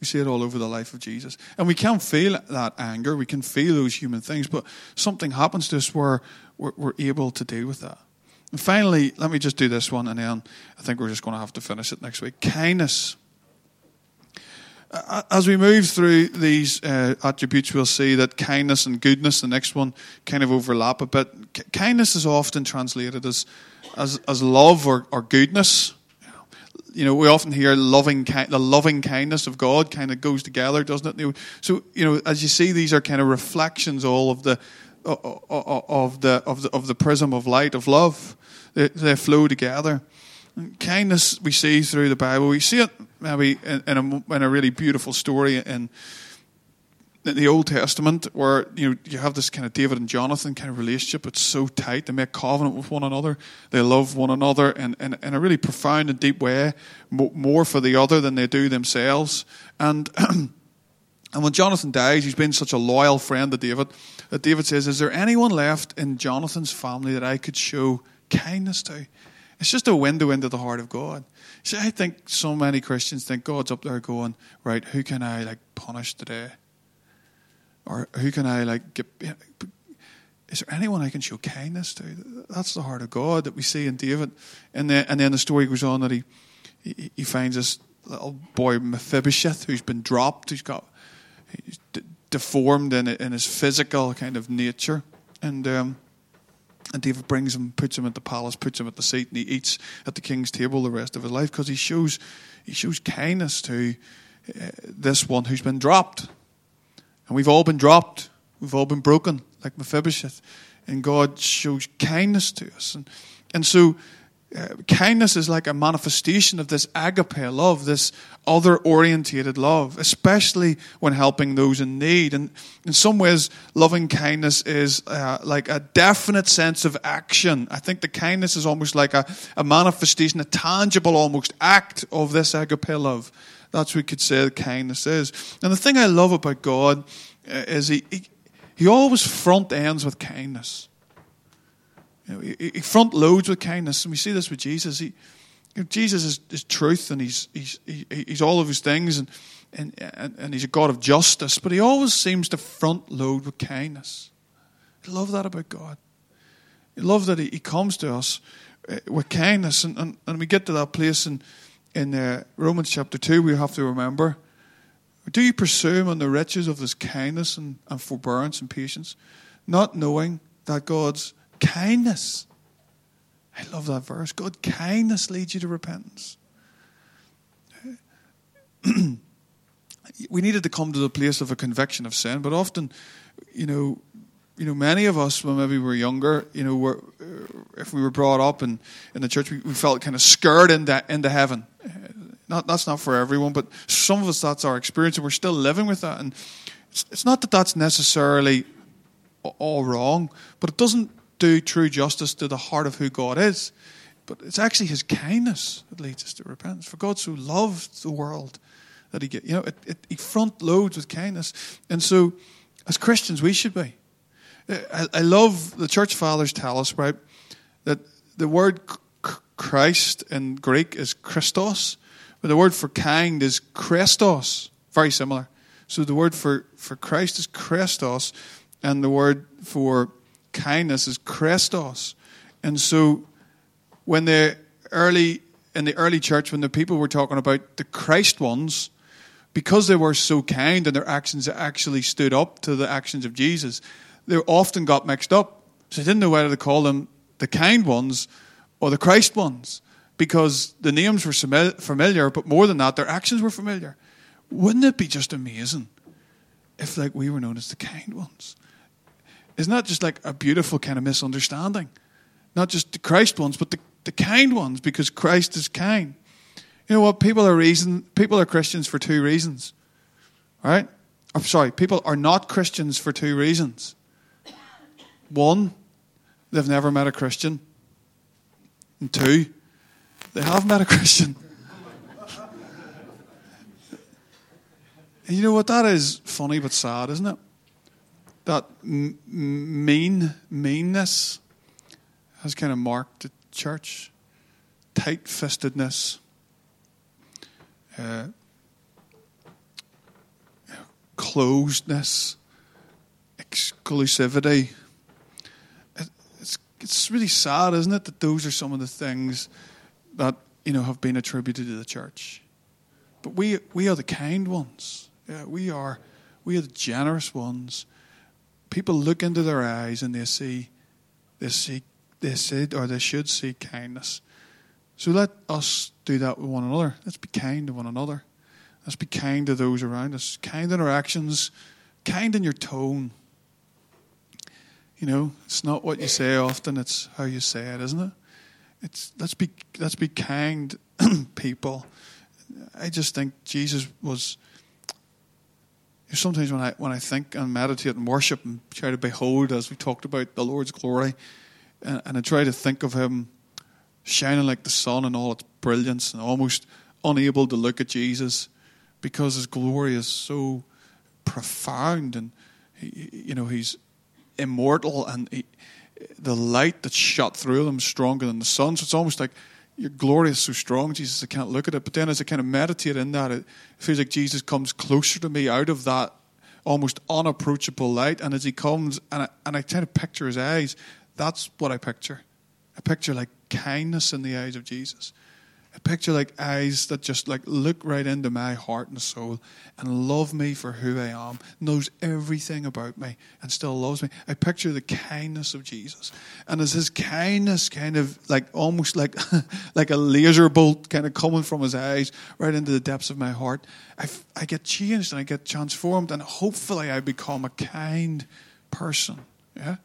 We 0.00 0.06
see 0.06 0.20
it 0.20 0.28
all 0.28 0.44
over 0.44 0.58
the 0.58 0.68
life 0.68 0.94
of 0.94 1.00
Jesus. 1.00 1.36
And 1.56 1.66
we 1.66 1.74
can 1.74 1.98
feel 1.98 2.38
that 2.50 2.74
anger, 2.78 3.16
we 3.16 3.26
can 3.26 3.42
feel 3.42 3.74
those 3.74 3.96
human 3.96 4.20
things, 4.20 4.46
but 4.46 4.64
something 4.94 5.32
happens 5.32 5.68
to 5.68 5.76
us 5.78 5.92
where 5.92 6.22
we're, 6.58 6.72
we're 6.76 6.92
able 6.98 7.30
to 7.30 7.44
deal 7.44 7.66
with 7.66 7.80
that. 7.80 7.98
And 8.50 8.60
finally, 8.60 9.12
let 9.16 9.30
me 9.30 9.38
just 9.38 9.56
do 9.56 9.68
this 9.68 9.92
one, 9.92 10.08
and 10.08 10.18
then 10.18 10.42
I 10.78 10.82
think 10.82 11.00
we're 11.00 11.08
just 11.08 11.22
going 11.22 11.34
to 11.34 11.40
have 11.40 11.52
to 11.54 11.60
finish 11.60 11.92
it 11.92 12.02
next 12.02 12.20
week. 12.20 12.40
Kindness. 12.40 13.16
As 15.30 15.46
we 15.46 15.58
move 15.58 15.86
through 15.86 16.28
these 16.28 16.82
uh, 16.82 17.14
attributes, 17.22 17.74
we'll 17.74 17.84
see 17.84 18.14
that 18.14 18.38
kindness 18.38 18.86
and 18.86 18.98
goodness, 18.98 19.42
the 19.42 19.48
next 19.48 19.74
one, 19.74 19.92
kind 20.24 20.42
of 20.42 20.50
overlap 20.50 21.02
a 21.02 21.06
bit. 21.06 21.28
Kindness 21.74 22.16
is 22.16 22.24
often 22.24 22.64
translated 22.64 23.26
as, 23.26 23.44
as, 23.98 24.18
as 24.26 24.42
love 24.42 24.86
or, 24.86 25.06
or 25.12 25.20
goodness. 25.20 25.92
You 26.94 27.04
know, 27.04 27.14
we 27.14 27.28
often 27.28 27.52
hear 27.52 27.76
loving, 27.76 28.24
the 28.24 28.58
loving 28.58 29.02
kindness 29.02 29.46
of 29.46 29.58
God 29.58 29.90
kind 29.90 30.10
of 30.10 30.22
goes 30.22 30.42
together, 30.42 30.82
doesn't 30.84 31.20
it? 31.20 31.36
So, 31.60 31.84
you 31.92 32.06
know, 32.06 32.22
as 32.24 32.42
you 32.42 32.48
see, 32.48 32.72
these 32.72 32.94
are 32.94 33.02
kind 33.02 33.20
of 33.20 33.26
reflections 33.26 34.06
all 34.06 34.30
of 34.30 34.42
the 34.42 34.58
of 35.08 36.20
the 36.20 36.42
of 36.46 36.62
the 36.62 36.70
of 36.70 36.86
the 36.86 36.94
prism 36.94 37.32
of 37.32 37.46
light 37.46 37.74
of 37.74 37.86
love. 37.86 38.36
They, 38.74 39.16
flow 39.16 39.48
together. 39.48 40.02
Kindness 40.78 41.40
we 41.40 41.50
see 41.50 41.82
through 41.82 42.08
the 42.08 42.16
Bible. 42.16 42.48
We 42.48 42.60
see 42.60 42.80
it 42.80 42.90
maybe 43.20 43.58
in, 43.64 43.82
in, 43.86 43.98
a, 43.98 44.34
in 44.34 44.42
a 44.42 44.48
really 44.48 44.70
beautiful 44.70 45.12
story 45.12 45.56
in, 45.56 45.88
in 47.24 47.34
the 47.34 47.48
Old 47.48 47.66
Testament, 47.66 48.26
where 48.32 48.68
you 48.76 48.90
know 48.90 48.96
you 49.04 49.18
have 49.18 49.34
this 49.34 49.50
kind 49.50 49.66
of 49.66 49.72
David 49.72 49.98
and 49.98 50.08
Jonathan 50.08 50.54
kind 50.54 50.70
of 50.70 50.78
relationship. 50.78 51.26
It's 51.26 51.40
so 51.40 51.66
tight. 51.66 52.06
They 52.06 52.12
make 52.12 52.32
covenant 52.32 52.76
with 52.76 52.90
one 52.90 53.02
another. 53.02 53.36
They 53.70 53.80
love 53.80 54.16
one 54.16 54.30
another 54.30 54.70
in, 54.72 54.94
in, 55.00 55.16
in 55.22 55.34
a 55.34 55.40
really 55.40 55.56
profound 55.56 56.10
and 56.10 56.20
deep 56.20 56.40
way, 56.40 56.72
more 57.10 57.64
for 57.64 57.80
the 57.80 57.96
other 57.96 58.20
than 58.20 58.34
they 58.34 58.46
do 58.46 58.68
themselves. 58.68 59.44
And 59.80 60.08
and 61.34 61.42
when 61.42 61.52
Jonathan 61.52 61.90
dies, 61.90 62.24
he's 62.24 62.34
been 62.34 62.52
such 62.52 62.72
a 62.72 62.78
loyal 62.78 63.18
friend 63.18 63.50
to 63.52 63.58
David 63.58 63.88
that 64.30 64.42
David 64.42 64.66
says, 64.66 64.88
Is 64.88 64.98
there 64.98 65.12
anyone 65.12 65.50
left 65.50 65.98
in 65.98 66.16
Jonathan's 66.16 66.72
family 66.72 67.12
that 67.12 67.24
I 67.24 67.36
could 67.36 67.56
show 67.56 68.02
kindness 68.30 68.82
to? 68.84 69.06
It's 69.60 69.70
just 69.70 69.88
a 69.88 69.96
window 69.96 70.30
into 70.30 70.48
the 70.48 70.58
heart 70.58 70.80
of 70.80 70.88
God. 70.88 71.24
See, 71.64 71.76
I 71.76 71.90
think 71.90 72.28
so 72.28 72.54
many 72.54 72.80
Christians 72.80 73.24
think 73.24 73.44
God's 73.44 73.70
up 73.70 73.82
there 73.82 74.00
going, 74.00 74.36
Right, 74.64 74.84
who 74.84 75.02
can 75.02 75.22
I 75.22 75.44
like 75.44 75.58
punish 75.74 76.14
today? 76.14 76.50
Or 77.84 78.08
who 78.16 78.30
can 78.32 78.46
I 78.46 78.64
like 78.64 78.94
get. 78.94 79.06
Is 80.48 80.60
there 80.60 80.74
anyone 80.74 81.02
I 81.02 81.10
can 81.10 81.20
show 81.20 81.36
kindness 81.36 81.92
to? 81.94 82.04
That's 82.48 82.72
the 82.72 82.82
heart 82.82 83.02
of 83.02 83.10
God 83.10 83.44
that 83.44 83.54
we 83.54 83.60
see 83.60 83.86
in 83.86 83.96
David. 83.96 84.30
And 84.72 84.88
then, 84.88 85.04
and 85.08 85.20
then 85.20 85.32
the 85.32 85.38
story 85.38 85.66
goes 85.66 85.82
on 85.82 86.00
that 86.00 86.10
he, 86.10 86.24
he, 86.82 87.10
he 87.16 87.24
finds 87.24 87.56
this 87.56 87.78
little 88.06 88.32
boy 88.54 88.78
Mephibosheth 88.78 89.64
who's 89.64 89.82
been 89.82 90.00
dropped, 90.00 90.48
who's 90.48 90.62
got 90.62 90.86
he's 91.64 91.78
deformed 92.30 92.92
in, 92.92 93.08
in 93.08 93.32
his 93.32 93.46
physical 93.46 94.14
kind 94.14 94.36
of 94.36 94.50
nature. 94.50 95.02
And 95.40 95.66
um, 95.66 95.96
and 96.94 97.02
David 97.02 97.28
brings 97.28 97.54
him, 97.54 97.72
puts 97.76 97.98
him 97.98 98.06
at 98.06 98.14
the 98.14 98.20
palace, 98.20 98.56
puts 98.56 98.80
him 98.80 98.86
at 98.86 98.96
the 98.96 99.02
seat, 99.02 99.28
and 99.28 99.36
he 99.36 99.42
eats 99.44 99.78
at 100.06 100.14
the 100.14 100.20
king's 100.20 100.50
table 100.50 100.82
the 100.82 100.90
rest 100.90 101.16
of 101.16 101.22
his 101.22 101.30
life 101.30 101.50
because 101.50 101.68
he 101.68 101.74
shows 101.74 102.18
he 102.64 102.72
shows 102.72 102.98
kindness 102.98 103.60
to 103.62 103.94
uh, 104.48 104.68
this 104.84 105.28
one 105.28 105.44
who's 105.44 105.62
been 105.62 105.78
dropped. 105.78 106.28
And 107.28 107.36
we've 107.36 107.48
all 107.48 107.64
been 107.64 107.76
dropped. 107.76 108.30
We've 108.60 108.74
all 108.74 108.86
been 108.86 109.00
broken, 109.00 109.42
like 109.62 109.76
Mephibosheth. 109.76 110.40
And 110.86 111.02
God 111.02 111.38
shows 111.38 111.86
kindness 111.98 112.52
to 112.52 112.72
us. 112.74 112.94
And, 112.94 113.08
and 113.54 113.64
so 113.64 113.96
uh, 114.56 114.68
kindness 114.86 115.36
is 115.36 115.48
like 115.48 115.66
a 115.66 115.74
manifestation 115.74 116.58
of 116.58 116.68
this 116.68 116.88
agape 116.94 117.36
love, 117.36 117.84
this 117.84 118.12
other 118.46 118.78
orientated 118.78 119.58
love, 119.58 119.98
especially 119.98 120.78
when 121.00 121.12
helping 121.12 121.54
those 121.54 121.82
in 121.82 121.98
need. 121.98 122.32
And 122.32 122.50
in 122.86 122.94
some 122.94 123.18
ways, 123.18 123.50
loving 123.74 124.08
kindness 124.08 124.62
is 124.62 125.02
uh, 125.06 125.38
like 125.44 125.68
a 125.68 125.80
definite 125.80 126.48
sense 126.48 126.86
of 126.86 126.96
action. 127.04 127.68
I 127.70 127.78
think 127.78 128.00
the 128.00 128.08
kindness 128.08 128.56
is 128.56 128.64
almost 128.64 128.94
like 128.94 129.12
a, 129.12 129.26
a 129.56 129.64
manifestation, 129.64 130.40
a 130.40 130.44
tangible 130.44 131.14
almost 131.14 131.52
act 131.60 132.06
of 132.10 132.32
this 132.32 132.54
agape 132.54 132.88
love. 132.88 133.30
That's 133.70 133.94
what 133.94 133.96
we 133.96 134.02
could 134.04 134.20
say 134.20 134.44
the 134.44 134.50
kindness 134.50 135.06
is. 135.06 135.58
And 135.62 135.70
the 135.70 135.76
thing 135.76 135.98
I 135.98 136.06
love 136.06 136.32
about 136.32 136.62
God 136.62 137.04
uh, 137.46 137.64
is 137.68 137.88
he, 137.88 138.02
he, 138.10 138.22
he 138.76 138.86
always 138.88 139.26
front 139.26 139.72
ends 139.72 140.06
with 140.06 140.18
kindness. 140.18 140.87
You 142.28 142.34
know, 142.34 142.40
he, 142.40 142.70
he 142.74 142.80
front 142.80 143.14
loads 143.14 143.48
with 143.48 143.60
kindness, 143.60 144.04
and 144.04 144.10
we 144.10 144.16
see 144.16 144.32
this 144.32 144.50
with 144.50 144.60
Jesus. 144.60 144.98
He, 144.98 145.06
you 145.74 145.82
know, 145.82 145.84
Jesus 145.84 146.24
is, 146.24 146.40
is, 146.50 146.64
truth, 146.64 147.10
and 147.10 147.20
he's 147.20 147.48
he's 147.54 147.78
he, 147.86 148.06
he's 148.08 148.42
all 148.42 148.60
of 148.60 148.68
his 148.68 148.80
things, 148.80 149.18
and, 149.18 149.30
and 149.72 149.94
and 149.98 150.34
and 150.38 150.52
he's 150.52 150.64
a 150.64 150.68
God 150.68 150.90
of 150.90 151.00
justice. 151.00 151.58
But 151.58 151.72
he 151.72 151.80
always 151.80 152.14
seems 152.14 152.48
to 152.50 152.56
front 152.56 153.10
load 153.10 153.46
with 153.46 153.58
kindness. 153.58 154.30
I 155.06 155.10
love 155.10 155.32
that 155.32 155.46
about 155.46 155.68
God. 155.68 155.96
I 156.98 157.00
love 157.00 157.26
that 157.26 157.38
he, 157.38 157.48
he 157.50 157.60
comes 157.60 157.96
to 157.98 158.12
us 158.12 158.40
uh, 158.88 158.98
with 159.06 159.28
kindness, 159.28 159.84
and, 159.84 159.96
and, 159.98 160.16
and 160.26 160.38
we 160.38 160.46
get 160.46 160.66
to 160.66 160.72
that 160.72 160.92
place 160.92 161.26
in 161.26 161.42
in 161.94 162.14
uh, 162.14 162.44
Romans 162.56 162.90
chapter 162.90 163.18
two. 163.18 163.42
We 163.42 163.56
have 163.56 163.74
to 163.74 163.84
remember. 163.84 164.36
Do 165.30 165.42
you 165.42 165.52
presume 165.52 166.08
on 166.08 166.18
the 166.18 166.28
riches 166.30 166.68
of 166.68 166.78
his 166.78 166.94
kindness 166.94 167.58
and, 167.58 167.76
and 167.88 168.00
forbearance 168.00 168.62
and 168.62 168.70
patience, 168.70 169.14
not 169.66 169.94
knowing 169.94 170.40
that 170.64 170.86
God's 170.86 171.34
Kindness. 171.60 172.46
I 173.56 173.64
love 173.72 173.86
that 173.86 174.04
verse. 174.04 174.32
God, 174.32 174.62
kindness 174.62 175.30
leads 175.30 175.54
you 175.54 175.60
to 175.60 175.68
repentance. 175.68 176.36
we 180.30 180.40
needed 180.40 180.62
to 180.62 180.68
come 180.68 180.92
to 180.92 180.98
the 180.98 181.10
place 181.10 181.40
of 181.40 181.50
a 181.50 181.56
conviction 181.56 182.06
of 182.06 182.14
sin, 182.14 182.40
but 182.40 182.52
often, 182.52 182.92
you 183.52 183.66
know, 183.66 184.00
you 184.56 184.66
know, 184.66 184.74
many 184.74 185.06
of 185.06 185.16
us, 185.16 185.44
when 185.44 185.56
maybe 185.56 185.78
we 185.78 185.84
were 185.84 185.94
younger, 185.94 186.46
you 186.52 186.64
know, 186.64 186.76
were, 186.76 187.04
uh, 187.20 187.80
if 187.80 187.92
we 187.92 188.02
were 188.02 188.10
brought 188.10 188.40
up 188.40 188.62
in, 188.62 188.80
in 189.14 189.22
the 189.22 189.28
church, 189.28 189.52
we, 189.52 189.58
we 189.58 189.72
felt 189.72 190.00
kind 190.00 190.16
of 190.16 190.22
scared 190.22 190.72
into, 190.72 191.04
into 191.08 191.28
heaven. 191.28 191.64
Not, 192.48 192.66
that's 192.66 192.86
not 192.86 192.98
for 192.98 193.14
everyone, 193.14 193.52
but 193.52 193.66
some 193.86 194.22
of 194.22 194.28
us, 194.28 194.40
that's 194.40 194.64
our 194.64 194.76
experience, 194.76 195.16
and 195.16 195.24
we're 195.24 195.30
still 195.30 195.52
living 195.52 195.86
with 195.86 196.00
that. 196.00 196.18
And 196.18 196.34
it's, 196.90 197.04
it's 197.12 197.24
not 197.24 197.40
that 197.42 197.50
that's 197.50 197.76
necessarily 197.76 198.64
all 199.42 199.84
wrong, 199.84 200.30
but 200.58 200.70
it 200.70 200.76
doesn't 200.76 201.10
do 201.38 201.60
true 201.60 201.88
justice 201.88 202.34
to 202.34 202.48
the 202.48 202.56
heart 202.56 202.86
of 202.86 202.96
who 202.96 203.10
God 203.10 203.38
is. 203.38 203.72
But 204.26 204.40
it's 204.42 204.58
actually 204.58 204.86
His 204.86 205.02
kindness 205.02 205.84
that 205.90 206.00
leads 206.00 206.24
us 206.24 206.34
to 206.34 206.42
repentance. 206.44 206.86
For 206.86 206.96
God 206.96 207.18
so 207.18 207.32
loved 207.32 208.02
the 208.02 208.10
world 208.10 208.58
that 209.10 209.22
He 209.22 209.30
you 209.44 209.54
know, 209.54 209.62
it, 209.62 209.76
it, 209.86 210.06
He 210.08 210.16
front 210.16 210.60
loads 210.60 210.96
with 210.96 211.08
kindness, 211.08 211.52
and 211.88 212.02
so 212.02 212.32
as 212.86 212.98
Christians 212.98 213.42
we 213.42 213.52
should 213.52 213.74
be. 213.74 213.94
I, 214.68 215.06
I 215.14 215.20
love 215.20 215.76
the 215.78 215.88
church 215.88 216.14
fathers 216.14 216.52
tell 216.52 216.78
us 216.78 216.94
right 216.94 217.14
that 217.84 218.00
the 218.36 218.48
word 218.48 218.80
Christ 219.56 220.24
in 220.30 220.54
Greek 220.56 220.94
is 220.94 221.14
Christos, 221.14 221.96
But 222.40 222.48
the 222.48 222.56
word 222.56 222.74
for 222.74 222.88
kind 222.88 223.42
is 223.42 223.60
Chrestos, 223.74 224.70
very 224.92 225.10
similar. 225.10 225.48
So 225.88 226.04
the 226.04 226.14
word 226.14 226.34
for, 226.34 226.66
for 226.76 226.96
Christ 226.96 227.38
is 227.38 227.46
Christos, 227.46 228.32
and 228.82 229.02
the 229.02 229.10
word 229.10 229.46
for 229.62 230.12
kindness 230.52 231.08
is 231.08 231.18
Chrestos. 231.18 232.14
And 232.62 232.80
so 232.80 233.24
when 234.04 234.24
the 234.24 234.56
early 234.90 235.42
in 235.74 235.84
the 235.84 235.96
early 235.96 236.18
church, 236.18 236.50
when 236.50 236.60
the 236.60 236.68
people 236.68 236.96
were 236.96 237.08
talking 237.08 237.38
about 237.38 237.76
the 237.76 237.84
Christ 237.84 238.40
ones, 238.40 238.90
because 239.54 239.86
they 239.86 239.96
were 239.96 240.14
so 240.14 240.42
kind 240.42 240.86
and 240.86 240.94
their 240.96 241.08
actions 241.08 241.48
actually 241.48 242.02
stood 242.02 242.34
up 242.34 242.60
to 242.60 242.74
the 242.74 242.88
actions 242.88 243.24
of 243.24 243.32
Jesus, 243.32 243.80
they 244.26 244.36
often 244.38 244.84
got 244.84 245.06
mixed 245.06 245.32
up. 245.32 245.62
So 245.90 246.00
they 246.00 246.06
didn't 246.06 246.20
know 246.20 246.30
whether 246.30 246.48
to 246.48 246.56
call 246.56 246.82
them 246.82 247.08
the 247.38 247.46
kind 247.46 247.86
ones 247.86 248.28
or 248.80 248.90
the 248.90 248.98
Christ 248.98 249.36
ones 249.36 249.80
because 250.16 250.74
the 250.80 250.92
names 250.92 251.24
were 251.24 251.32
familiar, 251.32 252.28
but 252.28 252.46
more 252.46 252.66
than 252.66 252.78
that, 252.78 252.96
their 252.96 253.08
actions 253.08 253.40
were 253.40 253.50
familiar. 253.50 253.96
Wouldn't 254.50 254.84
it 254.84 254.96
be 254.96 255.06
just 255.06 255.32
amazing 255.32 255.88
if, 256.78 256.96
like, 256.96 257.14
we 257.14 257.30
were 257.30 257.40
known 257.40 257.56
as 257.56 257.68
the 257.68 257.76
kind 257.76 258.14
ones? 258.14 258.56
Isn't 259.58 259.72
that 259.72 259.84
just 259.84 260.02
like 260.04 260.20
a 260.24 260.32
beautiful 260.32 260.78
kind 260.78 260.96
of 260.96 261.04
misunderstanding? 261.04 261.90
Not 262.54 262.68
just 262.68 262.92
the 262.92 262.98
Christ 263.00 263.40
ones, 263.40 263.56
but 263.56 263.72
the, 263.72 263.78
the 264.04 264.12
kind 264.12 264.54
ones, 264.54 264.80
because 264.80 265.10
Christ 265.10 265.56
is 265.56 265.66
kind. 265.66 266.14
You 266.88 266.94
know 266.94 267.00
what? 267.02 267.20
People 267.20 267.46
are 267.46 267.54
reason 267.54 268.02
people 268.14 268.38
are 268.40 268.46
Christians 268.46 268.86
for 268.86 268.98
two 268.98 269.22
reasons. 269.22 269.74
Right? 270.62 270.88
I'm 271.34 271.42
sorry, 271.42 271.70
people 271.70 272.00
are 272.04 272.16
not 272.16 272.48
Christians 272.48 272.98
for 272.98 273.12
two 273.12 273.36
reasons. 273.36 273.94
One, 275.28 275.74
they've 276.50 276.68
never 276.68 276.90
met 276.90 277.06
a 277.06 277.12
Christian. 277.12 277.60
And 279.00 279.12
two, 279.12 279.46
they 280.34 280.42
have 280.42 280.66
met 280.66 280.80
a 280.80 280.86
Christian. 280.86 281.36
and 285.26 285.36
you 285.36 285.42
know 285.42 285.52
what? 285.52 285.66
That 285.66 285.84
is 285.84 286.22
funny 286.24 286.58
but 286.60 286.72
sad, 286.72 287.10
isn't 287.10 287.26
it? 287.26 287.36
That 288.48 288.64
m- 288.82 289.18
mean 289.26 290.32
meanness 290.48 291.38
has 292.40 292.54
kind 292.54 292.72
of 292.72 292.78
marked 292.78 293.24
the 293.24 293.30
church. 293.52 294.10
Tight 294.94 295.24
fistedness. 295.24 296.18
Uh, 297.98 298.28
closedness, 301.18 302.36
exclusivity. 303.36 304.70
It's, 306.40 306.56
it's 306.80 307.10
really 307.10 307.28
sad, 307.28 307.74
isn't 307.74 307.92
it, 307.92 308.04
that 308.06 308.20
those 308.20 308.46
are 308.46 308.50
some 308.50 308.72
of 308.72 308.80
the 308.80 308.86
things 308.86 309.50
that 310.14 310.36
you 310.64 310.72
know 310.72 310.84
have 310.84 311.02
been 311.02 311.18
attributed 311.18 311.66
to 311.66 311.76
the 311.76 311.84
church. 311.84 312.40
But 313.20 313.34
we 313.34 313.58
we 313.74 313.90
are 313.90 313.94
the 313.94 314.02
kind 314.02 314.48
ones. 314.48 315.10
Yeah, 315.28 315.44
we 315.44 315.68
are 315.68 315.98
we 316.46 316.56
are 316.56 316.62
the 316.62 316.68
generous 316.68 317.34
ones. 317.34 317.84
People 318.70 318.94
look 318.94 319.22
into 319.22 319.42
their 319.42 319.62
eyes 319.62 320.02
and 320.02 320.14
they 320.14 320.24
see 320.24 320.68
they 321.38 321.48
see 321.48 321.82
they 322.20 322.34
see 322.34 322.66
or 322.74 322.86
they 322.86 322.98
should 322.98 323.28
see 323.28 323.54
kindness. 323.54 324.20
So 324.96 325.12
let 325.12 325.30
us 325.48 325.92
do 326.04 326.18
that 326.18 326.38
with 326.38 326.50
one 326.50 326.64
another. 326.64 326.96
Let's 327.04 327.16
be 327.16 327.28
kind 327.28 327.68
to 327.68 327.72
one 327.72 327.86
another. 327.86 328.24
Let's 328.84 328.96
be 328.96 329.06
kind 329.06 329.46
to 329.46 329.54
those 329.54 329.82
around 329.82 330.14
us. 330.14 330.38
Kind 330.42 330.72
in 330.72 330.80
our 330.80 330.88
actions, 330.88 331.50
kind 332.04 332.34
in 332.34 332.42
your 332.42 332.52
tone. 332.52 333.12
You 334.98 335.06
know, 335.06 335.32
it's 335.44 335.62
not 335.62 335.84
what 335.84 336.00
you 336.00 336.08
say 336.08 336.36
often, 336.36 336.76
it's 336.76 337.08
how 337.16 337.24
you 337.24 337.38
say 337.38 337.60
it, 337.60 337.80
isn't 337.80 338.00
it? 338.00 338.10
It's 338.82 339.12
let's 339.18 339.34
be 339.34 339.50
let's 339.78 339.94
be 339.94 340.08
kind 340.08 340.76
people. 341.34 341.86
I 342.74 342.88
just 342.88 343.14
think 343.14 343.34
Jesus 343.44 343.86
was 344.02 344.36
sometimes 346.12 346.52
when 346.52 346.60
I 346.60 346.74
when 346.78 346.92
I 346.92 346.98
think 346.98 347.34
and 347.34 347.52
meditate 347.52 347.96
and 347.96 348.06
worship 348.06 348.44
and 348.44 348.60
try 348.70 348.90
to 348.90 348.98
behold 348.98 349.52
as 349.52 349.70
we 349.70 349.76
talked 349.76 350.04
about 350.04 350.34
the 350.34 350.44
Lord's 350.44 350.70
glory 350.70 351.14
and, 351.82 352.02
and 352.04 352.18
I 352.18 352.20
try 352.20 352.44
to 352.44 352.52
think 352.52 352.82
of 352.82 352.94
him 352.94 353.28
shining 354.04 354.46
like 354.46 354.62
the 354.62 354.70
sun 354.70 355.04
in 355.04 355.14
all 355.14 355.32
its 355.32 355.44
brilliance 355.60 356.14
and 356.14 356.22
almost 356.22 356.66
unable 357.04 357.46
to 357.46 357.56
look 357.56 357.80
at 357.80 357.88
Jesus 357.88 358.48
because 359.00 359.34
his 359.34 359.46
glory 359.46 359.94
is 359.94 360.06
so 360.06 360.64
profound 361.24 362.16
and 362.16 362.32
he, 362.74 363.10
you 363.12 363.34
know 363.34 363.46
he's 363.46 363.76
immortal 364.38 365.06
and 365.06 365.28
he, 365.30 365.44
the 366.18 366.34
light 366.34 366.82
that 366.82 366.92
shot 366.92 367.36
through 367.36 367.66
him 367.68 367.78
is 367.78 367.84
stronger 367.84 368.26
than 368.26 368.38
the 368.38 368.44
sun. 368.44 368.76
So 368.76 368.84
it's 368.84 368.94
almost 368.94 369.20
like 369.20 369.32
your 369.78 369.90
glory 369.90 370.30
is 370.30 370.38
so 370.38 370.52
strong 370.52 370.92
jesus 370.92 371.22
i 371.22 371.26
can't 371.26 371.48
look 371.48 371.68
at 371.68 371.74
it. 371.74 371.84
But 371.84 371.94
then 371.94 372.08
as 372.08 372.20
i 372.20 372.24
kind 372.24 372.40
of 372.40 372.46
meditate 372.46 372.96
in 372.96 373.12
that 373.12 373.30
it 373.30 373.44
feels 373.78 373.98
like 373.98 374.10
jesus 374.10 374.42
comes 374.42 374.72
closer 374.72 375.18
to 375.20 375.28
me 375.28 375.48
out 375.48 375.68
of 375.68 375.84
that 375.84 376.12
almost 376.64 377.00
unapproachable 377.08 377.90
light. 377.90 378.20
And 378.20 378.34
as 378.34 378.44
he 378.44 378.52
comes 378.52 379.00
and 379.10 379.22
I, 379.22 379.28
and 379.46 379.56
I 379.56 379.62
try 379.62 379.80
to 379.80 379.86
picture 379.86 380.26
his 380.26 380.36
eyes 380.36 380.76
that's 381.16 381.50
what 381.58 381.72
i 381.72 381.76
picture. 381.76 382.22
I 382.76 382.80
picture 382.80 383.12
like 383.12 383.28
kindness 383.50 384.12
in 384.12 384.22
the 384.22 384.36
eyes 384.36 384.54
of 384.54 384.64
Jesus. 384.64 385.12
Picture 385.84 386.12
like 386.12 386.32
eyes 386.38 386.86
that 386.86 387.02
just 387.02 387.28
like 387.28 387.42
look 387.44 387.84
right 387.84 388.06
into 388.06 388.30
my 388.30 388.54
heart 388.54 388.88
and 388.88 389.00
soul 389.00 389.40
and 389.78 390.08
love 390.08 390.34
me 390.34 390.54
for 390.54 390.72
who 390.72 390.98
I 390.98 391.08
am, 391.08 391.38
knows 391.60 391.90
everything 392.02 392.66
about 392.66 392.98
me 392.98 393.16
and 393.42 393.50
still 393.50 393.78
loves 393.78 394.02
me. 394.02 394.08
I 394.26 394.34
picture 394.34 394.72
the 394.72 394.80
kindness 394.80 395.54
of 395.54 395.64
Jesus. 395.64 396.12
And 396.46 396.60
as 396.60 396.72
his 396.72 396.90
kindness 396.90 397.68
kind 397.68 397.96
of 397.96 398.18
like 398.28 398.46
almost 398.52 398.96
like 398.96 399.16
like 399.74 399.90
a 399.90 399.96
laser 399.96 400.48
bolt 400.48 400.88
kind 400.88 401.06
of 401.06 401.14
coming 401.14 401.42
from 401.42 401.62
his 401.62 401.74
eyes 401.74 402.12
right 402.38 402.54
into 402.54 402.70
the 402.70 402.80
depths 402.80 403.10
of 403.10 403.18
my 403.18 403.30
heart, 403.30 403.66
I, 403.98 404.06
I 404.36 404.44
get 404.44 404.64
changed 404.64 405.12
and 405.12 405.20
I 405.20 405.22
get 405.22 405.44
transformed 405.44 406.10
and 406.10 406.22
hopefully 406.22 406.90
I 406.90 407.00
become 407.00 407.44
a 407.44 407.50
kind 407.50 408.26
person. 408.70 409.18
Yeah? 409.56 409.76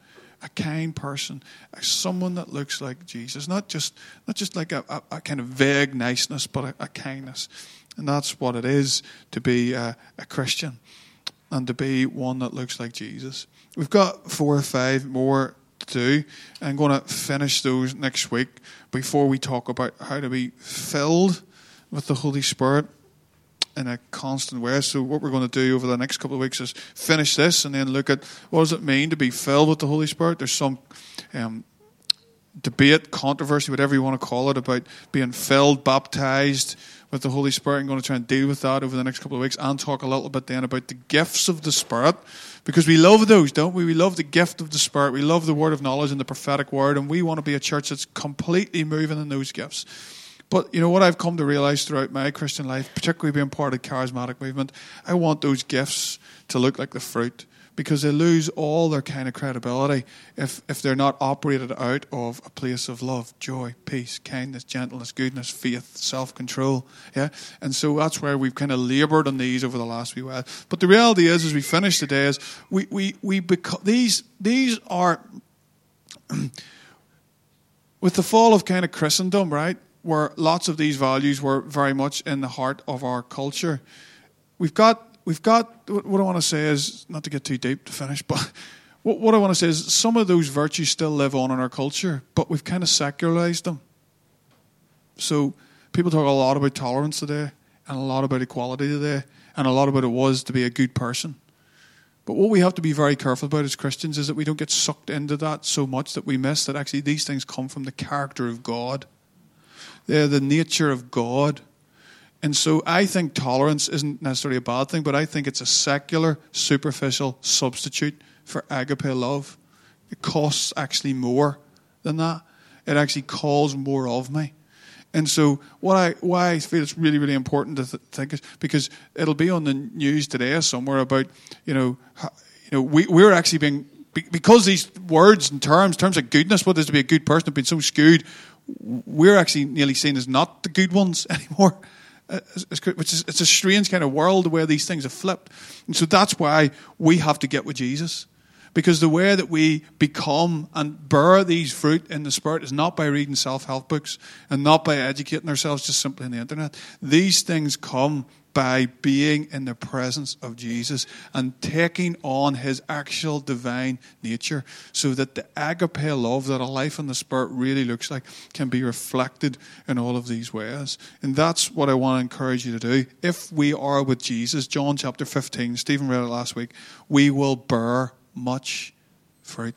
A 0.43 0.49
kind 0.49 0.95
person, 0.95 1.41
someone 1.81 2.35
that 2.35 2.51
looks 2.51 2.81
like 2.81 3.05
Jesus, 3.05 3.47
not 3.47 3.67
just 3.67 3.97
not 4.27 4.35
just 4.35 4.55
like 4.55 4.71
a, 4.71 4.83
a, 4.89 5.01
a 5.11 5.21
kind 5.21 5.39
of 5.39 5.47
vague 5.47 5.95
niceness, 5.95 6.47
but 6.47 6.65
a, 6.65 6.75
a, 6.79 6.87
kindness, 6.87 7.47
and 7.97 8.07
that's 8.07 8.39
what 8.39 8.55
it 8.55 8.65
is 8.65 9.01
to 9.31 9.39
be 9.39 9.73
a, 9.73 9.95
Christian, 10.29 10.79
and 11.49 11.65
to 11.67 11.73
be 11.73 12.05
one 12.05 12.39
that 12.39 12.53
looks 12.53 12.79
like 12.79 12.91
Jesus. 12.93 13.47
We've 13.75 13.89
got 13.89 14.29
four 14.29 14.55
or 14.55 14.61
five 14.61 15.05
more 15.05 15.55
to 15.79 15.85
do. 15.85 16.23
I'm 16.61 16.75
going 16.75 16.99
to 16.99 17.07
finish 17.07 17.61
those 17.61 17.95
next 17.95 18.31
week 18.31 18.49
before 18.91 19.27
we 19.27 19.39
talk 19.39 19.69
about 19.69 19.93
how 19.99 20.19
to 20.19 20.29
be 20.29 20.49
filled 20.57 21.41
with 21.91 22.07
the 22.07 22.15
Holy 22.15 22.41
Spirit 22.41 22.87
in 23.75 23.87
a 23.87 23.97
constant 24.11 24.61
way. 24.61 24.81
So 24.81 25.01
what 25.01 25.21
we're 25.21 25.31
going 25.31 25.47
to 25.47 25.59
do 25.59 25.75
over 25.75 25.87
the 25.87 25.97
next 25.97 26.17
couple 26.17 26.35
of 26.35 26.41
weeks 26.41 26.61
is 26.61 26.71
finish 26.71 27.35
this 27.35 27.65
and 27.65 27.73
then 27.73 27.89
look 27.89 28.09
at 28.09 28.23
what 28.49 28.59
does 28.59 28.73
it 28.73 28.83
mean 28.83 29.09
to 29.09 29.17
be 29.17 29.29
filled 29.29 29.69
with 29.69 29.79
the 29.79 29.87
Holy 29.87 30.07
Spirit. 30.07 30.39
There's 30.39 30.51
some 30.51 30.79
um, 31.33 31.63
debate, 32.61 33.11
controversy, 33.11 33.71
whatever 33.71 33.95
you 33.95 34.03
want 34.03 34.19
to 34.19 34.25
call 34.25 34.49
it, 34.49 34.57
about 34.57 34.83
being 35.11 35.31
filled, 35.31 35.83
baptized 35.83 36.75
with 37.11 37.21
the 37.21 37.29
Holy 37.29 37.51
Spirit. 37.51 37.79
I'm 37.79 37.87
going 37.87 37.99
to 37.99 38.05
try 38.05 38.15
and 38.15 38.27
deal 38.27 38.47
with 38.47 38.61
that 38.61 38.83
over 38.83 38.95
the 38.95 39.03
next 39.03 39.19
couple 39.19 39.37
of 39.37 39.41
weeks 39.41 39.57
and 39.59 39.79
talk 39.79 40.01
a 40.01 40.07
little 40.07 40.29
bit 40.29 40.47
then 40.47 40.63
about 40.63 40.87
the 40.87 40.95
gifts 40.95 41.47
of 41.47 41.61
the 41.61 41.71
Spirit. 41.71 42.15
Because 42.63 42.87
we 42.87 42.97
love 42.97 43.27
those, 43.27 43.51
don't 43.51 43.73
we? 43.73 43.85
We 43.85 43.93
love 43.93 44.15
the 44.15 44.23
gift 44.23 44.61
of 44.61 44.69
the 44.69 44.79
Spirit. 44.79 45.11
We 45.13 45.21
love 45.21 45.45
the 45.45 45.53
word 45.53 45.73
of 45.73 45.81
knowledge 45.81 46.11
and 46.11 46.19
the 46.19 46.25
prophetic 46.25 46.71
word, 46.71 46.97
and 46.97 47.09
we 47.09 47.21
want 47.21 47.37
to 47.39 47.41
be 47.41 47.55
a 47.55 47.59
church 47.59 47.89
that's 47.89 48.05
completely 48.05 48.83
moving 48.83 49.21
in 49.21 49.29
those 49.29 49.51
gifts. 49.51 49.85
But 50.53 50.71
you 50.71 50.79
know 50.79 50.91
what 50.91 51.01
I've 51.01 51.17
come 51.17 51.35
to 51.37 51.45
realize 51.45 51.83
throughout 51.83 52.11
my 52.11 52.29
Christian 52.29 52.67
life, 52.67 52.93
particularly 52.93 53.31
being 53.31 53.49
part 53.49 53.73
of 53.73 53.81
the 53.81 53.89
charismatic 53.89 54.39
movement, 54.39 54.71
I 55.03 55.15
want 55.15 55.41
those 55.41 55.63
gifts 55.63 56.19
to 56.49 56.59
look 56.59 56.77
like 56.77 56.91
the 56.91 56.99
fruit 56.99 57.47
because 57.75 58.03
they 58.03 58.11
lose 58.11 58.49
all 58.49 58.87
their 58.87 59.01
kind 59.01 59.27
of 59.27 59.33
credibility 59.33 60.05
if, 60.37 60.61
if 60.69 60.79
they're 60.79 60.95
not 60.95 61.17
operated 61.19 61.71
out 61.71 62.05
of 62.11 62.39
a 62.45 62.51
place 62.51 62.87
of 62.87 63.01
love, 63.01 63.33
joy, 63.39 63.73
peace, 63.85 64.19
kindness, 64.19 64.63
gentleness, 64.63 65.11
goodness, 65.11 65.49
faith, 65.49 65.97
self 65.97 66.35
control. 66.35 66.85
Yeah? 67.15 67.29
And 67.59 67.73
so 67.73 67.97
that's 67.97 68.21
where 68.21 68.37
we've 68.37 68.53
kind 68.53 68.71
of 68.71 68.77
laboured 68.77 69.27
on 69.27 69.37
these 69.37 69.63
over 69.63 69.79
the 69.79 69.85
last 69.87 70.13
few 70.13 70.27
while. 70.27 70.45
But 70.69 70.81
the 70.81 70.87
reality 70.87 71.25
is, 71.25 71.45
as 71.45 71.55
we 71.55 71.63
finish 71.63 71.97
today, 71.97 72.27
is 72.27 72.39
we, 72.69 72.85
we, 72.91 73.15
we 73.23 73.41
beco- 73.41 73.83
these, 73.83 74.21
these 74.39 74.77
are, 74.85 75.19
with 78.01 78.13
the 78.13 78.21
fall 78.21 78.53
of 78.53 78.65
kind 78.65 78.85
of 78.85 78.91
Christendom, 78.91 79.51
right? 79.51 79.77
Where 80.03 80.31
lots 80.35 80.67
of 80.67 80.77
these 80.77 80.97
values 80.97 81.41
were 81.41 81.61
very 81.61 81.93
much 81.93 82.21
in 82.21 82.41
the 82.41 82.47
heart 82.47 82.81
of 82.87 83.03
our 83.03 83.23
culture. 83.23 83.81
We've 84.59 84.73
got, 84.73 85.17
we've 85.25 85.41
got 85.41 85.89
what 85.89 86.19
I 86.19 86.23
want 86.23 86.37
to 86.37 86.41
say 86.41 86.67
is, 86.67 87.05
not 87.09 87.23
to 87.23 87.29
get 87.29 87.43
too 87.43 87.57
deep 87.57 87.85
to 87.85 87.91
finish, 87.91 88.21
but 88.27 88.51
what, 89.01 89.19
what 89.19 89.33
I 89.33 89.37
want 89.37 89.51
to 89.51 89.55
say 89.55 89.67
is 89.67 89.93
some 89.93 90.17
of 90.17 90.27
those 90.27 90.49
virtues 90.49 90.89
still 90.89 91.11
live 91.11 91.35
on 91.35 91.51
in 91.51 91.59
our 91.59 91.69
culture, 91.69 92.21
but 92.35 92.49
we've 92.49 92.63
kind 92.63 92.83
of 92.83 92.89
secularized 92.89 93.63
them. 93.63 93.81
So 95.17 95.53
people 95.93 96.11
talk 96.11 96.25
a 96.25 96.29
lot 96.29 96.57
about 96.57 96.75
tolerance 96.75 97.19
today, 97.19 97.51
and 97.87 97.97
a 97.97 98.01
lot 98.01 98.23
about 98.23 98.41
equality 98.41 98.87
today, 98.87 99.23
and 99.55 99.67
a 99.67 99.71
lot 99.71 99.89
about 99.89 100.03
it 100.03 100.07
was 100.07 100.43
to 100.43 100.53
be 100.53 100.63
a 100.63 100.69
good 100.69 100.95
person. 100.95 101.35
But 102.25 102.33
what 102.33 102.49
we 102.49 102.61
have 102.61 102.73
to 102.75 102.81
be 102.81 102.93
very 102.93 103.15
careful 103.15 103.47
about 103.47 103.65
as 103.65 103.75
Christians 103.75 104.17
is 104.17 104.27
that 104.27 104.35
we 104.35 104.45
don't 104.45 104.57
get 104.57 104.71
sucked 104.71 105.09
into 105.09 105.35
that 105.37 105.65
so 105.65 105.85
much 105.85 106.13
that 106.13 106.25
we 106.25 106.37
miss 106.37 106.65
that 106.65 106.75
actually 106.75 107.01
these 107.01 107.25
things 107.25 107.43
come 107.43 107.67
from 107.67 107.83
the 107.83 107.91
character 107.91 108.47
of 108.47 108.63
God. 108.63 109.05
They're 110.07 110.27
the 110.27 110.41
nature 110.41 110.91
of 110.91 111.11
God. 111.11 111.61
And 112.41 112.55
so 112.55 112.83
I 112.85 113.05
think 113.05 113.33
tolerance 113.33 113.87
isn't 113.87 114.21
necessarily 114.21 114.57
a 114.57 114.61
bad 114.61 114.89
thing, 114.89 115.01
but 115.01 115.15
I 115.15 115.25
think 115.25 115.47
it's 115.47 115.61
a 115.61 115.65
secular, 115.65 116.39
superficial 116.51 117.37
substitute 117.41 118.19
for 118.43 118.65
agape 118.69 119.05
love. 119.05 119.57
It 120.11 120.21
costs 120.21 120.73
actually 120.75 121.13
more 121.13 121.59
than 122.03 122.17
that. 122.17 122.41
It 122.85 122.97
actually 122.97 123.21
calls 123.23 123.75
more 123.75 124.07
of 124.07 124.29
me. 124.29 124.53
And 125.13 125.29
so, 125.29 125.59
what 125.79 125.95
I 125.95 126.11
why 126.21 126.51
I 126.51 126.59
feel 126.59 126.81
it's 126.81 126.97
really 126.97 127.19
really 127.19 127.35
important 127.35 127.77
to 127.77 127.85
th- 127.85 128.01
think 128.11 128.33
is 128.33 128.41
because 128.59 128.89
it'll 129.15 129.35
be 129.35 129.49
on 129.49 129.63
the 129.63 129.73
news 129.73 130.27
today 130.27 130.59
somewhere 130.61 130.99
about 130.99 131.27
you 131.65 131.73
know 131.73 131.97
how, 132.15 132.29
you 132.65 132.69
know 132.71 132.81
we 132.81 133.05
we're 133.07 133.31
actually 133.31 133.59
being 133.59 133.85
because 134.13 134.65
these 134.65 134.91
words 135.07 135.51
and 135.51 135.61
terms 135.61 135.97
terms 135.97 136.17
of 136.17 136.29
goodness 136.29 136.65
what 136.65 136.77
is 136.77 136.87
to 136.87 136.91
be 136.91 136.99
a 136.99 137.03
good 137.03 137.25
person 137.25 137.45
have 137.45 137.53
been 137.53 137.65
so 137.65 137.79
skewed 137.79 138.23
we're 138.67 139.37
actually 139.37 139.65
nearly 139.65 139.93
seen 139.93 140.17
as 140.17 140.27
not 140.27 140.63
the 140.63 140.69
good 140.69 140.91
ones 140.91 141.27
anymore. 141.29 141.77
Uh, 142.29 142.39
which 142.95 143.11
is 143.11 143.25
it's 143.27 143.41
a 143.41 143.45
strange 143.45 143.91
kind 143.91 144.03
of 144.03 144.13
world 144.13 144.47
where 144.47 144.65
these 144.65 144.85
things 144.85 145.05
are 145.05 145.09
flipped. 145.09 145.51
And 145.87 145.95
so 145.95 146.05
that's 146.05 146.39
why 146.39 146.71
we 146.97 147.17
have 147.17 147.37
to 147.39 147.47
get 147.47 147.65
with 147.65 147.75
jesus. 147.75 148.27
Because 148.73 149.01
the 149.01 149.09
way 149.09 149.35
that 149.35 149.49
we 149.49 149.83
become 149.99 150.67
and 150.73 151.07
bear 151.07 151.43
these 151.43 151.71
fruit 151.71 152.09
in 152.09 152.23
the 152.23 152.31
Spirit 152.31 152.63
is 152.63 152.71
not 152.71 152.95
by 152.95 153.05
reading 153.05 153.35
self 153.35 153.65
help 153.65 153.87
books 153.87 154.17
and 154.49 154.63
not 154.63 154.83
by 154.83 154.97
educating 154.97 155.49
ourselves 155.49 155.85
just 155.85 155.99
simply 155.99 156.25
on 156.25 156.31
the 156.31 156.39
internet. 156.39 156.75
These 157.01 157.43
things 157.43 157.75
come 157.75 158.25
by 158.53 158.85
being 159.01 159.47
in 159.51 159.65
the 159.65 159.75
presence 159.75 160.37
of 160.41 160.55
Jesus 160.55 161.05
and 161.33 161.59
taking 161.61 162.15
on 162.21 162.55
his 162.55 162.81
actual 162.87 163.39
divine 163.39 163.97
nature 164.21 164.63
so 164.91 165.13
that 165.15 165.35
the 165.35 165.45
agape 165.57 166.15
love 166.15 166.47
that 166.47 166.61
a 166.61 166.65
life 166.65 166.99
in 166.99 167.07
the 167.07 167.15
Spirit 167.15 167.47
really 167.47 167.83
looks 167.83 168.11
like 168.11 168.23
can 168.53 168.69
be 168.69 168.83
reflected 168.83 169.57
in 169.87 169.97
all 169.97 170.15
of 170.15 170.27
these 170.27 170.53
ways. 170.53 170.97
And 171.21 171.35
that's 171.35 171.71
what 171.71 171.89
I 171.89 171.95
want 171.95 172.17
to 172.17 172.21
encourage 172.21 172.65
you 172.65 172.77
to 172.77 172.79
do. 172.79 173.09
If 173.21 173.51
we 173.51 173.73
are 173.73 174.03
with 174.03 174.21
Jesus, 174.21 174.67
John 174.67 174.97
chapter 174.97 175.25
15, 175.25 175.77
Stephen 175.77 176.07
read 176.07 176.21
it 176.21 176.27
last 176.27 176.55
week, 176.55 176.71
we 177.09 177.31
will 177.31 177.55
bear 177.55 178.13
much 178.35 178.93
fruit. 179.41 179.75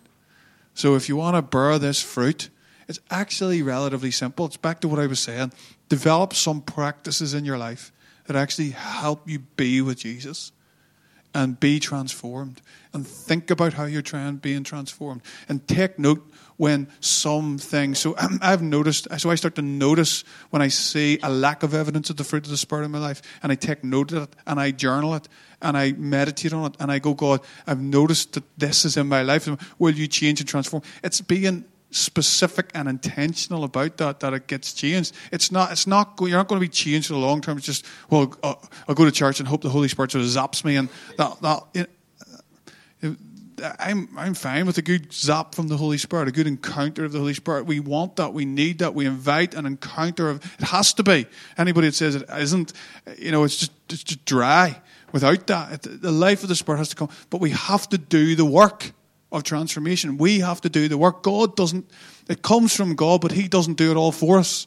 So 0.74 0.94
if 0.94 1.08
you 1.08 1.16
want 1.16 1.36
to 1.36 1.42
bear 1.42 1.78
this 1.78 2.02
fruit, 2.02 2.50
it's 2.88 3.00
actually 3.10 3.62
relatively 3.62 4.10
simple. 4.10 4.46
It's 4.46 4.56
back 4.56 4.80
to 4.80 4.88
what 4.88 4.98
I 4.98 5.06
was 5.06 5.18
saying. 5.18 5.52
Develop 5.88 6.34
some 6.34 6.60
practices 6.60 7.32
in 7.32 7.44
your 7.44 7.58
life 7.58 7.92
that 8.26 8.36
actually 8.36 8.70
help 8.70 9.28
you 9.28 9.40
be 9.40 9.80
with 9.80 9.98
Jesus 9.98 10.52
and 11.34 11.60
be 11.60 11.78
transformed 11.78 12.62
and 12.94 13.06
think 13.06 13.50
about 13.50 13.74
how 13.74 13.84
you're 13.84 14.02
trying 14.02 14.36
being 14.36 14.64
transformed. 14.64 15.22
And 15.48 15.66
take 15.68 15.98
note 15.98 16.26
when 16.56 16.88
some 17.00 17.58
things 17.58 17.98
so 17.98 18.14
um, 18.16 18.38
i've 18.40 18.62
noticed 18.62 19.06
so 19.18 19.28
i 19.28 19.34
start 19.34 19.54
to 19.54 19.60
notice 19.60 20.24
when 20.48 20.62
i 20.62 20.68
see 20.68 21.18
a 21.22 21.30
lack 21.30 21.62
of 21.62 21.74
evidence 21.74 22.08
of 22.08 22.16
the 22.16 22.24
fruit 22.24 22.44
of 22.44 22.50
the 22.50 22.56
spirit 22.56 22.82
in 22.82 22.90
my 22.90 22.98
life 22.98 23.20
and 23.42 23.52
i 23.52 23.54
take 23.54 23.84
note 23.84 24.10
of 24.12 24.22
it 24.22 24.36
and 24.46 24.58
i 24.58 24.70
journal 24.70 25.14
it 25.14 25.28
and 25.60 25.76
i 25.76 25.92
meditate 25.92 26.54
on 26.54 26.70
it 26.70 26.76
and 26.80 26.90
i 26.90 26.98
go 26.98 27.12
god 27.12 27.40
i've 27.66 27.80
noticed 27.80 28.32
that 28.32 28.44
this 28.58 28.84
is 28.84 28.96
in 28.96 29.06
my 29.06 29.22
life. 29.22 29.48
Will 29.78 29.94
you 29.94 30.06
change 30.06 30.40
and 30.40 30.48
transform? 30.48 30.82
It's 31.02 31.20
being 31.20 31.64
specific 31.96 32.70
and 32.74 32.88
intentional 32.88 33.64
about 33.64 33.96
that 33.96 34.20
that 34.20 34.34
it 34.34 34.46
gets 34.46 34.72
changed. 34.72 35.14
It's 35.32 35.50
not. 35.50 35.72
It's 35.72 35.86
not. 35.86 36.16
You're 36.20 36.30
not 36.30 36.48
going 36.48 36.60
to 36.60 36.66
be 36.66 36.70
changed 36.70 37.08
for 37.08 37.14
the 37.14 37.18
long 37.18 37.40
term. 37.40 37.56
It's 37.58 37.66
just 37.66 37.86
well, 38.10 38.34
uh, 38.42 38.54
I'll 38.86 38.94
go 38.94 39.04
to 39.04 39.12
church 39.12 39.40
and 39.40 39.48
hope 39.48 39.62
the 39.62 39.70
Holy 39.70 39.88
Spirit 39.88 40.12
sort 40.12 40.24
of 40.24 40.30
zaps 40.30 40.64
me, 40.64 40.76
and 40.76 40.88
that 41.16 41.40
that. 41.40 41.62
It, 41.74 41.90
I'm 43.80 44.10
I'm 44.18 44.34
fine 44.34 44.66
with 44.66 44.76
a 44.76 44.82
good 44.82 45.10
zap 45.12 45.54
from 45.54 45.68
the 45.68 45.78
Holy 45.78 45.96
Spirit, 45.96 46.28
a 46.28 46.32
good 46.32 46.46
encounter 46.46 47.06
of 47.06 47.12
the 47.12 47.18
Holy 47.18 47.32
Spirit. 47.32 47.64
We 47.64 47.80
want 47.80 48.16
that, 48.16 48.34
we 48.34 48.44
need 48.44 48.80
that, 48.80 48.94
we 48.94 49.06
invite 49.06 49.54
an 49.54 49.64
encounter 49.64 50.28
of 50.28 50.44
it 50.58 50.66
has 50.66 50.92
to 50.94 51.02
be. 51.02 51.26
Anybody 51.56 51.88
that 51.88 51.94
says 51.94 52.16
it 52.16 52.28
isn't, 52.28 52.74
you 53.16 53.30
know, 53.30 53.44
it's 53.44 53.56
just 53.56 53.72
it's 53.88 54.04
just 54.04 54.26
dry. 54.26 54.82
Without 55.12 55.46
that, 55.46 55.82
the 55.82 56.12
life 56.12 56.42
of 56.42 56.50
the 56.50 56.54
Spirit 56.54 56.78
has 56.78 56.90
to 56.90 56.96
come. 56.96 57.08
But 57.30 57.40
we 57.40 57.50
have 57.50 57.88
to 57.88 57.98
do 57.98 58.34
the 58.34 58.44
work 58.44 58.92
of 59.32 59.42
transformation. 59.42 60.18
We 60.18 60.40
have 60.40 60.60
to 60.62 60.68
do 60.68 60.88
the 60.88 60.98
work. 60.98 61.22
God 61.22 61.56
doesn't, 61.56 61.90
it 62.28 62.42
comes 62.42 62.74
from 62.74 62.94
God, 62.94 63.20
but 63.20 63.32
He 63.32 63.48
doesn't 63.48 63.74
do 63.74 63.90
it 63.90 63.96
all 63.96 64.12
for 64.12 64.38
us. 64.38 64.66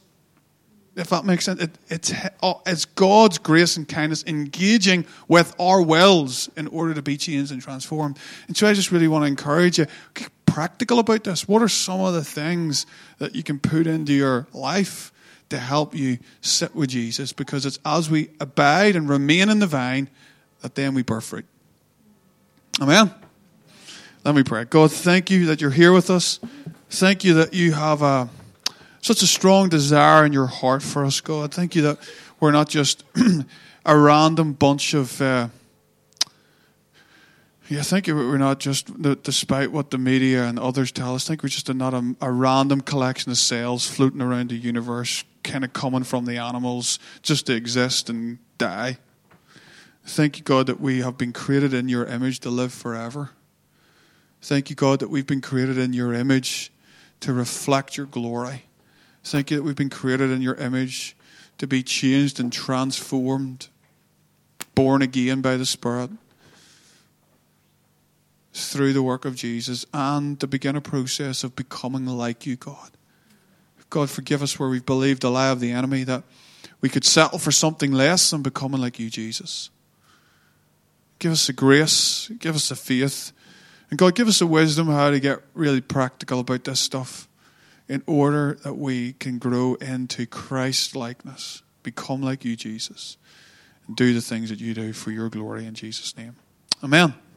If 0.96 1.10
that 1.10 1.24
makes 1.24 1.44
sense, 1.44 1.62
it, 1.62 1.70
it's, 1.88 2.12
oh, 2.42 2.60
it's 2.66 2.84
God's 2.84 3.38
grace 3.38 3.76
and 3.76 3.88
kindness 3.88 4.24
engaging 4.26 5.06
with 5.28 5.54
our 5.58 5.80
wills 5.80 6.50
in 6.56 6.66
order 6.66 6.94
to 6.94 7.02
be 7.02 7.16
changed 7.16 7.52
and 7.52 7.62
transformed. 7.62 8.18
And 8.48 8.56
so 8.56 8.66
I 8.66 8.74
just 8.74 8.90
really 8.90 9.08
want 9.08 9.22
to 9.22 9.28
encourage 9.28 9.78
you, 9.78 9.86
get 10.14 10.30
practical 10.46 10.98
about 10.98 11.24
this. 11.24 11.46
What 11.46 11.62
are 11.62 11.68
some 11.68 12.00
of 12.00 12.12
the 12.12 12.24
things 12.24 12.86
that 13.18 13.34
you 13.34 13.42
can 13.42 13.60
put 13.60 13.86
into 13.86 14.12
your 14.12 14.48
life 14.52 15.12
to 15.48 15.58
help 15.58 15.94
you 15.94 16.18
sit 16.40 16.74
with 16.74 16.90
Jesus? 16.90 17.32
Because 17.32 17.64
it's 17.64 17.78
as 17.84 18.10
we 18.10 18.30
abide 18.40 18.96
and 18.96 19.08
remain 19.08 19.48
in 19.48 19.60
the 19.60 19.66
vine 19.66 20.10
that 20.60 20.74
then 20.74 20.94
we 20.94 21.02
bear 21.02 21.20
fruit. 21.20 21.46
Amen. 22.80 23.14
Let 24.22 24.34
me 24.34 24.42
pray. 24.42 24.64
God, 24.64 24.92
thank 24.92 25.30
you 25.30 25.46
that 25.46 25.62
you're 25.62 25.70
here 25.70 25.94
with 25.94 26.10
us. 26.10 26.40
Thank 26.90 27.24
you 27.24 27.34
that 27.34 27.54
you 27.54 27.72
have 27.72 28.02
a, 28.02 28.28
such 29.00 29.22
a 29.22 29.26
strong 29.26 29.70
desire 29.70 30.26
in 30.26 30.32
your 30.34 30.46
heart 30.46 30.82
for 30.82 31.06
us, 31.06 31.22
God. 31.22 31.54
Thank 31.54 31.74
you 31.74 31.80
that 31.82 31.98
we're 32.38 32.50
not 32.50 32.68
just 32.68 33.02
a 33.86 33.96
random 33.96 34.52
bunch 34.52 34.92
of. 34.92 35.22
Uh, 35.22 35.48
yeah, 37.70 37.80
thank 37.80 38.08
you. 38.08 38.16
We're 38.16 38.36
not 38.36 38.58
just, 38.58 38.90
despite 39.22 39.72
what 39.72 39.90
the 39.90 39.96
media 39.96 40.44
and 40.44 40.58
others 40.58 40.90
tell 40.90 41.14
us, 41.14 41.26
I 41.26 41.28
think 41.28 41.44
we're 41.44 41.50
just 41.50 41.72
not 41.72 41.94
a, 41.94 42.16
a 42.20 42.30
random 42.30 42.80
collection 42.80 43.30
of 43.30 43.38
cells 43.38 43.86
floating 43.86 44.20
around 44.20 44.50
the 44.50 44.56
universe, 44.56 45.24
kind 45.44 45.64
of 45.64 45.72
coming 45.72 46.02
from 46.02 46.24
the 46.24 46.36
animals 46.36 46.98
just 47.22 47.46
to 47.46 47.54
exist 47.54 48.10
and 48.10 48.38
die. 48.58 48.98
Thank 50.04 50.38
you, 50.38 50.44
God, 50.44 50.66
that 50.66 50.80
we 50.80 51.00
have 51.02 51.16
been 51.16 51.32
created 51.32 51.72
in 51.72 51.88
your 51.88 52.04
image 52.06 52.40
to 52.40 52.50
live 52.50 52.72
forever. 52.72 53.30
Thank 54.42 54.70
you, 54.70 54.76
God, 54.76 55.00
that 55.00 55.10
we've 55.10 55.26
been 55.26 55.40
created 55.40 55.76
in 55.76 55.92
your 55.92 56.14
image 56.14 56.72
to 57.20 57.32
reflect 57.32 57.96
your 57.96 58.06
glory. 58.06 58.64
Thank 59.22 59.50
you 59.50 59.58
that 59.58 59.62
we've 59.62 59.76
been 59.76 59.90
created 59.90 60.30
in 60.30 60.40
your 60.40 60.54
image 60.54 61.16
to 61.58 61.66
be 61.66 61.82
changed 61.82 62.40
and 62.40 62.50
transformed, 62.50 63.68
born 64.74 65.02
again 65.02 65.42
by 65.42 65.56
the 65.56 65.66
Spirit 65.66 66.10
through 68.54 68.92
the 68.92 69.02
work 69.02 69.24
of 69.24 69.36
Jesus, 69.36 69.84
and 69.92 70.40
to 70.40 70.46
begin 70.46 70.74
a 70.74 70.80
process 70.80 71.44
of 71.44 71.54
becoming 71.54 72.06
like 72.06 72.46
you, 72.46 72.56
God. 72.56 72.90
God, 73.90 74.08
forgive 74.08 74.42
us 74.42 74.58
where 74.58 74.68
we've 74.68 74.86
believed 74.86 75.22
the 75.22 75.30
lie 75.30 75.48
of 75.48 75.60
the 75.60 75.72
enemy 75.72 76.04
that 76.04 76.24
we 76.80 76.88
could 76.88 77.04
settle 77.04 77.38
for 77.38 77.50
something 77.50 77.92
less 77.92 78.30
than 78.30 78.42
becoming 78.42 78.80
like 78.80 78.98
you, 78.98 79.10
Jesus. 79.10 79.70
Give 81.18 81.32
us 81.32 81.46
the 81.46 81.52
grace, 81.52 82.30
give 82.38 82.54
us 82.54 82.70
the 82.70 82.76
faith 82.76 83.32
and 83.90 83.98
God, 83.98 84.14
give 84.14 84.28
us 84.28 84.38
the 84.38 84.46
wisdom 84.46 84.86
how 84.86 85.10
to 85.10 85.20
get 85.20 85.40
really 85.54 85.80
practical 85.80 86.40
about 86.40 86.64
this 86.64 86.80
stuff 86.80 87.28
in 87.88 88.02
order 88.06 88.56
that 88.62 88.74
we 88.74 89.14
can 89.14 89.38
grow 89.38 89.74
into 89.74 90.26
Christ 90.26 90.94
likeness, 90.94 91.62
become 91.82 92.22
like 92.22 92.44
you, 92.44 92.54
Jesus, 92.54 93.16
and 93.86 93.96
do 93.96 94.14
the 94.14 94.20
things 94.20 94.48
that 94.50 94.60
you 94.60 94.74
do 94.74 94.92
for 94.92 95.10
your 95.10 95.28
glory 95.28 95.66
in 95.66 95.74
Jesus' 95.74 96.16
name. 96.16 96.36
Amen. 96.84 97.14